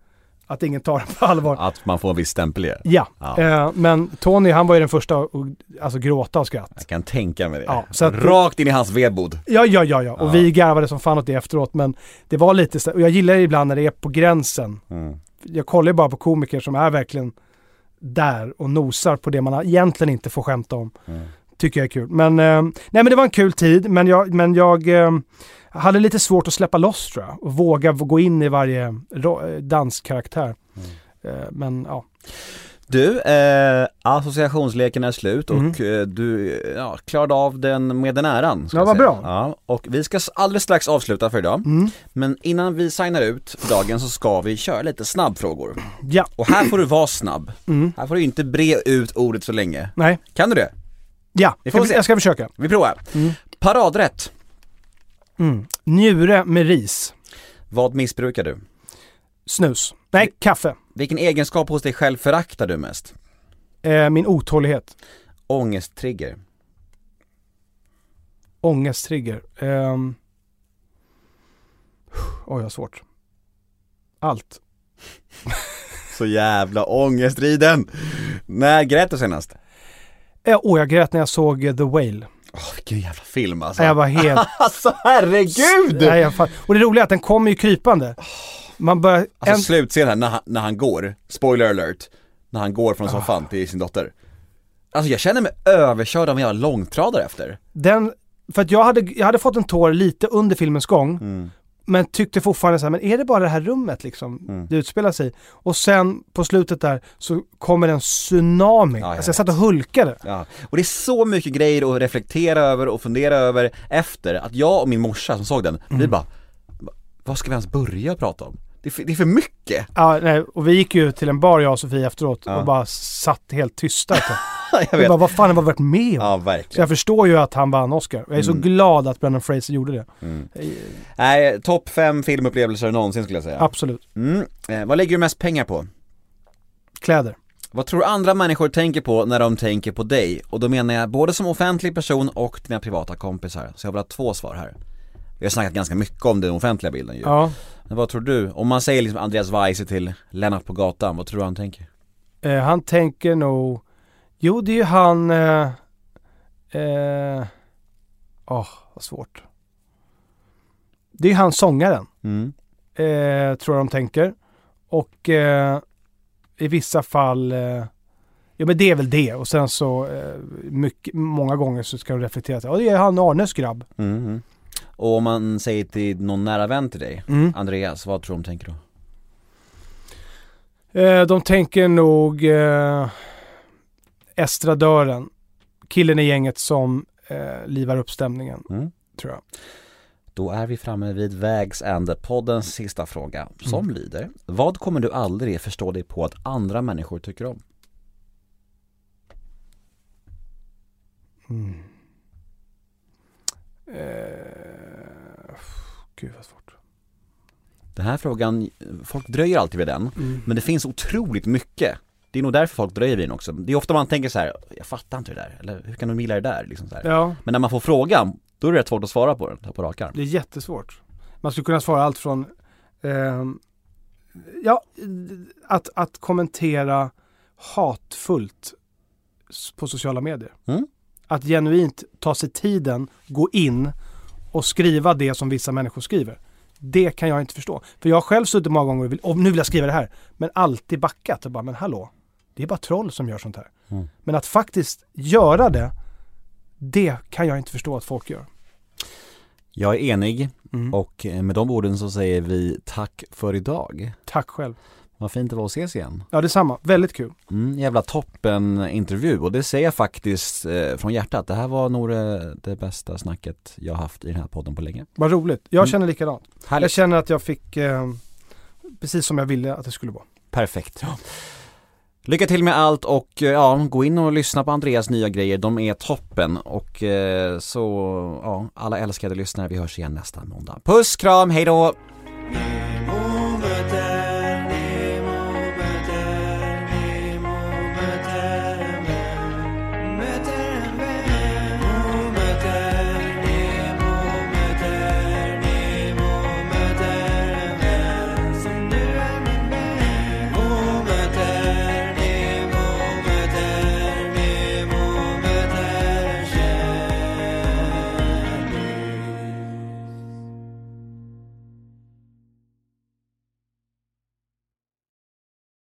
Att 0.47 0.62
ingen 0.62 0.81
tar 0.81 0.98
det 0.98 1.18
på 1.18 1.26
allvar. 1.26 1.56
Att 1.60 1.86
man 1.86 1.98
får 1.98 2.10
en 2.10 2.16
viss 2.16 2.28
stämpel. 2.28 2.72
Ja, 2.85 3.09
Ja. 3.18 3.39
Eh, 3.39 3.70
men 3.74 4.09
Tony 4.20 4.51
han 4.51 4.66
var 4.66 4.74
ju 4.74 4.78
den 4.81 4.89
första 4.89 5.18
att 5.18 5.31
alltså, 5.82 5.98
gråta 5.98 6.39
av 6.40 6.44
skratt. 6.44 6.72
Jag 6.76 6.86
kan 6.86 7.02
tänka 7.02 7.48
mig 7.48 7.59
det. 7.60 7.64
Ja, 7.66 7.85
så 7.90 8.05
att- 8.05 8.14
Rakt 8.14 8.60
in 8.60 8.66
i 8.66 8.70
hans 8.70 8.90
vedbod. 8.90 9.39
Ja, 9.47 9.64
ja, 9.66 9.85
ja, 9.85 10.02
ja. 10.02 10.12
Och 10.12 10.26
Ja. 10.26 10.31
vi 10.32 10.51
garvade 10.52 10.89
som 10.89 11.01
fan 11.01 11.18
åt 11.18 11.26
det 11.26 11.35
efteråt. 11.35 11.74
Men 11.74 11.94
det 12.28 12.36
var 12.36 12.55
lite 12.55 12.81
så, 12.81 12.90
och 12.93 13.01
jag 13.01 13.10
gillar 13.10 13.35
det 13.35 13.40
ibland 13.40 13.68
när 13.68 13.76
det 13.76 13.86
är 13.86 13.90
på 13.90 14.09
gränsen. 14.09 14.81
Mm. 14.90 15.16
Jag 15.43 15.66
kollar 15.66 15.89
ju 15.89 15.94
bara 15.94 16.09
på 16.09 16.16
komiker 16.16 16.60
som 16.60 16.74
är 16.74 16.90
verkligen 16.90 17.32
där 18.01 18.55
och 18.62 18.70
nosar 18.70 19.16
på 19.16 19.31
det 19.31 19.40
man 19.40 19.66
egentligen 19.66 20.12
inte 20.12 20.31
får 20.31 20.43
skämta 20.43 20.76
om. 20.76 20.90
Mm. 21.06 21.22
Tycker 21.59 21.81
jag 21.81 21.85
är 21.85 21.89
kul. 21.89 22.09
Men, 22.10 22.39
eh, 22.39 22.62
nej 22.62 22.72
men 23.02 23.06
det 23.06 23.16
var 23.16 23.24
en 23.24 23.31
kul 23.31 23.52
tid, 23.52 23.90
men 23.90 24.06
jag, 24.06 24.35
men 24.35 24.55
jag 24.55 24.89
eh, 24.89 25.10
hade 25.70 26.01
lite 26.01 26.18
svårt 26.18 26.48
att 26.48 26.55
släppa 26.55 26.78
loss 26.78 27.10
tror 27.10 27.24
jag. 27.28 27.43
Och 27.43 27.52
våga 27.56 27.93
gå 27.93 28.20
in 28.20 28.43
i 28.43 28.48
varje 28.48 28.85
eh, 28.86 28.94
danskaraktär. 29.60 30.55
Mm. 30.76 31.36
Eh, 31.40 31.47
men 31.51 31.85
ja, 31.89 32.05
Du, 32.86 33.20
eh, 33.20 33.86
associationsleken 34.02 35.05
är 35.05 35.12
slut 35.12 35.51
och 35.51 35.56
Mm. 35.59 35.70
eh, 36.01 36.06
du 36.06 36.52
eh, 36.64 36.76
ja, 36.76 36.98
klarade 37.05 37.35
av 37.35 37.59
den 37.59 38.01
med 38.01 38.14
den 38.14 38.24
äran. 38.24 38.68
Ja, 38.72 38.85
vad 38.85 38.97
bra. 38.97 39.20
Ja, 39.22 39.56
och 39.66 39.86
vi 39.90 40.05
ska 40.05 40.18
alldeles 40.35 40.62
strax 40.62 40.89
avsluta 40.89 41.31
för 41.31 41.39
idag. 41.39 41.62
mm. 41.66 41.90
Men 42.12 42.36
innan 42.43 42.74
vi 42.74 42.90
signar 42.90 43.22
ut 43.22 43.56
för 43.59 43.68
dagen 43.74 44.01
så 44.01 44.09
ska 44.09 44.40
vi 44.40 44.56
köra 44.56 44.82
lite 44.82 45.05
snabbfrågor. 45.05 45.76
ja. 46.10 46.26
Och 46.36 46.47
här 46.47 46.64
får 46.64 46.78
du 46.78 46.85
vara 46.85 47.06
snabb. 47.06 47.52
Mm. 47.66 47.93
Här 47.97 48.06
får 48.06 48.14
du 48.14 48.22
inte 48.22 48.44
bre 48.44 48.74
ut 48.86 49.12
ordet 49.16 49.44
så 49.44 49.52
länge. 49.52 49.89
Nej, 49.94 50.18
Kan 50.35 50.48
du 50.48 50.55
det? 50.55 50.68
Ja. 51.35 51.56
Får 51.70 51.86
Jag, 51.86 51.97
jag 51.97 52.05
ska 52.05 52.16
försöka. 52.16 52.48
Vi 52.56 52.69
provar. 52.69 53.01
Mm. 53.15 53.32
Paradrätt. 53.59 54.32
Mm. 55.39 55.66
Njure 55.85 56.44
med 56.44 56.66
ris. 56.66 57.15
Vad 57.69 57.94
missbrukar 57.94 58.44
du? 58.44 58.59
Snus. 59.47 59.94
Nej, 60.11 60.35
kaffe. 60.39 60.74
Vilken 60.94 61.19
egenskap 61.19 61.69
hos 61.69 61.82
dig 61.82 61.93
själv 61.93 62.16
föraktar 62.16 62.66
du 62.66 62.77
mest? 62.77 63.15
Eh, 63.82 64.11
min 64.11 64.27
otålighet. 64.27 64.97
Ångesttrigger. 65.47 66.36
Ångesttrigger. 68.61 69.43
Um... 69.65 70.15
Oj, 72.47 72.62
vad 72.62 72.73
svårt. 72.73 73.02
Allt. 74.20 74.61
Så 76.19 76.27
jävla 76.27 76.85
ångestriden! 76.85 77.90
När 78.47 78.82
grät 78.82 79.11
du 79.11 79.19
senast? 79.19 79.55
Eh, 80.45 80.59
Åh, 80.62 80.79
jag 80.79 80.89
grät 80.89 81.12
när 81.12 81.21
jag 81.21 81.29
såg 81.29 81.65
eh, 81.65 81.77
The 81.77 81.83
Whale. 81.83 82.27
Åh, 82.53 82.75
vilken 82.75 82.99
jävla 83.01 83.23
film 83.23 83.62
alltså. 83.62 83.83
Jag 83.83 83.95
var 83.95 84.07
helt... 84.07 84.49
Alltså 84.59 84.95
herregud! 85.05 85.97
Nej. 86.01 86.27
Och 86.66 86.75
det 86.75 86.81
roliga 86.81 87.03
är 87.03 87.05
att 87.05 87.09
den 87.09 87.19
kommer 87.19 87.51
ju 87.51 87.57
krypande. 87.57 88.16
Man 88.77 89.01
börjar... 89.01 89.27
Alltså 89.39 89.55
en... 89.55 89.59
slutscenen 89.59 90.09
här 90.09 90.16
när 90.16 90.29
han, 90.29 90.41
när 90.47 90.61
han 90.61 90.77
går, 90.77 91.15
spoiler 91.29 91.71
alert, 91.71 92.11
när 92.51 92.61
han 92.61 92.75
går 92.75 92.95
från 92.95 93.09
soffan 93.09 93.47
till 93.47 93.69
sin 93.69 93.79
dotter. 93.79 94.12
Alltså 94.93 95.11
jag 95.11 95.21
känner 95.21 95.41
mig 95.41 95.53
överkörd 95.65 96.29
av 96.29 96.37
en 96.37 96.43
jävla 96.43 96.61
långtradare 96.61 97.25
efter. 97.25 97.59
Den... 97.73 98.12
För 98.55 98.62
att 98.62 98.71
jag 98.71 98.85
hade, 98.85 99.01
jag 99.01 99.27
hade 99.27 99.39
fått 99.39 99.57
en 99.57 99.65
tår 99.65 99.93
lite 99.93 100.27
under 100.27 100.57
filmens 100.57 100.87
gång. 100.87 101.11
Mm. 101.11 101.51
Men 101.86 102.05
tyckte 102.05 102.40
fortfarande 102.40 102.78
så 102.78 102.85
här, 102.85 102.90
men 102.90 103.01
är 103.01 103.19
det 103.19 103.24
bara 103.24 103.40
det 103.44 103.48
här 103.48 103.61
rummet 103.61 104.05
liksom 104.05 104.39
Mm. 104.48 104.66
det 104.66 104.77
utspelar 104.77 105.12
sig? 105.12 105.32
Och 105.51 105.77
sen 105.77 106.23
på 106.32 106.44
slutet 106.44 106.81
där 106.81 107.01
så 107.19 107.40
kommer 107.59 107.89
en 107.89 108.01
tsunami. 108.01 109.01
Ja, 109.01 109.06
jag 109.06 109.16
alltså 109.16 109.28
jag 109.28 109.35
satt 109.36 109.48
och 109.48 109.55
hulkade. 109.55 110.16
Ja. 110.24 110.47
Och 110.70 110.77
det 110.77 110.82
är 110.82 111.05
så 111.05 111.24
mycket 111.24 111.52
grejer 111.52 111.94
att 111.94 112.02
reflektera 112.02 112.61
över 112.61 112.89
och 112.89 113.02
fundera 113.02 113.36
över 113.36 113.70
efter 113.90 114.35
att 114.35 114.55
jag 114.55 114.82
och 114.82 114.89
min 114.89 115.01
morsa 115.01 115.36
som 115.36 115.44
såg 115.44 115.62
den, 115.62 115.78
Mm. 115.89 116.01
vi 116.01 116.06
bara, 116.09 116.27
vad 117.24 117.39
ska 117.39 117.48
vi 117.48 117.52
ens 117.52 117.66
börja 117.66 118.15
prata 118.16 118.44
om? 118.44 118.56
Det 118.82 118.89
är 118.89 118.90
för, 118.90 119.05
det 119.05 119.12
är 119.12 119.16
för 119.16 119.24
mycket! 119.24 119.86
Ja, 119.94 120.19
nej, 120.23 120.43
och 120.55 120.69
vi 120.69 120.73
gick 120.73 120.94
ju 120.94 121.12
till 121.12 121.28
en 121.28 121.40
bar 121.40 121.61
jag 121.61 121.73
och 121.73 121.81
Sofie 121.81 122.06
efteråt 122.06 122.43
Ja. 122.47 122.56
och 122.56 122.65
bara 122.65 122.86
satt 122.86 123.43
helt 123.52 123.77
tysta. 123.77 124.15
jag 124.91 124.99
vet. 124.99 125.09
bara, 125.09 125.19
vad 125.19 125.31
fan 125.31 125.51
har 125.57 125.63
vi 125.63 125.67
varit 125.67 125.79
med 125.79 126.21
om? 126.21 126.27
Ja, 126.27 126.39
Så 126.39 126.45
verkligen. 126.45 126.83
jag 126.83 126.89
förstår 126.89 127.27
ju 127.29 127.39
att 127.39 127.55
han 127.55 127.71
vann 127.71 127.93
Oscar. 127.93 128.25
Jag 128.29 128.39
är 128.39 128.43
så 128.43 128.51
Mm. 128.51 128.63
glad 128.63 129.09
att 129.09 129.21
Brendan 129.21 129.41
Fraser 129.41 129.73
gjorde 129.75 129.93
det. 129.93 130.07
Nej, 131.19 131.63
topp 131.63 131.89
fem 131.89 132.23
filmupplevelser 132.23 132.93
någonsin 132.93 133.23
skulle 133.25 133.37
jag 133.37 133.45
säga. 133.45 133.61
Absolut. 133.61 134.09
Mm. 134.17 134.47
Eh, 134.69 134.85
vad 134.85 134.99
lägger 134.99 135.11
du 135.11 135.19
mest 135.19 135.39
pengar 135.39 135.65
på? 135.65 135.87
Kläder. 137.01 137.37
Vad 137.71 137.87
tror 137.87 138.01
du 138.01 138.07
andra 138.07 138.35
människor 138.35 138.69
tänker 138.69 139.01
på 139.01 139.25
när 139.25 139.41
de 139.41 139.57
tänker 139.57 139.93
på 139.93 140.03
dig? 140.03 140.43
Och 140.51 140.61
då 140.61 140.69
menar 140.69 140.95
jag 140.95 141.11
både 141.11 141.33
som 141.33 141.47
offentlig 141.47 141.95
person 141.95 142.29
och 142.29 142.61
dina 142.67 142.81
privata 142.81 143.17
kompisar. 143.17 143.73
Så 143.77 143.87
jag 143.87 143.93
vill 143.93 143.99
ha 143.99 144.05
två 144.05 144.35
svar 144.35 144.55
här. 144.55 144.75
Vi 145.39 145.47
har 145.47 145.51
snackat 145.51 145.73
ganska 145.73 145.95
mycket 145.95 146.25
om 146.25 146.41
den 146.41 146.51
offentliga 146.51 146.91
bilden 146.93 147.17
ju. 147.17 147.23
Ja. 147.23 147.51
Men 147.85 147.97
vad 147.97 148.09
tror 148.09 148.21
du? 148.21 148.51
Om 148.51 148.69
man 148.69 148.81
säger 148.81 149.03
liksom 149.03 149.21
Andreas 149.21 149.51
Weise 149.51 149.85
till 149.87 150.13
Lennart 150.31 150.65
på 150.65 150.73
gatan, 150.73 151.17
vad 151.17 151.27
tror 151.27 151.39
du 151.39 151.45
han 151.45 151.55
tänker? 151.55 151.87
Eh, 152.41 152.59
han 152.59 152.81
tänker 152.81 153.35
nog... 153.35 153.81
Jo, 154.39 154.61
det 154.61 154.73
är 154.73 154.77
ju 154.77 154.82
han... 154.85 155.31
Åh, 155.31 155.70
eh, 156.70 157.44
åh, 158.47 158.69
vad 158.94 159.02
svårt. 159.02 159.43
Det 161.12 161.28
är 161.28 161.32
ju 161.32 161.36
han 161.36 161.52
sångaren, 161.52 162.06
Mm. 162.24 162.52
eh, 162.94 163.55
tror 163.56 163.77
jag 163.77 163.86
de 163.86 163.89
tänker. 163.89 164.35
Och 164.89 165.28
eh, 165.28 165.78
i 166.56 166.69
vissa 166.69 167.02
fall... 167.02 167.52
Eh, 167.52 167.85
ja, 168.56 168.66
men 168.66 168.77
det 168.77 168.90
är 168.90 168.94
väl 168.94 169.11
det. 169.11 169.35
Och 169.35 169.48
sen 169.48 169.69
så 169.69 170.06
eh, 170.06 170.35
mycket, 170.62 171.15
många 171.15 171.56
gånger 171.56 171.82
så 171.82 171.98
ska 171.98 172.12
de 172.12 172.23
reflektera. 172.23 172.61
Ja, 172.62 172.77
det 172.77 172.89
är 172.89 172.97
han 172.97 173.19
Arnes 173.19 173.52
grabb. 173.52 173.85
Mm. 173.97 174.43
Och 174.97 175.16
om 175.16 175.24
man 175.24 175.61
säger 175.61 175.85
till 175.85 176.20
någon 176.20 176.44
nära 176.44 176.66
vän 176.66 176.90
till 176.90 177.01
dig, 177.01 177.24
Mm. 177.28 177.52
Andreas, 177.56 178.06
vad 178.06 178.23
tror 178.23 178.36
de 178.36 178.44
tänker 178.44 178.66
då? 178.66 178.74
Eh, 181.01 181.27
de 181.27 181.40
tänker 181.40 181.89
nog 181.89 182.44
eh, 182.44 183.09
estradören. 184.36 185.31
Killen 185.89 186.19
i 186.19 186.24
gänget 186.24 186.59
som 186.59 187.06
eh, 187.27 187.66
livar 187.66 187.97
upp 187.97 188.11
stämningen, 188.11 188.62
Mm. 188.70 188.90
tror 189.16 189.32
jag. 189.32 189.43
Då 190.35 190.51
är 190.51 190.66
vi 190.66 190.77
framme 190.77 191.12
vid 191.12 191.35
vägs 191.35 191.82
ände, 191.82 192.16
poddens 192.23 192.74
sista 192.74 193.06
fråga, 193.06 193.48
som 193.61 193.90
lyder 193.90 194.31
Vad 194.47 194.78
kommer 194.78 195.01
du 195.01 195.12
aldrig 195.12 195.61
förstå 195.61 195.93
dig 195.93 196.02
på 196.02 196.24
att 196.24 196.35
andra 196.47 196.82
människor 196.82 197.19
tycker 197.19 197.44
om? 197.44 197.62
Mm. 201.51 201.74
Eh, 203.86 205.55
gud 206.16 206.32
vad 206.36 206.44
svårt. 206.44 206.74
Den 207.94 208.06
här 208.06 208.16
frågan, 208.16 208.70
folk 209.05 209.28
dröjer 209.28 209.59
alltid 209.59 209.78
vid 209.78 209.86
den, 209.86 210.11
Mm. 210.16 210.40
men 210.47 210.56
det 210.56 210.62
finns 210.62 210.85
otroligt 210.85 211.47
mycket 211.47 211.98
Det 212.35 212.40
är 212.40 212.43
nog 212.43 212.52
därför 212.52 212.74
folk 212.74 212.94
dröjer 212.94 213.16
vid 213.16 213.28
den 213.28 213.35
också. 213.35 213.52
Det 213.52 213.73
är 213.73 213.77
ofta 213.77 213.94
man 213.94 214.06
tänker 214.06 214.28
så 214.28 214.39
här: 214.39 214.52
jag 214.77 214.86
fattar 214.86 215.19
inte 215.19 215.35
det 215.35 215.40
där, 215.40 215.59
eller 215.61 215.82
hur 215.85 215.94
kan 215.94 216.09
de 216.09 216.20
gilla 216.20 216.35
det 216.35 216.40
där? 216.40 216.66
Liksom 216.66 216.89
så 216.89 216.94
här. 216.94 217.05
Ja, 217.05 217.35
Men 217.44 217.52
när 217.52 217.59
man 217.59 217.70
får 217.70 217.81
frågan, 217.81 218.39
då 218.59 218.69
är 218.69 218.73
det 218.73 218.78
rätt 218.78 218.89
svårt 218.89 219.05
att 219.05 219.11
svara 219.11 219.35
på 219.35 219.48
den, 219.48 219.73
på 219.73 219.82
rak 219.82 220.01
arm. 220.01 220.12
det 220.15 220.23
är 220.23 220.27
jättesvårt. 220.27 221.02
Man 221.40 221.52
skulle 221.52 221.65
kunna 221.65 221.81
svara 221.81 222.02
allt 222.02 222.19
från 222.19 222.47
ehm, 223.02 223.59
ja, 224.65 224.82
att, 225.69 225.89
att 225.94 226.19
kommentera 226.19 227.11
hatfullt 227.56 228.74
på 229.77 229.86
sociala 229.89 230.20
medier. 230.20 230.52
Mm. 230.66 230.86
Att 231.27 231.44
genuint 231.44 232.05
ta 232.19 232.35
sig 232.35 232.51
tiden, 232.51 233.09
gå 233.27 233.48
in 233.52 233.93
och 234.52 234.65
skriva 234.65 235.15
det 235.15 235.35
som 235.35 235.48
vissa 235.48 235.73
människor 235.73 236.01
skriver. 236.01 236.40
Det 236.78 237.11
kan 237.11 237.28
jag 237.28 237.40
inte 237.40 237.55
förstå. 237.55 237.82
För 238.01 238.09
jag 238.09 238.16
har 238.16 238.23
själv 238.23 238.44
suttit 238.44 238.73
många 238.73 238.86
gånger 238.86 239.05
och 239.05 239.12
vill, 239.12 239.19
och 239.19 239.39
nu 239.39 239.51
vill 239.51 239.56
jag 239.56 239.66
skriva 239.66 239.86
det 239.86 239.93
här. 239.93 240.11
Men 240.36 240.51
alltid 240.55 241.01
backat 241.01 241.47
och 241.47 241.51
bara, 241.51 241.62
men 241.62 241.74
hallå, 241.74 242.11
det 242.55 242.62
är 242.62 242.66
bara 242.66 242.78
troll 242.78 243.12
som 243.12 243.28
gör 243.28 243.39
sånt 243.39 243.56
här. 243.56 243.68
Mm. 243.89 244.09
Men 244.22 244.35
att 244.35 244.47
faktiskt 244.47 245.05
göra 245.12 245.70
det, 245.70 245.90
det 246.78 247.16
kan 247.31 247.47
jag 247.47 247.59
inte 247.59 247.70
förstå 247.70 247.97
att 247.97 248.05
folk 248.05 248.31
gör. 248.31 248.47
Jag 249.72 249.94
är 249.94 249.98
enig, 249.98 250.48
Mm. 250.72 250.94
och 250.94 251.26
med 251.43 251.55
de 251.55 251.70
orden 251.70 251.98
så 251.98 252.10
säger 252.10 252.40
vi 252.40 252.81
tack 252.85 253.24
för 253.31 253.55
idag. 253.56 254.12
Tack 254.24 254.51
själv. 254.51 254.74
Vad 255.16 255.32
fint 255.32 255.51
det 255.51 255.56
var 255.56 255.64
att 255.64 255.70
ses 255.70 255.97
igen. 255.97 256.22
Ja, 256.31 256.40
detsamma. 256.40 256.78
Väldigt 256.82 257.12
kul. 257.12 257.32
Mm, 257.51 257.78
jävla 257.78 258.02
toppen 258.02 258.89
intervju 258.89 259.39
och 259.39 259.52
det 259.52 259.62
säger 259.62 259.85
jag 259.85 259.94
faktiskt 259.94 260.66
eh, 260.66 260.97
från 260.97 261.12
hjärtat. 261.12 261.47
Det 261.47 261.55
här 261.55 261.68
var 261.68 261.89
nog 261.89 262.09
det, 262.09 262.55
det 262.55 262.76
bästa 262.76 263.18
snacket 263.18 263.72
jag 263.76 263.94
haft 263.94 264.24
i 264.24 264.26
den 264.32 264.40
här 264.40 264.47
podden 264.48 264.74
på 264.74 264.82
länge. 264.82 265.06
Vad 265.14 265.31
roligt. 265.31 265.66
Jag 265.70 265.81
Mm. 265.81 265.86
känner 265.86 266.06
likadant. 266.06 266.43
Jag 266.62 266.68
Härligt. 266.70 266.90
känner 266.90 267.16
att 267.16 267.31
jag 267.31 267.43
fick 267.43 267.76
eh, 267.76 268.12
precis 269.01 269.26
som 269.26 269.39
jag 269.39 269.47
ville 269.47 269.74
att 269.74 269.85
det 269.85 269.90
skulle 269.90 270.12
vara. 270.12 270.24
Perfekt. 270.51 271.02
Lycka 272.27 272.47
till 272.47 272.65
med 272.65 272.77
allt 272.77 273.05
och 273.05 273.43
eh, 273.43 273.49
ja, 273.49 273.87
gå 273.91 274.05
in 274.05 274.19
och 274.19 274.33
lyssna 274.33 274.65
på 274.65 274.71
Andreas 274.71 275.11
nya 275.11 275.29
grejer. 275.29 275.59
De 275.59 275.79
är 275.79 275.95
toppen 275.95 276.57
och 276.57 277.03
eh, 277.03 277.59
så, 277.59 277.81
ja, 278.43 278.69
alla 278.75 278.99
älskade 278.99 279.35
lyssnare, 279.35 279.69
vi 279.69 279.77
hörs 279.77 279.99
igen 279.99 280.15
nästa 280.15 280.45
måndag. 280.45 280.81
Puss, 280.85 281.17
kram, 281.17 281.51
hejdå! 281.51 281.95